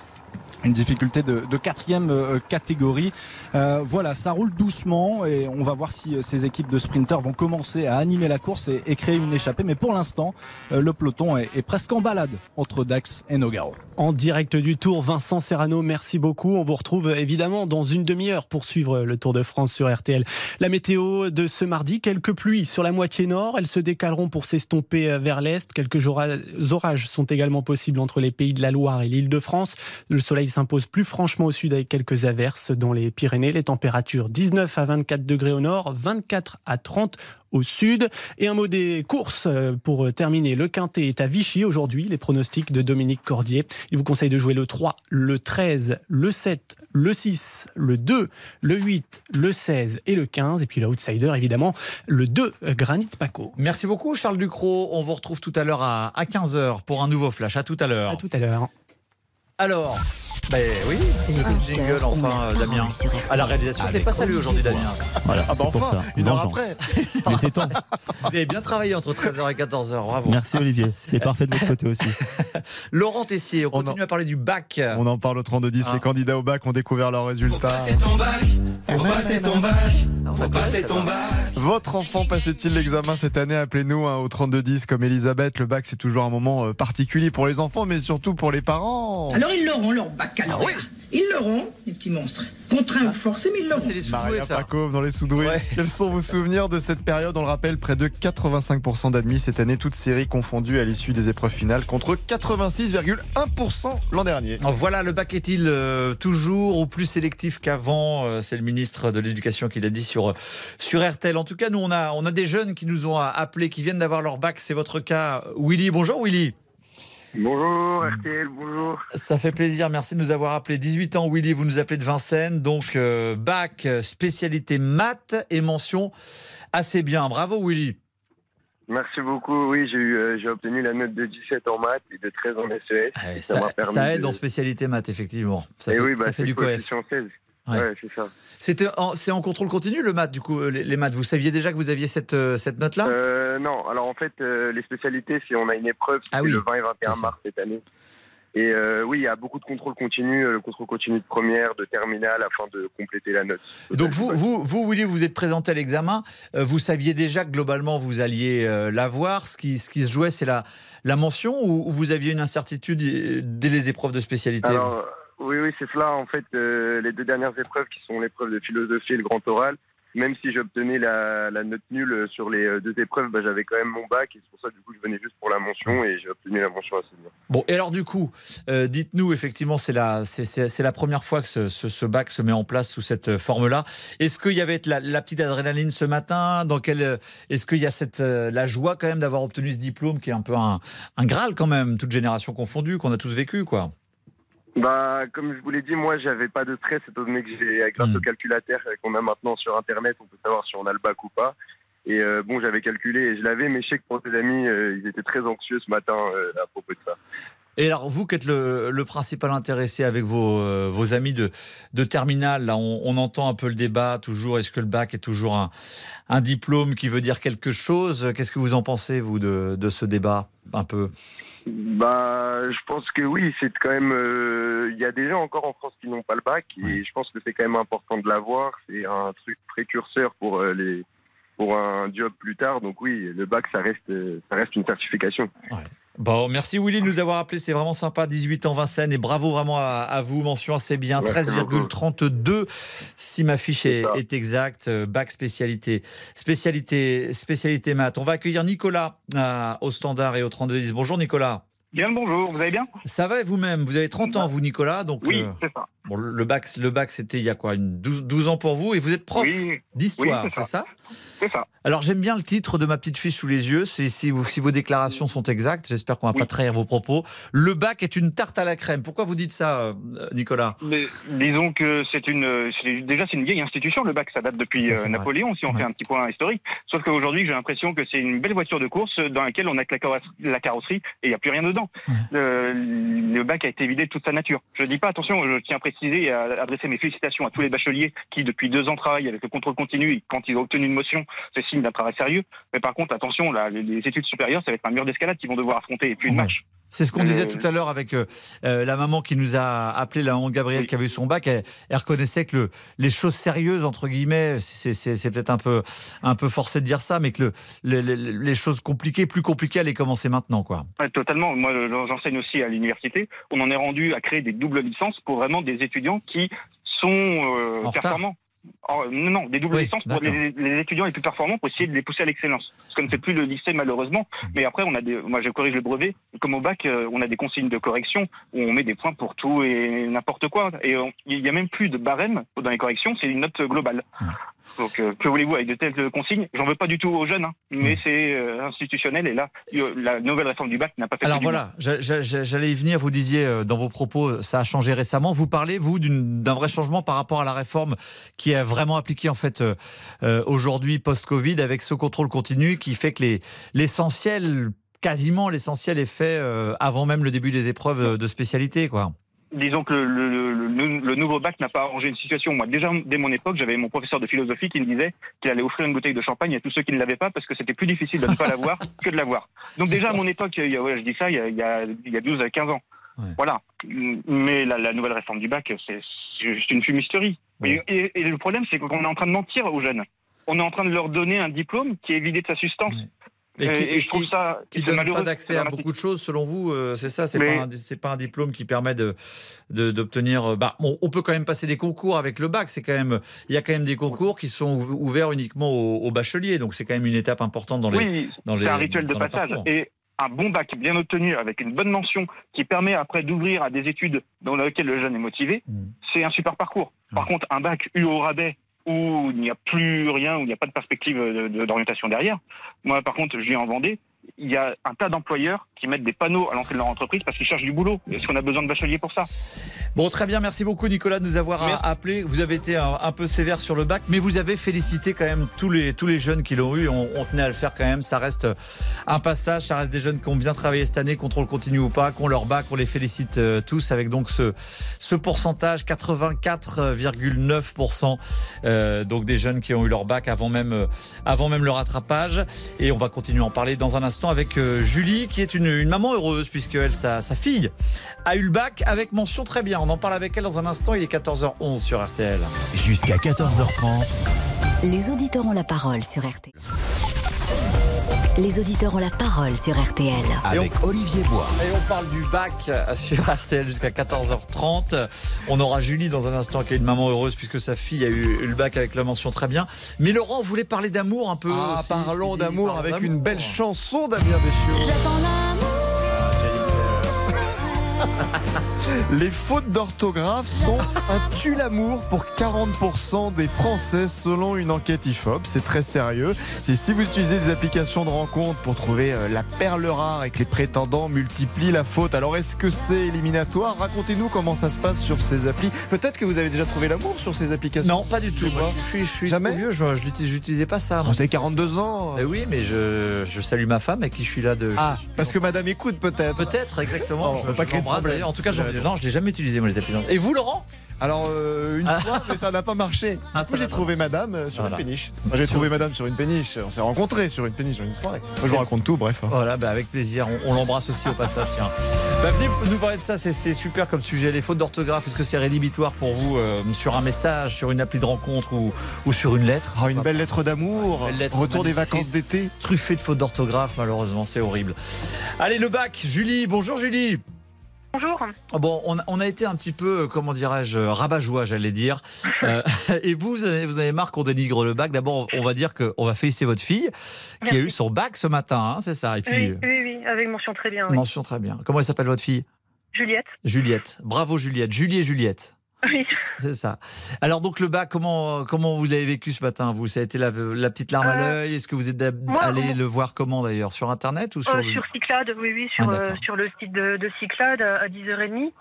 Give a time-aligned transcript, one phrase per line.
[0.63, 3.11] une difficulté de, quatrième euh, catégorie.
[3.55, 7.21] Euh, voilà, ça roule doucement et on va voir si euh, ces équipes de sprinteurs
[7.21, 9.63] vont commencer à animer la course et, créer une échappée.
[9.63, 10.33] Mais pour l'instant,
[10.71, 13.75] euh, le peloton est, est presque en balade entre Dax et Nogaro.
[13.97, 16.55] En direct du Tour, Vincent Serrano, merci beaucoup.
[16.55, 20.23] On vous retrouve évidemment dans une demi-heure pour suivre le Tour de France sur RTL.
[20.59, 23.55] La météo de ce mardi, quelques pluies sur la moitié nord.
[23.57, 25.71] Elles se décaleront pour s'estomper vers l'est.
[25.73, 26.27] Quelques ora-
[26.71, 29.75] orages sont également possibles entre les pays de la Loire et l'île de France.
[30.09, 33.51] Le soleil s'impose plus franchement au sud avec quelques averses dans les Pyrénées.
[33.51, 37.17] Les températures 19 à 24 degrés au nord, 24 à 30
[37.51, 38.09] au sud.
[38.37, 40.55] Et un mot des courses euh, pour terminer.
[40.55, 42.05] Le Quintet est à Vichy aujourd'hui.
[42.05, 43.65] Les pronostics de Dominique Cordier.
[43.91, 48.29] Il vous conseille de jouer le 3, le 13, le 7, le 6, le 2,
[48.61, 50.61] le 8, le 16 et le 15.
[50.61, 51.73] Et puis l'outsider, évidemment,
[52.07, 53.53] le 2, euh, Granit Paco.
[53.57, 54.89] Merci beaucoup Charles Ducrot.
[54.93, 57.57] On vous retrouve tout à l'heure à, à 15h pour un nouveau flash.
[57.57, 58.11] À tout à l'heure.
[58.11, 58.69] À tout à l'heure.
[59.59, 59.97] Alors,
[60.51, 60.97] ben oui,
[61.27, 62.87] auditeurs jingle enfin, euh, Damien.
[63.27, 64.77] À la réalisation, je n'ai Avec pas salué aujourd'hui, Damien.
[65.25, 66.03] Voilà, ah bah c'est pour enfin, ça.
[66.15, 66.77] une heure Vengeance.
[66.93, 67.03] après.
[67.27, 67.67] Il était temps.
[68.21, 70.29] Vous avez bien travaillé entre 13h et 14h, bravo.
[70.29, 72.07] Merci Olivier, c'était parfait de votre côté aussi.
[72.91, 74.79] Laurent Tessier, on, continue à parler du bac.
[74.99, 75.85] On en parle au 32-10.
[75.87, 75.93] Ah.
[75.95, 77.67] Les candidats au bac ont découvert leurs résultats.
[77.67, 79.73] Faut passer ton bac,
[80.35, 81.15] faut passer ton bac.
[81.55, 83.55] Votre enfant passait-il l'examen cette année?
[83.55, 85.57] Appelez-nous hein, au 3210 comme Elisabeth.
[85.57, 88.61] Le bac, c'est toujours un moment euh, particulier pour les enfants, mais surtout pour les
[88.61, 89.29] parents.
[89.47, 90.75] Alors ils l'auront leur baccalauréat.
[91.13, 92.43] Ils l'auront, les petits monstres.
[92.69, 93.87] Contraints ou forcés, mais ils l'auront.
[94.11, 95.47] Maria Pakov dans les Soudoués.
[95.73, 99.61] Quels sont vos souvenirs de cette période On le rappelle, près de 85% d'admis cette
[99.61, 104.59] année, toutes séries confondues à l'issue des épreuves finales, contre 86,1% l'an dernier.
[104.63, 109.21] Voilà, le bac est-il euh, toujours ou plus sélectif qu'avant Euh, C'est le ministre de
[109.21, 110.33] l'Éducation qui l'a dit sur,
[110.77, 111.37] sur RTL.
[111.37, 113.81] En tout cas, nous, on a, on a des jeunes qui nous ont appelés, qui
[113.81, 114.59] viennent d'avoir leur bac.
[114.59, 115.89] C'est votre cas, Willy.
[115.89, 116.53] Bonjour, Willy.
[117.39, 118.99] Bonjour RTL, bonjour.
[119.13, 120.77] Ça fait plaisir, merci de nous avoir appelés.
[120.79, 122.61] 18 ans, Willy, vous nous appelez de Vincennes.
[122.61, 126.11] Donc, euh, bac, euh, spécialité maths et mention
[126.73, 127.29] assez bien.
[127.29, 127.95] Bravo, Willy.
[128.87, 129.67] Merci beaucoup.
[129.69, 132.55] Oui, j'ai eu, euh, j'ai obtenu la note de 17 en maths et de 13
[132.57, 133.41] en SES.
[133.43, 135.65] Ça, m'a permis ça aide de- en spécialité maths, effectivement.
[135.77, 136.67] Ça Eh fait, oui, bah, ça fait c'est du coef.
[136.67, 137.25] coefficient 16.
[137.67, 137.79] Ouais.
[137.79, 138.29] Ouais, c'est ça.
[138.59, 141.13] C'était en- C'est en contrôle continu, le maths, du coup, euh, les, les maths.
[141.13, 143.07] Vous saviez déjà que vous aviez cette, euh, cette note-là?
[143.09, 146.41] Euh, non, alors en fait, euh, les spécialités, si on a une épreuve, c'est Ah
[146.43, 147.21] oui, le 20 et 21 c'est ça.
[147.27, 147.81] mars cette année.
[148.55, 151.23] Et euh, oui, il y a beaucoup de contrôles continus, euh, le contrôle continu de
[151.23, 153.59] première, de terminale, afin de compléter la note.
[153.91, 156.23] Donc vous, vous, vous, Willy, vous êtes présenté à l'examen.
[156.55, 159.45] vous saviez déjà que globalement vous alliez l'avoir.
[159.45, 160.63] Ce qui, ce qui se jouait, c'est la,
[161.03, 164.69] la mention ou, ou vous aviez une incertitude dès les épreuves de spécialité?
[164.69, 165.05] Alors,
[165.39, 166.13] oui, oui, c'est cela.
[166.13, 169.45] En fait, euh, les deux dernières épreuves qui sont l'épreuve de philosophie et le grand
[169.47, 169.77] oral,
[170.15, 173.75] même si j'obtenais la, la note nulle sur les euh, deux épreuves, bah, j'avais quand
[173.75, 176.03] même mon bac et c'est pour ça du coup je venais juste pour la mention
[176.03, 177.29] et j'ai obtenu la mention assez bien.
[177.51, 178.31] Bon, et alors du coup,
[178.67, 180.23] euh, dites-nous, effectivement, c'est la,
[180.91, 183.83] première fois que ce, bac se met en place sous cette forme-là.
[184.19, 186.65] Est-ce qu'il y avait la, petite adrénaline ce matin?
[186.65, 187.19] Dans quel,
[187.51, 190.33] Est-ce qu'il y a cette, la joie quand même d'avoir obtenu ce diplôme qui est
[190.33, 190.79] un peu un
[191.25, 193.91] Graal quand même, toute génération confondue, qu'on a tous vécu, quoi?
[194.77, 197.91] Bah, comme je vous l'ai dit, moi, j'avais pas de stress étant donné que j'ai,
[197.95, 200.93] grâce au calculateur euh, qu'on a maintenant sur Internet, on peut savoir si on a
[200.93, 201.55] le bac ou pas.
[202.05, 204.67] Et euh, bon, j'avais calculé et je l'avais, mais je sais que pour tes amis,
[204.67, 207.17] euh, ils étaient très anxieux ce matin euh, à propos de ça.
[207.79, 211.51] Et alors, vous qui êtes le, le principal intéressé avec vos, euh, vos amis de,
[211.93, 214.57] de terminale, là, on, on entend un peu le débat toujours.
[214.57, 215.69] Est-ce que le bac est toujours un,
[216.27, 218.33] un diplôme qui veut dire quelque chose?
[218.35, 221.07] Qu'est-ce que vous en pensez, vous, de, de ce débat Un peu?
[221.67, 224.11] Bah, je pense que oui, c'est quand même.
[224.11, 227.03] euh, Il y a des gens encore en France qui n'ont pas le bac et
[227.03, 228.71] je pense que c'est quand même important de l'avoir.
[228.89, 231.03] C'est un truc précurseur pour euh, les
[231.57, 232.79] pour un job plus tard.
[232.81, 234.09] Donc oui, le bac, ça reste
[234.49, 235.49] ça reste une certification.
[236.17, 238.25] Bon, merci Willy de nous avoir appelé, c'est vraiment sympa.
[238.25, 240.41] 18 ans Vincennes et bravo vraiment à, à vous.
[240.41, 242.65] Mention assez bien, Merci 13,32
[243.17, 244.87] si ma fiche est, est exacte.
[244.87, 246.01] Euh, Bac spécialité,
[246.33, 248.17] spécialité, spécialité maths.
[248.17, 250.93] On va accueillir Nicolas euh, au standard et au 3210.
[250.93, 251.65] Bonjour Nicolas.
[251.93, 252.85] Bien le bonjour, vous allez bien?
[253.05, 253.85] Ça va et vous-même?
[253.85, 255.87] Vous avez 30 ans vous Nicolas, donc Oui, euh, c'est ça.
[256.07, 258.75] Bon, le bac, le bac c'était il y a quoi une 12, 12 ans pour
[258.75, 259.79] vous et vous êtes prof Oui.
[259.95, 260.85] d'histoire, Oui, c'est ça
[261.39, 261.67] C'est ça.
[261.83, 264.43] alors j'aime bien le titre de ma petite fiche sous les yeux, c'est si, vous-
[264.45, 267.23] si vos déclarations sont exactes, j'espère qu'on va pas trahir vos propos.
[267.51, 269.03] Le bac est une tarte à la crème.
[269.03, 269.93] Pourquoi vous dites ça, euh,
[270.33, 270.75] Nicolas?
[270.81, 272.71] Mais disons que c'est une,
[273.05, 274.03] déjà c'est une vieille institution.
[274.03, 275.09] Le bac, ça date depuis Ça, euh, vrai.
[275.09, 276.61] Napoléon, si on fait un petit point historique.
[276.89, 279.85] Sauf qu'aujourd'hui, j'ai l'impression que c'est une belle voiture de course dans laquelle on a
[279.85, 281.89] que la, carrosse- la carrosserie et il n'y a plus rien dedans.
[282.33, 284.61] Euh, le bac a été vidé de toute sa nature.
[284.73, 287.61] Je dis pas, attention, je tiens à préciser et à adresser mes félicitations à tous
[287.61, 290.61] les bacheliers qui, depuis deux ans, travaillent avec le contrôle continu et quand ils ont
[290.61, 291.25] obtenu une motion,
[291.55, 292.43] c'est signe d'un travail sérieux.
[292.73, 295.49] Mais par contre, attention, là, les, études supérieures, ça va être un mur d'escalade qu'ils
[295.49, 296.63] vont devoir affronter et puis une match.
[296.89, 298.25] C'est ce qu'on Euh, disait tout à l'heure avec euh,
[298.63, 301.45] euh, la maman qui nous a appelé, la honte Gabriel, qui avait eu son bac.
[301.45, 305.83] Elle, elle reconnaissait que le, les choses sérieuses, entre guillemets, c'est peut-être un peu,
[306.23, 307.51] un peu forcé de dire ça, mais que le,
[307.83, 310.63] le- le- les choses compliquées, plus compliquées, allaient commencer maintenant.
[310.63, 310.85] Quoi.
[310.97, 311.53] Ouais, totalement.
[311.57, 313.27] Moi, je- j'enseigne aussi à l'université.
[313.51, 316.49] On en est rendu à créer des doubles licences pour vraiment des étudiants qui
[317.01, 318.35] sont euh, performants.
[318.89, 321.69] Oh, non, non, des doubles Oui, licences pour les, les étudiants les plus performants pour
[321.69, 322.71] essayer de les pousser à l'excellence.
[322.77, 324.27] Parce que c'est plus le lycée malheureusement.
[324.43, 324.47] Mmh.
[324.55, 326.15] Mais après, on a des, moi je corrige le brevet.
[326.39, 329.13] Comme au bac, euh, on a des consignes de correction où on met des points
[329.13, 330.71] pour tout et n'importe quoi.
[330.83, 330.95] Et
[331.25, 333.13] il y a même plus de barème dans les corrections.
[333.19, 334.03] C'est une note globale.
[334.77, 336.47] Donc euh, que voulez-vous avec de telles consignes?
[336.53, 339.25] J'en veux pas du tout aux jeunes, hein, mais c'est euh, institutionnel.
[339.27, 339.49] Et là,
[339.95, 342.75] la nouvelle réforme du bac n'a pas fait Alors voilà, j'a- j'a- j'a- j'allais y
[342.75, 342.99] venir.
[342.99, 345.31] Vous disiez euh, dans vos propos, ça a changé récemment.
[345.31, 347.95] Vous parlez, vous, d'un vrai changement par rapport à la réforme
[348.35, 349.75] qui est vraiment appliquée en fait euh,
[350.23, 353.41] euh, aujourd'hui post-Covid avec ce contrôle continu qui fait que les-
[353.73, 354.69] l'essentiel,
[355.01, 359.11] quasiment l'essentiel est fait euh, avant même le début des épreuves euh, de spécialité, quoi.
[359.53, 362.53] disons que le, le- le- le nouveau bac n'a pas arrangé une situation.
[362.53, 365.61] Moi, déjà, dès mon époque, j'avais mon professeur de philosophie qui me disait qu'il allait
[365.63, 367.73] offrir une bouteille de champagne à tous ceux qui ne l'avaient pas parce que c'était
[367.73, 369.47] plus difficile de ne pas l'avoir que de l'avoir.
[369.77, 371.47] Donc déjà, à mon époque, il y a- ouais, je dis ça, il y a,
[371.47, 372.81] il y a, il y a 12 à 15 ans.
[373.35, 373.61] Voilà.
[374.27, 375.99] Mais la, la nouvelle réforme du bac, c'est
[376.39, 377.39] c'est juste une fumisterie.
[377.63, 380.03] Et, et- et le problème, c'est qu'on est en train de mentir aux jeunes.
[380.47, 382.93] On est en train de leur donner un diplôme qui est vidé de sa substance.
[383.59, 386.21] Et qui, Euh, et je trouve ça qui donne pas d'accès à beaucoup de choses,
[386.21, 388.93] selon vous, euh, c'est ça, c'est Mais- pas un, c'est pas un diplôme qui permet
[388.93, 389.15] de
[389.71, 390.45] d'obtenir.
[390.51, 392.69] euh, bah, on peut quand même passer des concours avec le bac.
[392.69, 393.19] C'est quand même,
[393.49, 396.59] il y a quand même des concours qui sont ouv- ouverts uniquement aux, aux bacheliers,
[396.59, 399.07] donc c'est quand même une étape importante dans les oui, dans les c'est un rituel
[399.07, 399.49] de passage.
[399.65, 399.89] Et
[400.19, 403.87] un bon bac bien obtenu avec une bonne mention qui permet après d'ouvrir à des
[403.87, 405.83] études dans lesquelles le jeune est motivé, Mm.
[406.13, 406.91] c'est un super parcours.
[407.13, 410.45] Par contre, un bac eu au rabais où il n'y a plus rien, où il
[410.47, 411.17] n'y a pas de perspective
[411.65, 412.39] d'orientation derrière.
[412.83, 413.99] Moi, par contre, je vis en Vendée.
[414.37, 417.21] Il y a un tas d'employeurs qui mettent des panneaux à l'entrée de leur entreprise
[417.25, 417.99] parce qu'ils cherchent du boulot.
[418.11, 419.23] Est-ce qu'on a besoin de bacheliers pour ça?
[419.95, 422.21] Bon, très bien, merci beaucoup Nicolas de nous avoir a- appelé.
[422.23, 425.25] Vous avez été un, un peu sévère sur le bac, mais vous avez félicité quand
[425.25, 426.87] même tous les, tous les jeunes qui l'ont eu.
[426.87, 428.01] On, on tenait à le faire quand même.
[428.03, 428.47] Ça reste
[429.07, 431.89] un passage, ça reste des jeunes qui ont bien travaillé cette année, contrôle continu ou
[431.89, 432.65] pas, qui ont leur bac.
[432.69, 434.53] On les félicite euh, tous avec donc ce,
[434.99, 438.17] ce pourcentage, 84,9%.
[438.65, 440.85] euh, donc des jeunes qui ont eu leur bac avant même, euh,
[441.25, 442.45] avant même le rattrapage.
[442.79, 445.53] Et on va continuer à en parler dans un instant avec euh, Julie, qui est
[445.53, 447.71] une, une maman heureuse, puisque elle, sa, sa fille,
[448.25, 449.79] a eu le bac avec mention très bien.
[449.79, 450.95] On en parle avec elle dans un instant.
[450.95, 452.39] Il est 14h11 sur RTL.
[452.75, 454.27] Jusqu'à 14h30.
[454.83, 456.53] Les auditeurs ont la parole sur RTL.
[458.37, 460.13] Les auditeurs ont la parole sur RTL.
[460.43, 461.47] Avec Olivier Bois.
[461.63, 465.07] Et on parle du bac sur RTL jusqu'à 14h30.
[465.47, 468.09] On aura Julie dans un instant qui est une maman heureuse puisque sa fille a
[468.09, 469.65] eu le bac avec la mention très bien.
[469.97, 471.51] Mais Laurent voulait parler d'amour un peu.
[471.51, 473.05] Ah, aussi, parlons d'amour avec d'amour.
[473.05, 474.93] une belle chanson d'Amir Deschiaux.
[479.11, 480.77] Les fautes d'orthographe sont
[481.09, 485.41] un tue l'amour pour 40% des Français selon une enquête IFOP.
[485.45, 486.35] C'est très sérieux.
[486.69, 490.29] Et si vous utilisez des applications de rencontre pour trouver euh, la perle rare et
[490.29, 493.77] que les prétendants multiplient la faute, alors est-ce que c'est éliminatoire?
[493.77, 495.71] Racontez-nous comment ça se passe sur ces applis.
[495.89, 497.93] Peut-être que vous avez déjà trouvé l'amour sur ces applications.
[497.97, 498.45] Non, pas du tout.
[498.53, 499.49] Moi, je suis, je suis Jamais?
[499.49, 499.71] trop vieux.
[499.71, 501.01] Je, j'utilisais pas ça.
[501.01, 502.15] Vous avez 42 ans.
[502.19, 504.73] Eh oui, mais je, je salue ma femme avec qui je suis là de.
[504.77, 506.35] Ah, parce que madame écoute peut-être.
[506.37, 507.33] Peut-être, exactement.
[507.35, 508.29] Oh, je, pas je d'ailleurs.
[508.29, 509.93] En tout cas, j'en- non, je l'ai jamais utilisé moi les applis.
[510.09, 510.65] Et vous, Laurent
[510.99, 513.19] Alors, euh, une fois, mais ça n'a pas marché.
[513.35, 514.77] Ah, Du coup, j'ai trouvé madame euh, sur Voilà.
[514.79, 515.11] une péniche.
[515.27, 516.57] Moi, j'ai trouvé madame sur une péniche.
[516.65, 518.19] On s'est rencontrés sur une péniche, sur une soirée.
[518.19, 519.19] Moi, je vous raconte tout, bref.
[519.21, 520.27] Voilà, bah avec plaisir.
[520.45, 521.47] On, on l'embrasse aussi au passage.
[521.55, 521.69] Tiens.
[522.23, 523.17] Bah, venez nous parler de ça.
[523.17, 524.31] C'est, super comme sujet.
[524.31, 525.05] Les fautes d'orthographe.
[525.07, 528.53] Est-ce que c'est rédhibitoire pour vous euh, sur un message, sur une appli de rencontre
[528.53, 528.73] ou,
[529.05, 529.75] ou sur une lettre?
[529.79, 531.09] Ah, une belle lettre d'amour.
[531.33, 532.49] Retour des vacances d'été.
[532.59, 534.73] Truffée de fautes d'orthographe, malheureusement, c'est horrible.
[535.39, 536.01] Allez, le bac.
[536.03, 537.19] Julie, bonjour Julie.
[537.99, 538.19] Bonjour.
[538.53, 542.01] Bon, on, a- on a été un petit peu, euh, comment dirais-je, rabat-joie, j'allais dire.
[542.43, 542.61] Euh,
[543.03, 544.91] et vous, vous avez, vous avez marre qu'on dénigre le bac.
[544.91, 546.89] D'abord, on va dire qu'on va féliciter votre fille
[547.45, 549.17] qui a eu son bac ce matin, hein, c'est ça.
[549.17, 550.87] Et puis, Oui, oui, oui, avec mention très bien.
[550.89, 550.95] oui.
[550.95, 551.59] mention très bien.
[551.65, 552.45] Comment elle s'appelle votre fille?
[552.93, 553.25] Juliette.
[553.43, 553.97] Juliette.
[554.03, 554.71] Bravo Juliette.
[554.71, 555.55] Julie et Juliette.
[555.85, 556.07] Oui.
[556.37, 556.79] C'est ça.
[557.21, 560.17] Alors donc le bac, comment comment vous l'avez vécu ce matin Vous, ça a été
[560.17, 561.55] la, la petite larme à Euh, l'œil?
[561.55, 563.71] Est-ce que vous êtes moi, allé le voir comment d'ailleurs?
[563.71, 566.49] Sur internet ou sur Euh, le- sur Cyclade, oui, oui, sur, Ah, euh, sur le
[566.59, 568.51] site de, de Cyclade à, à 10h30.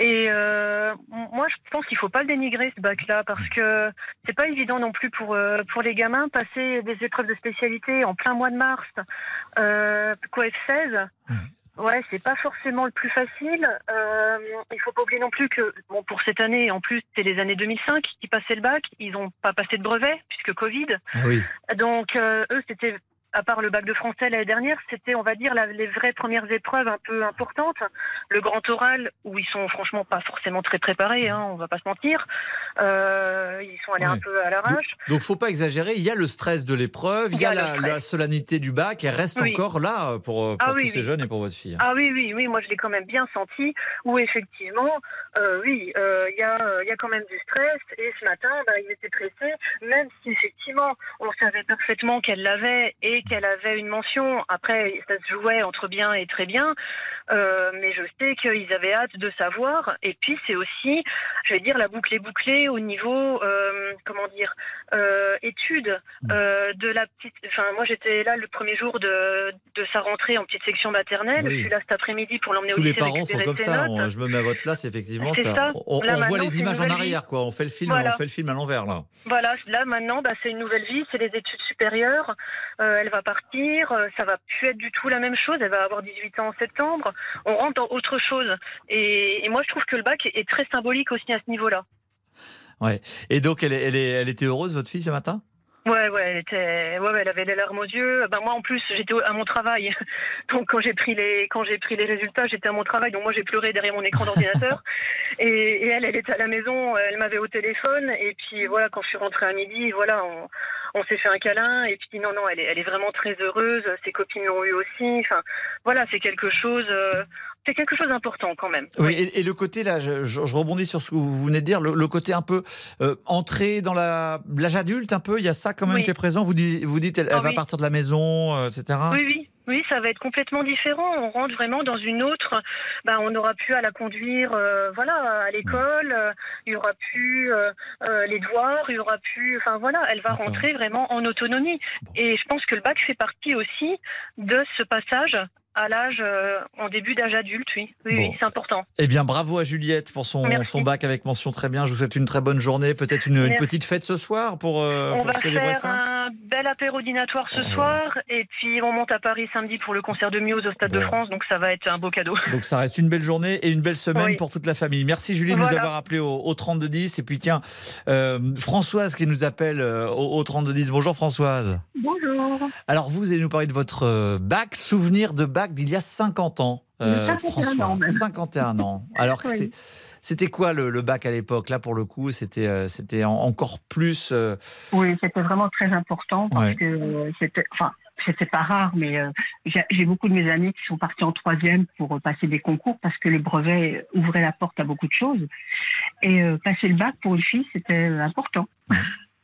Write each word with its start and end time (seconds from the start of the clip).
Et 0.00 0.28
euh, 0.30 0.94
moi, 1.32 1.46
je 1.48 1.56
pense 1.70 1.84
qu'il 1.86 1.96
faut 1.98 2.08
pas 2.10 2.20
le 2.20 2.28
dénigrer, 2.28 2.72
ce 2.76 2.80
bac-là, 2.80 3.24
parce 3.26 3.48
que 3.48 3.90
c'est 4.26 4.34
pas 4.36 4.46
évident 4.46 4.78
non 4.78 4.92
plus 4.92 5.10
pour, 5.10 5.36
pour 5.72 5.82
les 5.82 5.94
gamins. 5.94 6.28
Passer 6.28 6.82
des 6.82 6.96
épreuves 7.00 7.26
de 7.26 7.34
spécialité 7.34 8.04
en 8.04 8.14
plein 8.14 8.34
mois 8.34 8.50
de 8.50 8.56
mars, 8.56 8.86
euh, 9.58 10.14
coef 10.30 10.52
16, 10.68 11.08
Ouais, 11.78 12.02
c'est 12.10 12.22
pas 12.22 12.34
forcément 12.34 12.86
le 12.86 12.90
plus 12.90 13.08
facile. 13.10 13.66
Euh, 13.90 14.38
il 14.72 14.80
faut 14.80 14.92
pas 14.92 15.02
oublier 15.02 15.20
non 15.20 15.30
plus 15.30 15.48
que, 15.48 15.72
bon, 15.88 16.02
pour 16.02 16.20
cette 16.22 16.40
année, 16.40 16.70
en 16.70 16.80
plus, 16.80 17.00
c'est 17.16 17.22
les 17.22 17.40
années 17.40 17.54
2005 17.54 18.04
qui 18.20 18.26
passaient 18.26 18.56
le 18.56 18.60
bac. 18.60 18.82
Ils 18.98 19.16
ont 19.16 19.30
pas 19.42 19.52
passé 19.52 19.78
de 19.78 19.82
brevet, 19.82 20.20
puisque 20.28 20.54
Covid. 20.54 20.86
Ah 21.14 21.18
oui. 21.26 21.42
Donc, 21.76 22.16
euh, 22.16 22.44
eux, 22.52 22.62
c'était, 22.68 22.96
à 23.38 23.42
part 23.44 23.60
le 23.62 23.70
bac 23.70 23.84
de 23.84 23.94
français 23.94 24.28
l'année 24.30 24.44
dernière, 24.44 24.78
c'était, 24.90 25.14
on 25.14 25.22
va 25.22 25.34
dire, 25.36 25.54
la- 25.54 25.66
les 25.66 25.86
vraies 25.86 26.12
premières 26.12 26.50
épreuves 26.50 26.88
un 26.88 26.98
peu 27.04 27.24
importantes. 27.24 27.76
Le 28.30 28.40
grand 28.40 28.60
oral, 28.70 29.10
où 29.24 29.38
ils 29.38 29.46
sont 29.52 29.68
franchement 29.68 30.04
pas 30.04 30.20
forcément 30.22 30.62
très 30.62 30.78
préparés, 30.78 31.28
hein, 31.28 31.46
on 31.52 31.56
va 31.56 31.68
pas 31.68 31.78
se 31.78 31.86
mentir. 31.86 32.26
Euh, 32.80 33.60
ils 33.62 33.78
sont 33.84 33.92
allés 33.92 34.06
Ouais. 34.06 34.12
un 34.12 34.18
peu 34.18 34.42
à 34.44 34.50
l'arrache. 34.50 34.90
Donc 35.08 35.20
faut 35.20 35.36
pas 35.36 35.48
exagérer. 35.48 35.94
Il 35.96 36.02
y 36.02 36.10
a 36.10 36.14
le 36.14 36.26
stress 36.26 36.64
de 36.64 36.74
l'épreuve, 36.74 37.32
il 37.32 37.40
y 37.40 37.44
a, 37.46 37.54
la, 37.54 38.00
solennité 38.00 38.58
du 38.58 38.72
bac. 38.72 39.04
Elle 39.04 39.14
reste 39.14 39.40
Oui. 39.40 39.52
encore 39.52 39.80
là 39.80 40.12
euh, 40.12 40.18
pour, 40.18 40.44
euh, 40.44 40.56
pour 40.56 40.68
Ah 40.68 40.72
tous 40.72 40.82
oui, 40.82 40.88
ces 40.88 40.98
oui. 40.98 41.04
jeunes 41.04 41.20
et 41.20 41.26
pour 41.26 41.40
votre 41.40 41.54
fille. 41.54 41.76
Ah 41.80 41.92
oui, 41.96 42.10
oui, 42.12 42.32
oui, 42.34 42.46
moi 42.48 42.60
je 42.60 42.68
l'ai 42.68 42.76
quand 42.76 42.88
même 42.88 43.04
bien 43.04 43.26
senti, 43.34 43.74
où 44.04 44.18
effectivement, 44.18 44.90
euh, 45.38 45.60
oui, 45.64 45.92
euh, 45.96 46.26
il 46.30 46.40
y, 46.40 46.42
a, 46.44 46.82
il 46.82 46.88
y 46.88 46.92
a 46.92 46.96
quand 46.96 47.08
même 47.08 47.24
du 47.30 47.38
stress, 47.40 47.80
et 47.98 48.12
ce 48.20 48.24
matin, 48.24 48.50
bah, 48.66 48.74
il 48.84 48.90
était 48.90 49.08
pressé, 49.08 49.52
même 49.82 50.08
si 50.22 50.30
effectivement, 50.30 50.92
on 51.20 51.30
savait 51.40 51.62
parfaitement 51.64 52.20
qu'elle 52.20 52.42
l'avait 52.42 52.94
et 53.02 53.22
qu'elle 53.28 53.44
avait 53.44 53.78
une 53.78 53.88
mention, 53.88 54.44
après, 54.48 55.00
ça 55.08 55.14
se 55.18 55.32
jouait 55.32 55.62
entre 55.62 55.88
bien 55.88 56.12
et 56.14 56.26
très 56.26 56.46
bien, 56.46 56.74
euh, 57.30 57.70
mais 57.74 57.92
je 57.92 58.02
sais 58.18 58.34
qu'ils 58.36 58.72
avaient 58.74 58.94
hâte 58.94 59.16
de 59.16 59.30
savoir, 59.38 59.94
et 60.02 60.16
puis 60.20 60.38
c'est 60.46 60.56
aussi, 60.56 61.04
je 61.46 61.54
vais 61.54 61.60
dire, 61.60 61.76
la 61.78 61.88
boucle 61.88 62.14
est 62.14 62.18
bouclée 62.18 62.68
au 62.68 62.78
niveau... 62.80 63.42
euh, 63.42 63.92
comment 64.04 64.26
dire, 64.34 64.52
euh, 64.94 65.36
étude 65.42 66.00
euh, 66.30 66.72
de 66.74 66.88
la 66.88 67.06
petite. 67.06 67.34
Enfin, 67.46 67.64
moi, 67.74 67.84
j'étais 67.84 68.22
là 68.24 68.36
le 68.36 68.46
premier 68.48 68.76
jour 68.76 68.98
de, 69.00 69.52
de 69.74 69.86
sa 69.92 70.00
rentrée 70.00 70.38
en 70.38 70.44
petite 70.44 70.62
section 70.64 70.90
maternelle. 70.90 71.44
Oui. 71.46 71.56
Je 71.56 71.60
suis 71.62 71.68
là 71.68 71.78
cet 71.80 71.92
après-midi 71.92 72.38
pour 72.38 72.54
l'emmener 72.54 72.72
au 72.72 72.76
Tous 72.76 72.82
les 72.82 72.92
lycée 72.92 72.98
parents 73.04 73.24
sont 73.24 73.38
comme 73.40 73.56
ça. 73.56 73.86
On- 73.88 74.08
je 74.08 74.18
me 74.18 74.28
mets 74.28 74.38
à 74.38 74.42
votre 74.42 74.62
place, 74.62 74.84
effectivement. 74.84 75.34
Ça, 75.34 75.54
ça. 75.54 75.72
On, 75.86 76.00
Là, 76.02 76.14
on 76.16 76.22
voit 76.28 76.38
les 76.38 76.58
images 76.60 76.80
en 76.80 76.88
arrière, 76.88 77.20
vie. 77.22 77.26
quoi. 77.28 77.40
On 77.40 77.50
fait 77.50 77.64
le 77.64 77.70
film, 77.70 77.90
Voilà. 77.90 78.10
on 78.14 78.16
fait 78.16 78.24
le 78.24 78.30
film 78.30 78.48
à 78.48 78.54
l'envers, 78.54 78.86
là. 78.86 79.02
Voilà, 79.26 79.54
là 79.66 79.84
maintenant, 79.84 80.22
bah, 80.22 80.32
c'est 80.42 80.50
une 80.50 80.58
nouvelle 80.58 80.84
vie, 80.84 81.04
c'est 81.12 81.18
les 81.18 81.26
études 81.26 81.60
supérieures. 81.68 82.34
Elle 83.08 83.12
va 83.12 83.22
partir, 83.22 83.92
euh, 83.92 84.08
ça 84.16 84.24
va 84.24 84.36
plus 84.46 84.68
être 84.68 84.76
du 84.76 84.90
tout 84.92 85.08
la 85.08 85.18
même 85.18 85.34
chose. 85.34 85.56
Elle 85.60 85.70
va 85.70 85.84
avoir 85.84 86.02
18 86.02 86.38
ans 86.40 86.48
en 86.48 86.52
septembre. 86.52 87.12
On 87.46 87.56
rentre 87.56 87.74
dans 87.74 87.88
autre 87.88 88.18
chose. 88.18 88.54
Et, 88.88 89.46
moi, 89.48 89.62
je 89.64 89.70
trouve 89.70 89.84
que 89.84 89.96
le 89.96 90.02
bac 90.02 90.26
est, 90.26 90.48
très 90.48 90.66
symbolique 90.72 91.10
aussi 91.12 91.32
à 91.32 91.38
ce 91.44 91.50
niveau-là. 91.50 91.84
Ouais. 92.80 93.00
Et 93.30 93.40
donc, 93.40 93.62
elle 93.62 93.72
était 94.28 94.44
heureuse, 94.44 94.74
votre 94.74 94.90
fille, 94.90 95.02
ce 95.02 95.10
matin? 95.10 95.42
Ouais, 95.88 96.08
ouais, 96.10 96.22
elle 96.26 96.36
était, 96.36 96.98
ouais, 96.98 97.12
elle 97.18 97.30
avait 97.30 97.46
les 97.46 97.54
larmes 97.54 97.78
aux 97.78 97.84
yeux. 97.84 98.26
Ben 98.30 98.40
moi, 98.44 98.52
en 98.52 98.60
plus, 98.60 98.82
j'étais 98.94 99.14
à 99.24 99.32
mon 99.32 99.44
travail. 99.44 99.90
Donc, 100.52 100.66
quand 100.68 100.80
j'ai 100.80 100.92
pris 100.92 101.14
les, 101.14 101.48
quand 101.48 101.64
j'ai 101.64 101.78
pris 101.78 101.96
les 101.96 102.04
résultats, 102.04 102.44
j'étais 102.50 102.68
à 102.68 102.72
mon 102.72 102.84
travail. 102.84 103.10
Donc, 103.10 103.22
moi, 103.22 103.32
j'ai 103.34 103.42
pleuré 103.42 103.72
derrière 103.72 103.94
mon 103.94 104.02
écran 104.02 104.26
d'ordinateur. 104.26 104.82
et, 105.38 105.48
et 105.48 105.88
elle, 105.88 106.04
elle 106.04 106.16
était 106.16 106.34
à 106.34 106.36
la 106.36 106.46
maison. 106.46 106.94
Elle 106.96 107.16
m'avait 107.16 107.38
au 107.38 107.46
téléphone. 107.46 108.10
Et 108.20 108.34
puis, 108.34 108.66
voilà, 108.66 108.90
quand 108.90 109.00
je 109.00 109.08
suis 109.08 109.18
rentrée 109.18 109.46
à 109.46 109.52
midi, 109.54 109.90
voilà, 109.92 110.22
on, 110.26 110.48
on 110.94 111.04
s'est 111.04 111.16
fait 111.16 111.30
un 111.30 111.38
câlin. 111.38 111.84
Et 111.84 111.96
puis, 111.96 112.18
non, 112.18 112.34
non, 112.34 112.42
elle 112.50 112.60
est, 112.60 112.64
elle 112.64 112.78
est 112.78 112.90
vraiment 112.90 113.10
très 113.12 113.34
heureuse. 113.40 113.84
Ses 114.04 114.12
copines 114.12 114.44
l'ont 114.44 114.64
eu 114.64 114.72
aussi. 114.72 115.24
Enfin, 115.24 115.40
voilà, 115.84 116.02
c'est 116.10 116.20
quelque 116.20 116.50
chose, 116.50 116.86
euh, 116.90 117.24
c'est 117.68 117.74
quelque 117.74 117.94
chose 117.96 118.08
d'important 118.08 118.54
quand 118.56 118.70
même. 118.70 118.86
Oui, 118.98 119.12
et, 119.12 119.40
et 119.40 119.42
le 119.42 119.52
côté, 119.52 119.82
là, 119.82 120.00
je, 120.00 120.24
je- 120.24 120.46
je 120.46 120.56
rebondis 120.56 120.86
sur 120.86 121.02
ce 121.02 121.10
que 121.10 121.16
vous 121.16 121.44
venez 121.44 121.60
de 121.60 121.66
dire, 121.66 121.80
le, 121.82 121.94
le 121.94 122.08
côté 122.08 122.32
un 122.32 122.40
peu 122.40 122.62
euh, 123.02 123.14
entrée 123.26 123.82
dans 123.82 123.92
l'âge 123.94 124.74
adulte, 124.76 125.12
un 125.12 125.20
peu, 125.20 125.38
il 125.38 125.44
y 125.44 125.48
a 125.48 125.54
ça 125.54 125.74
quand 125.74 125.86
même 125.86 125.96
Oui. 125.96 126.04
qui 126.04 126.10
est 126.10 126.14
présent? 126.14 126.42
Vous, 126.44 126.54
dites- 126.54 126.84
vous 126.84 126.98
dites, 127.00 127.18
elle, 127.18 127.28
Ah 127.30 127.34
elle 127.36 127.42
va 127.42 127.48
oui. 127.50 127.54
partir 127.54 127.76
de 127.76 127.82
la 127.82 127.90
maison, 127.90 128.56
euh, 128.56 128.68
etc. 128.70 128.98
Oui, 129.12 129.24
oui. 129.26 129.48
Oui, 129.66 129.84
ça 129.90 130.00
va 130.00 130.08
être 130.08 130.18
complètement 130.18 130.62
différent. 130.64 131.14
On 131.18 131.28
rentre 131.28 131.54
vraiment 131.54 131.82
dans 131.82 131.98
une 131.98 132.22
autre. 132.22 132.54
Ben, 133.04 133.18
on 133.20 133.30
n'aura 133.30 133.52
plus 133.52 133.74
à 133.74 133.82
la 133.82 133.90
conduire, 133.90 134.54
euh, 134.54 134.90
voilà, 134.92 135.12
à 135.46 135.50
l'école. 135.50 136.10
euh, 136.16 136.32
Il 136.64 136.72
y 136.72 136.76
aura 136.76 136.92
plus 137.12 137.52
euh, 137.52 137.70
les 138.28 138.38
devoirs. 138.38 138.86
Il 138.88 138.94
y 138.94 138.98
aura 138.98 139.18
plus. 139.34 139.58
Enfin 139.58 139.76
voilà, 139.76 140.00
elle 140.10 140.22
va 140.22 140.30
rentrer 140.32 140.72
vraiment 140.72 141.12
en 141.12 141.22
autonomie. 141.26 141.78
Et 142.16 142.38
je 142.38 142.42
pense 142.48 142.64
que 142.64 142.76
le 142.76 142.80
bac 142.80 142.96
fait 143.06 143.12
partie 143.12 143.54
aussi 143.54 143.98
de 144.38 144.64
ce 144.78 144.84
passage 144.84 145.36
à 145.78 145.88
l'âge, 145.88 146.16
euh, 146.20 146.58
en 146.78 146.88
début 146.88 147.14
d'âge 147.14 147.34
adulte. 147.34 147.66
Oui, 147.76 147.94
oui, 148.04 148.14
Bon. 148.16 148.22
oui, 148.30 148.36
c'est 148.38 148.44
important. 148.44 148.84
Eh 148.98 149.06
bien, 149.06 149.24
bravo 149.24 149.58
à 149.58 149.64
Juliette 149.64 150.12
pour 150.12 150.26
son, 150.26 150.46
Merci. 150.46 150.70
son 150.72 150.82
bac 150.82 151.04
avec 151.04 151.24
mention 151.24 151.50
très 151.50 151.68
bien. 151.68 151.86
Je 151.86 151.92
vous 151.92 151.98
souhaite 151.98 152.16
une 152.16 152.24
très 152.24 152.40
bonne 152.40 152.58
journée. 152.58 152.94
Peut-être 152.94 153.26
une, 153.26 153.54
petite 153.56 153.84
fête 153.84 154.04
ce 154.04 154.16
soir 154.16 154.58
pour, 154.58 154.82
euh, 154.82 155.12
on 155.14 155.18
pour 155.18 155.26
va 155.28 155.38
célébrer 155.38 155.66
faire 155.68 155.76
ça. 155.76 155.92
un 155.94 156.28
bel 156.50 156.66
apéro 156.66 157.00
dînatoire 157.02 157.46
ce 157.50 157.60
Oh. 157.68 157.74
soir, 157.74 158.18
et 158.28 158.44
puis 158.58 158.80
on 158.82 158.92
monte 158.92 159.12
à 159.12 159.18
Paris 159.18 159.48
samedi 159.52 159.78
pour 159.78 159.94
le 159.94 160.02
concert 160.02 160.30
de 160.30 160.40
Muse 160.40 160.66
au 160.66 160.72
Stade 160.72 160.92
de. 160.92 161.00
France, 161.00 161.28
donc 161.30 161.42
ça 161.48 161.58
va 161.58 161.70
être 161.70 161.90
un 161.90 161.98
beau 161.98 162.10
cadeau. 162.10 162.34
Donc 162.52 162.64
ça 162.64 162.78
reste 162.78 162.98
une 162.98 163.08
belle 163.08 163.22
journée 163.22 163.54
et 163.62 163.70
une 163.70 163.80
belle 163.80 163.96
semaine 163.96 164.26
Oui. 164.26 164.36
pour 164.36 164.50
toute 164.50 164.66
la 164.66 164.74
famille. 164.74 165.04
Merci 165.04 165.34
Julie 165.36 165.52
de 165.52 165.58
nous 165.58 165.72
avoir 165.72 165.94
appelé 165.94 166.18
au, 166.18 166.40
au 166.44 166.54
3210. 166.54 167.18
Et 167.18 167.22
puis 167.22 167.38
tiens, 167.38 167.60
euh, 168.08 168.38
Françoise 168.56 169.14
qui 169.14 169.26
nous 169.26 169.44
appelle 169.44 169.80
euh, 169.80 170.08
au, 170.08 170.36
au 170.38 170.44
3210. 170.44 170.90
Bonjour 170.90 171.14
Françoise. 171.14 171.80
Bonjour. 171.94 172.17
Alors 172.86 173.10
vous 173.10 173.32
allez 173.32 173.40
nous 173.40 173.48
parler 173.48 173.66
de 173.66 173.72
votre 173.72 174.02
euh, 174.04 174.38
bac, 174.40 174.74
souvenir 174.74 175.34
de 175.34 175.44
bac 175.44 175.74
d'il 175.74 175.88
y 175.90 175.96
a 175.96 176.00
50 176.00 176.60
ans. 176.60 176.82
euh, 177.00 177.32
De 177.34 177.38
51 177.38 177.80
ans, 177.84 177.96
même. 177.96 178.10
51 178.10 178.78
ans. 178.80 179.06
Alors 179.14 179.42
que 179.42 179.48
Oui. 179.60 179.70
c'était 180.22 180.48
quoi 180.48 180.72
le, 180.72 180.90
le 180.90 181.02
bac 181.02 181.26
à 181.26 181.30
l'époque? 181.30 181.68
Là 181.68 181.78
pour 181.78 181.94
le 181.94 182.04
coup, 182.04 182.30
c'était 182.30 182.66
euh, 182.66 182.88
c'était 182.88 183.24
en- 183.24 183.34
encore 183.40 183.78
plus. 183.88 184.30
euh, 184.32 184.56
Oui, 184.92 185.16
c'était 185.22 185.42
vraiment 185.42 185.68
très 185.68 185.92
important 185.92 186.48
parce 186.48 186.64
Ouais. 186.66 186.74
que 186.74 186.84
euh, 186.84 187.30
c'était, 187.38 187.64
enfin, 187.72 187.92
c'était 188.26 188.46
pas 188.46 188.62
rare, 188.62 188.90
mais 188.96 189.16
euh, 189.18 189.30
j'ai 189.90 190.04
beaucoup 190.04 190.28
de 190.28 190.34
mes 190.34 190.50
amis 190.50 190.72
qui 190.72 190.80
sont 190.88 190.98
partis 190.98 191.22
en 191.24 191.30
troisième 191.32 191.86
pour 191.98 192.16
euh, 192.16 192.20
passer 192.20 192.46
des 192.48 192.58
concours 192.58 192.98
parce 193.00 193.16
que 193.18 193.28
le 193.28 193.38
brevet 193.38 194.06
ouvrait 194.12 194.42
la 194.42 194.52
porte 194.52 194.78
à 194.80 194.84
beaucoup 194.84 195.06
de 195.06 195.12
choses. 195.12 195.46
Et 196.22 196.42
euh, 196.42 196.58
passer 196.64 196.88
le 196.88 196.96
bac 196.96 197.14
pour 197.22 197.36
une 197.36 197.42
fille, 197.42 197.64
c'était 197.72 198.08
euh, 198.10 198.20
important. 198.24 198.66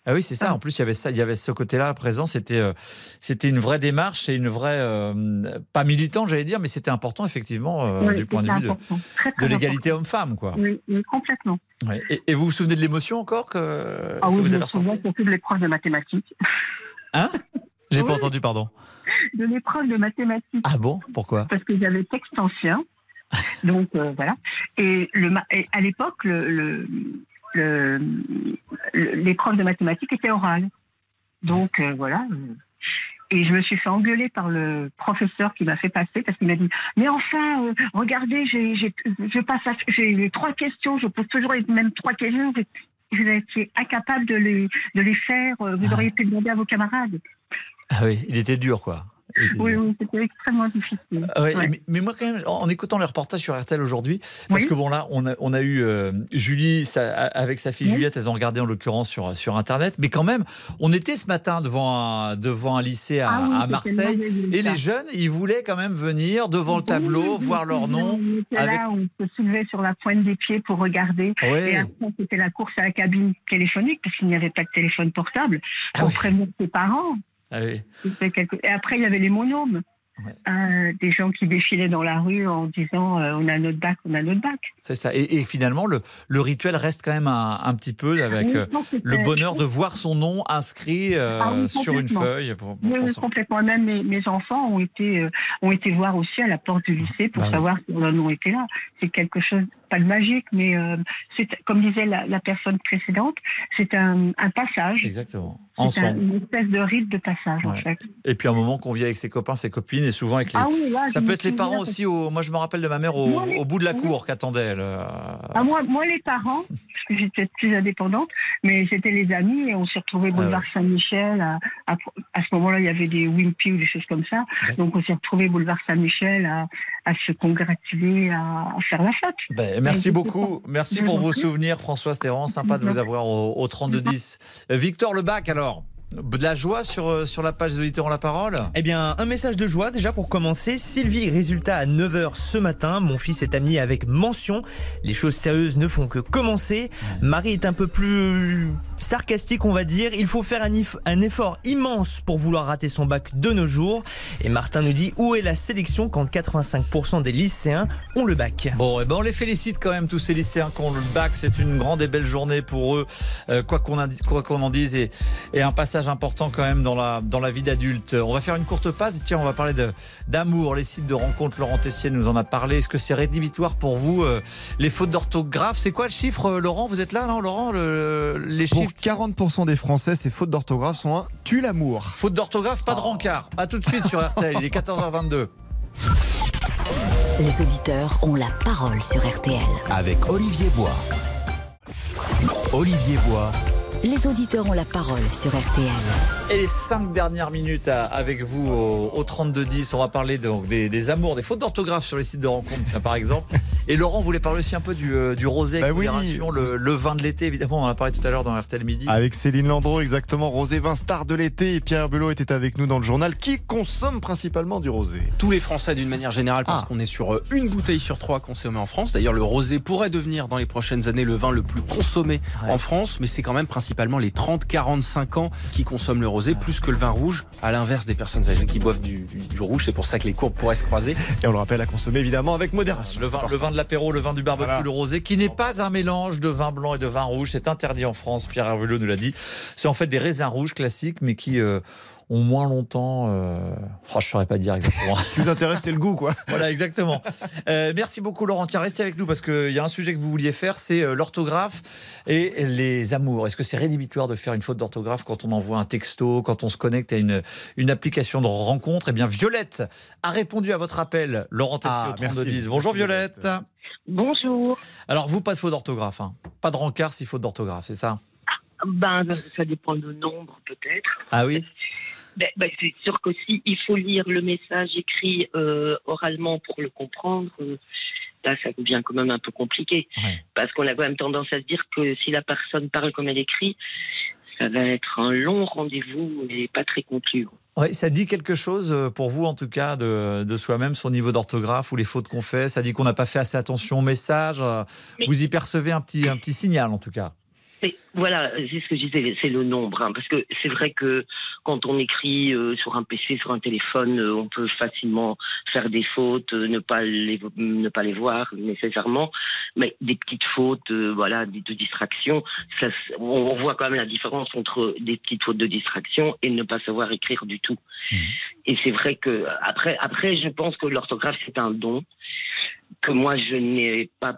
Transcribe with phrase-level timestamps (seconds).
[0.07, 0.53] Ah oui, c'est ça.
[0.55, 2.27] En plus, il y avait ça, il y avait ce côté-là présent.
[2.27, 2.75] C'était, euh,
[3.21, 7.25] c'était une vraie démarche et une vraie, euh, pas militante, j'allais dire, mais c'était important
[7.25, 8.99] effectivement euh, Oui, du point de vue de, important.
[9.41, 10.55] L'égalité homme-femme, quoi.
[10.59, 11.59] Oui, oui, complètement.
[11.87, 12.03] Ouais.
[12.11, 15.01] Et, et vous vous souvenez de l'émotion encore que, Ah que oui, vous avez ressentie
[15.03, 16.35] surtout de l'épreuve de mathématiques.
[17.15, 17.31] Hein?
[17.91, 18.69] J'ai pas entendu, pardon.
[19.35, 20.65] De l'épreuve de mathématiques.
[20.65, 21.01] Ah bon?
[21.15, 21.47] Pourquoi?
[21.49, 22.85] Parce que j'avais texte ancien.
[23.65, 24.37] Donc euh, voilà.
[24.77, 26.87] Et, le, et à l'époque, le-
[28.93, 30.69] l'épreuve de mathématiques était orale.
[31.43, 32.27] Donc euh, voilà.
[33.31, 36.47] Et je me suis fait engueuler par le professeur qui m'a fait passer parce qu'il
[36.47, 40.99] m'a dit mais enfin euh, regardez j'ai j'ai je passe à- j'ai les trois questions
[40.99, 45.57] je pose toujours les mêmes trois questions vous étiez incapable de les de les faire
[45.63, 47.19] euh, vous auriez pu demander à vos camarades
[47.91, 49.05] Ah oui, il était dur, quoi.
[49.59, 51.69] Oui c'était extrêmement difficile Ah ouais, Ouais.
[51.69, 54.75] mais, mais moi quand même, en, en écoutant les reportages sur RTL aujourd'hui, parce que
[54.75, 57.95] bon là, on a, on a eu euh, Julie avec sa fille Oui.
[57.95, 60.45] Juliette, elles ont regardé en l'occurrence sur, sur Internet, mais quand même,
[60.81, 64.49] on était ce matin devant un, devant un lycée à, Ah oui, à c'était Marseille,
[64.53, 68.21] et les jeunes, ils voulaient quand même venir devant le tableau, voir leur nom.
[68.23, 71.33] On était avec- là, on se soulevait sur la pointe des pieds pour regarder.
[71.43, 74.69] Et après, c'était la course à la cabine téléphonique, parce qu'il n'y avait pas de
[74.75, 75.61] téléphone portable,
[75.95, 77.17] Ah pour prévenir ses parents.
[77.55, 77.81] Ah oui.
[78.65, 79.83] Et après, il y avait les monômes.
[80.49, 83.97] Euh, des gens qui défilaient dans la rue en disant euh, on a notre bac,
[84.05, 84.61] on a notre bac.
[84.85, 85.13] C'est ça.
[85.13, 88.67] Et, et finalement, le, le rituel reste quand même un, un petit peu avec euh,
[89.03, 92.55] le bonheur de voir son nom inscrit Ah oui, sur une feuille.
[92.55, 93.61] Pour, pour- Oui, complètement.
[93.61, 95.27] Même mes, mes enfants ont été,
[95.63, 97.53] ont été voir aussi à la porte du lycée pour Bah oui.
[97.55, 98.69] savoir si leur nom était là.
[99.01, 99.65] C'est quelque chose,
[99.95, 100.97] pas de magique, mais euh,
[101.37, 103.37] c'est, comme disait la, la personne précédente,
[103.77, 105.05] c'est un, un passage.
[105.05, 105.61] Exactement.
[105.91, 107.81] C'est un- une espèce de rite de passage, en Ouais.
[107.81, 107.99] fait.
[108.25, 110.59] Et puis un moment qu'on vit avec ses copains, ses copines, et souvent avec les.
[110.61, 112.07] Ah oui, là, ça peut être les parents aussi.
[112.07, 112.31] Au...
[112.31, 114.01] Moi, je me rappelle de ma mère au, Moi, les- au bout de la oui.
[114.01, 114.81] cour qu'attendait elle.
[114.81, 115.05] euh,
[115.55, 118.29] Ah, moi, moi, les parents, parce que j'étais plus indépendante,
[118.63, 120.67] mais c'était les amis et on s'est retrouvés Ah boulevard ouais.
[120.75, 121.41] Saint-Michel.
[121.41, 121.97] À, à,
[122.35, 124.45] à ce moment-là, il y avait des Wimpy ou des choses comme ça.
[124.79, 126.67] Donc on s'est retrouvés boulevard Saint-Michel à,
[127.05, 129.35] à se congratuler, à, à faire la fête.
[129.51, 130.63] Ben, merci beaucoup.
[130.67, 132.15] Merci pour vos souvenirs, François.
[132.15, 134.39] C'était vraiment sympa de vous avoir au, au 3210.
[134.71, 135.85] Euh, Victor Lebac, alors.
[136.13, 138.57] De la joie sur, euh, sur la page des auditeurs ont la parole?
[138.77, 140.79] Eh bien, un message de joie déjà pour commencer.
[140.79, 143.01] Sylvie, résultat à 9h ce matin.
[143.01, 144.63] Mon fils est amené avec mention.
[145.03, 146.91] Les choses sérieuses ne font que commencer.
[147.21, 148.69] Marie est un peu plus
[149.01, 150.13] sarcastique, on va dire.
[150.15, 154.05] Il faut faire un, effort immense pour vouloir rater son bac de nos jours.
[154.41, 158.73] Et Martin nous dit où est la sélection quand 85% des lycéens ont le bac?
[158.77, 161.33] Bon, eh ben on les félicite quand même tous ces lycéens qui ont le bac.
[161.35, 163.07] C'est une grande et belle journée pour eux,
[163.49, 165.11] euh, quoi qu'on indi- quoi qu'on en dise, et,
[165.53, 168.15] et un passage important quand même dans la dans la vie d'adulte.
[168.15, 169.23] On va faire une courte pause.
[169.25, 169.93] Tiens, on va parler de
[170.29, 171.59] d'amour, les sites de rencontres.
[171.61, 172.79] Laurent Tessier nous en a parlé.
[172.79, 174.41] Est-ce que c'est rédhibitoire pour vous euh,
[174.79, 175.77] les fautes d'orthographe?
[175.79, 176.87] C'est quoi le chiffre, euh, Laurent?
[176.87, 177.73] Vous êtes là, non, Laurent?
[177.73, 178.93] Le- Les Pour chiffres?
[179.01, 182.05] 40% des Français, ces fautes d'orthographe sont un tue l'amour.
[182.05, 183.49] Faute d'orthographe, pas de rencard.
[183.57, 184.57] À tout de suite sur RTL.
[184.59, 185.49] Il est 14h22.
[187.41, 189.61] Les auditeurs ont la parole sur RTL.
[189.91, 190.91] Avec Olivier Bois.
[192.73, 193.51] Olivier Bois.
[194.05, 195.89] Les auditeurs ont la parole sur RTL.
[196.51, 200.69] Et les cinq dernières minutes à- avec vous au, au 32-10, on va parler donc
[200.69, 203.55] des, des amours, des fautes d'orthographe sur les sites de rencontres, tiens, par exemple.
[203.89, 206.39] Et Laurent voulait parler aussi un peu du, euh, du rosé avec Bah oui.
[206.53, 208.83] le, le vin de l'été, évidemment, on en a parlé tout à l'heure dans RTL
[208.85, 209.05] Midi.
[209.09, 211.75] Avec Céline Landreau, exactement, rosé vin star de l'été.
[211.75, 213.37] Et Pierre Belot était avec nous dans le journal.
[213.37, 216.87] Qui consomme principalement du rosé Tous les Français d'une manière générale, parce Ah.
[216.89, 219.13] qu'on est sur euh, une bouteille sur trois consommée en France.
[219.13, 222.77] D'ailleurs, le rosé pourrait devenir dans les prochaines années le vin le plus consommé en
[222.79, 226.91] France, mais c'est quand même principalement les 30-45 ans qui consomment le rosé, plus que
[226.91, 229.85] le vin rouge, à l'inverse des personnes âgées qui boivent du, du- du rouge.
[229.85, 231.17] C'est pour ça que les courbes pourraient se croiser.
[231.43, 233.21] Et on le rappelle à consommer évidemment avec modération.
[233.21, 234.83] Le vin, le vin de l'apéro, le vin du barbecue, Voilà.
[234.83, 237.51] le rosé, qui n'est pas un mélange de vin blanc et de vin rouge.
[237.53, 239.35] C'est interdit en France, Pierre Hervelot nous l'a dit.
[239.77, 241.81] C'est en fait des raisins rouges classiques, mais qui euh,
[242.31, 243.27] ont moins longtemps...
[243.29, 243.59] Euh...
[243.77, 245.17] oh, je ne saurais pas dire exactement.
[245.17, 246.35] Ce qui nous intéresse, c'est le goût, quoi.
[246.49, 247.21] Voilà, exactement.
[247.69, 248.67] Euh, merci beaucoup, Laurent.
[248.67, 251.03] Tiens, restez avec nous parce qu'il y a un sujet que vous vouliez faire, c'est
[251.03, 251.83] euh, l'orthographe
[252.27, 253.47] et les amours.
[253.47, 256.65] Est-ce que c'est rédhibitoire de faire une faute d'orthographe quand on envoie un texto, quand
[256.65, 257.43] on se connecte à une,
[257.77, 259.09] une application de rencontre?
[259.09, 259.83] Eh bien, Violette
[260.23, 262.45] a répondu à votre appel, Laurent Tessier Ah, au 32 merci.
[262.45, 262.67] 10.
[262.69, 263.49] Bonjour, Merci, Violette.
[264.07, 264.79] Bonjour.
[265.09, 266.21] Alors, vous, pas de faute d'orthographe.
[266.21, 266.35] hein.
[266.61, 268.17] Pas de rencard si faute d'orthographe, c'est ça?
[268.87, 269.23] Ben,
[269.57, 271.09] ça dépend du nombre, peut-être.
[271.31, 271.65] Ah oui?
[272.37, 276.91] Ben, ben, c'est sûr qu'aussi, il faut lire le message écrit euh, oralement pour le
[276.91, 277.51] comprendre.
[277.61, 277.77] Euh,
[278.47, 280.07] Là, ça devient quand même un peu compliqué.
[280.55, 283.27] Parce qu'on a quand même tendance à se dire que si la personne parle comme
[283.27, 283.75] elle écrit,
[284.59, 287.55] ça va être un long rendez-vous et pas très concluant.
[287.79, 291.09] Ouais, ça dit quelque chose euh, pour vous, en tout cas, de, de soi-même, son
[291.09, 292.69] niveau d'orthographe ou les fautes qu'on fait?
[292.69, 294.63] Ça dit qu'on n'a pas fait assez attention au message.
[295.27, 297.33] Vous y percevez un petit, un petit signal, en tout cas?
[297.83, 300.01] Et voilà, c'est ce que je disais, c'est le nombre.
[300.03, 301.25] hein, parce que c'est vrai que
[301.65, 305.37] quand on écrit euh, sur un PC, sur un téléphone, euh, on peut facilement
[305.73, 309.33] faire des fautes, euh, ne pas les ne pas les voir nécessairement,
[309.75, 312.45] mais des petites fautes, euh, voilà, de, de distraction.
[312.81, 312.89] Ça,
[313.19, 316.79] on voit quand même la différence entre des petites fautes de distraction et ne pas
[316.81, 317.79] savoir écrire du tout.
[318.67, 322.05] Et c'est vrai que après, après, je pense que l'orthographe c'est un don
[323.03, 324.35] que moi je n'ai pas,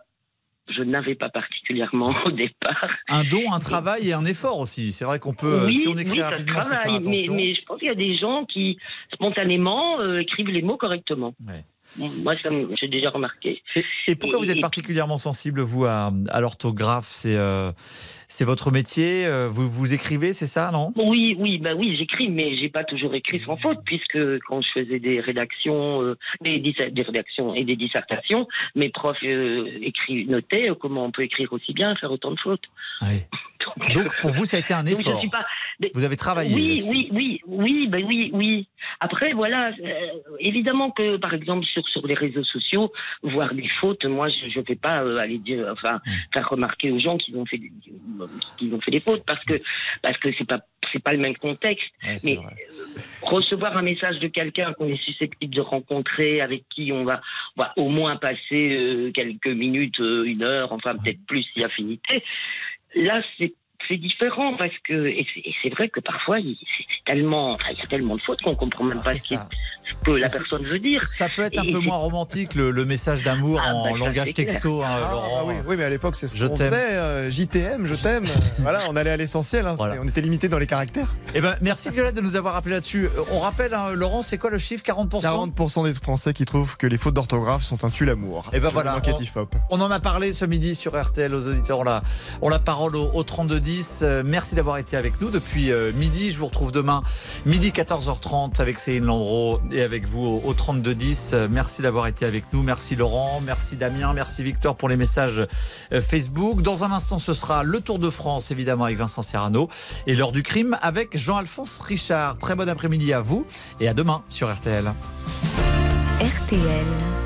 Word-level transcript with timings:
je 0.68 0.82
n'avais 0.82 1.14
pas 1.14 1.28
particulièrement 1.28 2.14
au 2.26 2.30
départ. 2.30 2.88
Un 3.08 3.24
don, 3.24 3.52
un 3.52 3.58
travail 3.58 4.08
et 4.08 4.12
un 4.12 4.24
effort 4.24 4.58
aussi. 4.58 4.92
C'est 4.92 5.04
vrai 5.04 5.18
qu'on 5.18 5.34
peut, 5.34 5.62
euh, 5.62 5.66
oui, 5.66 5.76
si 5.76 5.88
on 5.88 5.96
écrit 5.96 6.18
oui, 6.18 6.22
rapidement, 6.22 6.62
sans 6.62 6.70
faire 6.70 6.80
travaille, 6.80 7.00
mais, 7.00 7.16
attention. 7.16 7.34
mais 7.34 7.54
je 7.54 7.64
pense 7.64 7.78
qu'il 7.78 7.88
y 7.88 7.90
a 7.90 7.94
des 7.94 8.16
gens 8.16 8.44
qui 8.44 8.78
spontanément 9.12 10.00
euh, 10.00 10.18
écrivent 10.18 10.50
les 10.50 10.62
mots 10.62 10.76
correctement. 10.76 11.34
Moi, 12.22 12.34
j'ai 12.78 12.88
déjà 12.88 13.10
remarqué. 13.10 13.62
Et, 13.74 13.84
et 14.08 14.14
pourquoi 14.16 14.38
vous 14.38 14.50
êtes 14.50 14.60
particulièrement 14.60 15.18
sensible, 15.18 15.60
vous, 15.60 15.84
à, 15.86 16.12
à 16.28 16.40
l'orthographe? 16.40 17.08
C'est 17.08 17.36
euh, 17.36 17.72
c'est 18.28 18.44
votre 18.44 18.70
métier 18.70 19.24
euh, 19.26 19.48
Vous, 19.48 19.68
vous 19.68 19.94
écrivez, 19.94 20.32
c'est 20.32 20.46
ça, 20.46 20.70
non? 20.72 20.92
Oui, 20.96 21.36
oui, 21.38 21.58
bah 21.58 21.74
oui, 21.76 21.96
j'écris, 21.96 22.28
mais 22.28 22.56
j'ai 22.56 22.68
pas 22.68 22.84
toujours 22.84 23.14
écrit 23.14 23.40
sans 23.44 23.56
faute, 23.56 23.78
puisque 23.84 24.18
quand 24.40 24.60
je 24.62 24.68
faisais 24.74 24.98
des 24.98 25.20
rédactions, 25.20 26.02
euh, 26.02 26.16
des, 26.40 26.74
rédactions 27.02 27.54
et 27.54 27.64
des 27.64 27.76
dissertations, 27.76 28.48
mes 28.74 28.88
profs 28.88 29.16
euh, 29.24 29.70
écrit, 29.80 30.26
notaient 30.26 30.70
comment 30.80 31.04
on 31.04 31.10
peut 31.12 31.22
écrire 31.22 31.52
aussi 31.52 31.72
bien 31.72 31.94
faire 31.96 32.10
autant 32.10 32.32
de 32.32 32.40
fautes. 32.40 32.64
Donc, 33.94 34.08
pour 34.20 34.30
vous, 34.30 34.44
ça 34.44 34.56
a 34.56 34.60
été 34.60 34.74
un 34.74 34.86
effort. 34.86 35.20
pas- 35.30 35.44
Vous 35.92 36.04
avez 36.04 36.16
travaillé 36.16 36.54
Oui, 36.54 36.84
oui, 36.88 37.08
oui, 37.12 37.40
oui, 37.46 37.88
ben 37.88 38.04
oui, 38.06 38.30
oui. 38.32 38.68
Après, 39.00 39.32
voilà, 39.32 39.70
évidemment 40.38 40.90
que, 40.90 41.16
par 41.16 41.34
exemple, 41.34 41.66
sur, 41.76 41.88
sur 41.88 42.06
les 42.06 42.14
réseaux 42.14 42.44
sociaux, 42.44 42.92
voir 43.22 43.54
des 43.54 43.68
fautes, 43.80 44.04
moi, 44.04 44.28
je 44.28 44.58
ne 44.58 44.64
vais 44.64 44.76
pas 44.76 45.02
euh, 45.02 45.18
aller 45.18 45.38
dire, 45.38 45.66
enfin, 45.70 46.00
faire 46.32 46.48
remarquer 46.48 46.90
aux 46.90 46.98
gens 46.98 47.16
qu'ils 47.18 47.36
ont 47.36 47.46
fait, 47.46 47.60
qu'ils 48.56 48.74
ont 48.74 48.80
fait 48.80 48.90
des 48.90 49.00
fautes, 49.00 49.24
parce 49.26 49.44
que 49.44 49.54
parce 50.02 50.16
que 50.18 50.28
c'est 50.36 50.46
pas 50.46 50.60
c'est 50.92 51.02
pas 51.02 51.12
le 51.12 51.18
même 51.18 51.36
contexte. 51.36 51.88
Mais 52.24 52.38
euh, 52.38 52.40
recevoir 53.22 53.76
un 53.76 53.82
message 53.82 54.18
de 54.20 54.28
quelqu'un 54.28 54.72
qu'on 54.72 54.88
est 54.88 55.02
susceptible 55.02 55.54
de 55.54 55.60
rencontrer, 55.60 56.40
avec 56.40 56.64
qui 56.68 56.92
on 56.92 57.04
va, 57.04 57.20
on 57.56 57.62
va 57.62 57.72
au 57.76 57.88
moins 57.88 58.16
passer 58.16 58.68
euh, 58.70 59.10
quelques 59.12 59.48
minutes, 59.48 59.98
une 59.98 60.42
heure, 60.42 60.72
enfin 60.72 60.94
peut-être 60.94 61.24
plus 61.26 61.44
si 61.52 61.64
affinité. 61.64 62.22
Là, 62.94 63.20
c'est 63.38 63.52
c'est 63.88 63.96
différent 63.96 64.56
parce 64.56 64.74
que 64.84 65.06
et 65.06 65.26
c'est 65.62 65.70
vrai 65.70 65.88
que 65.88 66.00
parfois 66.00 66.40
il 66.40 66.50
y 66.50 66.58
a 67.08 67.86
tellement 67.86 68.16
de 68.16 68.20
fautes 68.20 68.42
qu'on 68.42 68.54
comprend 68.54 68.84
même 68.84 68.98
ah, 69.00 69.04
pas 69.04 69.18
ce, 69.18 69.34
que 70.04 70.10
la 70.12 70.28
personne 70.28 70.64
veut 70.64 70.78
dire. 70.78 71.04
Ça 71.04 71.28
peut 71.34 71.42
être 71.42 71.58
un 71.58 71.70
peu 71.70 71.78
moins 71.78 71.96
romantique 71.96 72.54
le, 72.54 72.84
message 72.84 73.22
d'amour 73.22 73.60
ah, 73.62 73.74
en 73.74 73.84
bah, 73.84 73.98
langage 73.98 74.34
texto, 74.34 74.82
hein, 74.82 74.88
ah, 74.88 75.10
Laurent. 75.10 75.46
Bah 75.46 75.52
euh, 75.52 75.62
oui, 75.66 75.76
mais 75.76 75.84
à 75.84 75.88
l'époque 75.88 76.16
c'est 76.16 76.26
ce 76.26 76.36
qu'on 76.36 76.56
faisait. 76.56 76.72
Euh, 76.72 77.30
JTM, 77.30 77.84
je 77.84 77.94
t'aime. 77.94 78.24
voilà, 78.58 78.82
on 78.88 78.96
allait 78.96 79.10
à 79.10 79.16
l'essentiel. 79.16 79.66
Hein, 79.66 79.74
on 79.78 80.06
était 80.06 80.20
limité 80.20 80.48
dans 80.48 80.58
les 80.58 80.66
caractères. 80.66 81.14
Eh 81.34 81.40
ben, 81.40 81.56
merci 81.60 81.90
Violette 81.90 82.14
de 82.14 82.20
nous 82.20 82.36
avoir 82.36 82.54
rappelé 82.54 82.74
là-dessus. 82.74 83.06
Euh, 83.06 83.22
on 83.32 83.40
rappelle, 83.40 83.74
hein, 83.74 83.92
Laurent, 83.92 84.22
c'est 84.22 84.38
quoi 84.38 84.50
le 84.50 84.58
chiffre 84.58 84.84
40% 84.84 85.22
40% 85.22 85.84
des 85.84 85.94
Français 85.94 86.32
qui 86.32 86.44
trouvent 86.44 86.76
que 86.76 86.86
les 86.86 86.96
fautes 86.96 87.14
d'orthographe 87.14 87.62
sont 87.62 87.84
un 87.84 87.90
tue 87.90 88.04
l'amour. 88.04 88.50
Et 88.52 88.60
ben 88.60 88.68
voilà. 88.68 89.00
On, 89.06 89.46
on, 89.70 89.80
en 89.80 89.90
a 89.90 90.00
parlé 90.00 90.32
ce 90.32 90.44
midi 90.44 90.74
sur 90.74 91.00
RTL 91.00 91.34
aux 91.34 91.48
auditeurs. 91.48 91.80
On 91.80 91.86
a, 91.86 92.02
on 92.42 92.50
a 92.50 92.58
parole 92.58 92.96
au, 92.96 93.10
au 93.12 93.22
32 93.22 93.60
euh, 94.02 94.22
merci 94.24 94.54
d'avoir 94.54 94.78
été 94.78 94.96
avec 94.96 95.20
nous 95.20 95.30
depuis 95.30 95.72
euh, 95.72 95.92
midi. 95.92 96.30
Je 96.30 96.38
vous 96.38 96.46
retrouve 96.46 96.70
demain, 96.70 97.02
midi 97.44 97.70
14h30 97.70 98.60
avec 98.60 98.78
Céline 98.78 99.06
Landreau 99.06 99.60
et 99.72 99.82
avec 99.82 100.06
vous 100.06 100.40
au 100.44 100.54
3210. 100.54 101.30
Euh, 101.32 101.48
merci 101.50 101.82
d'avoir 101.82 102.06
été 102.06 102.24
avec 102.24 102.44
nous. 102.52 102.62
Merci 102.62 102.94
Laurent, 102.94 103.40
merci 103.44 103.76
Damien, 103.76 104.12
merci 104.12 104.44
Victor 104.44 104.76
pour 104.76 104.88
les 104.88 104.96
messages 104.96 105.46
Facebook. 106.00 106.62
Dans 106.62 106.84
un 106.84 106.92
instant, 106.92 107.18
ce 107.18 107.34
sera 107.34 107.64
le 107.64 107.80
Tour 107.80 107.98
de 107.98 108.10
France, 108.10 108.50
évidemment, 108.50 108.84
avec 108.84 108.98
Vincent 108.98 109.22
Serrano 109.22 109.68
et 110.06 110.14
l'heure 110.14 110.32
du 110.32 110.42
crime 110.42 110.78
avec 110.80 111.16
Jean-Alphonse 111.16 111.80
Richard. 111.80 112.38
Très 112.38 112.54
bon 112.54 112.68
après-midi 112.68 113.12
à 113.12 113.20
vous 113.20 113.46
et 113.80 113.88
à 113.88 113.94
demain 113.94 114.22
sur 114.30 114.52
RTL. 114.52 114.92
RTL. 116.20 117.25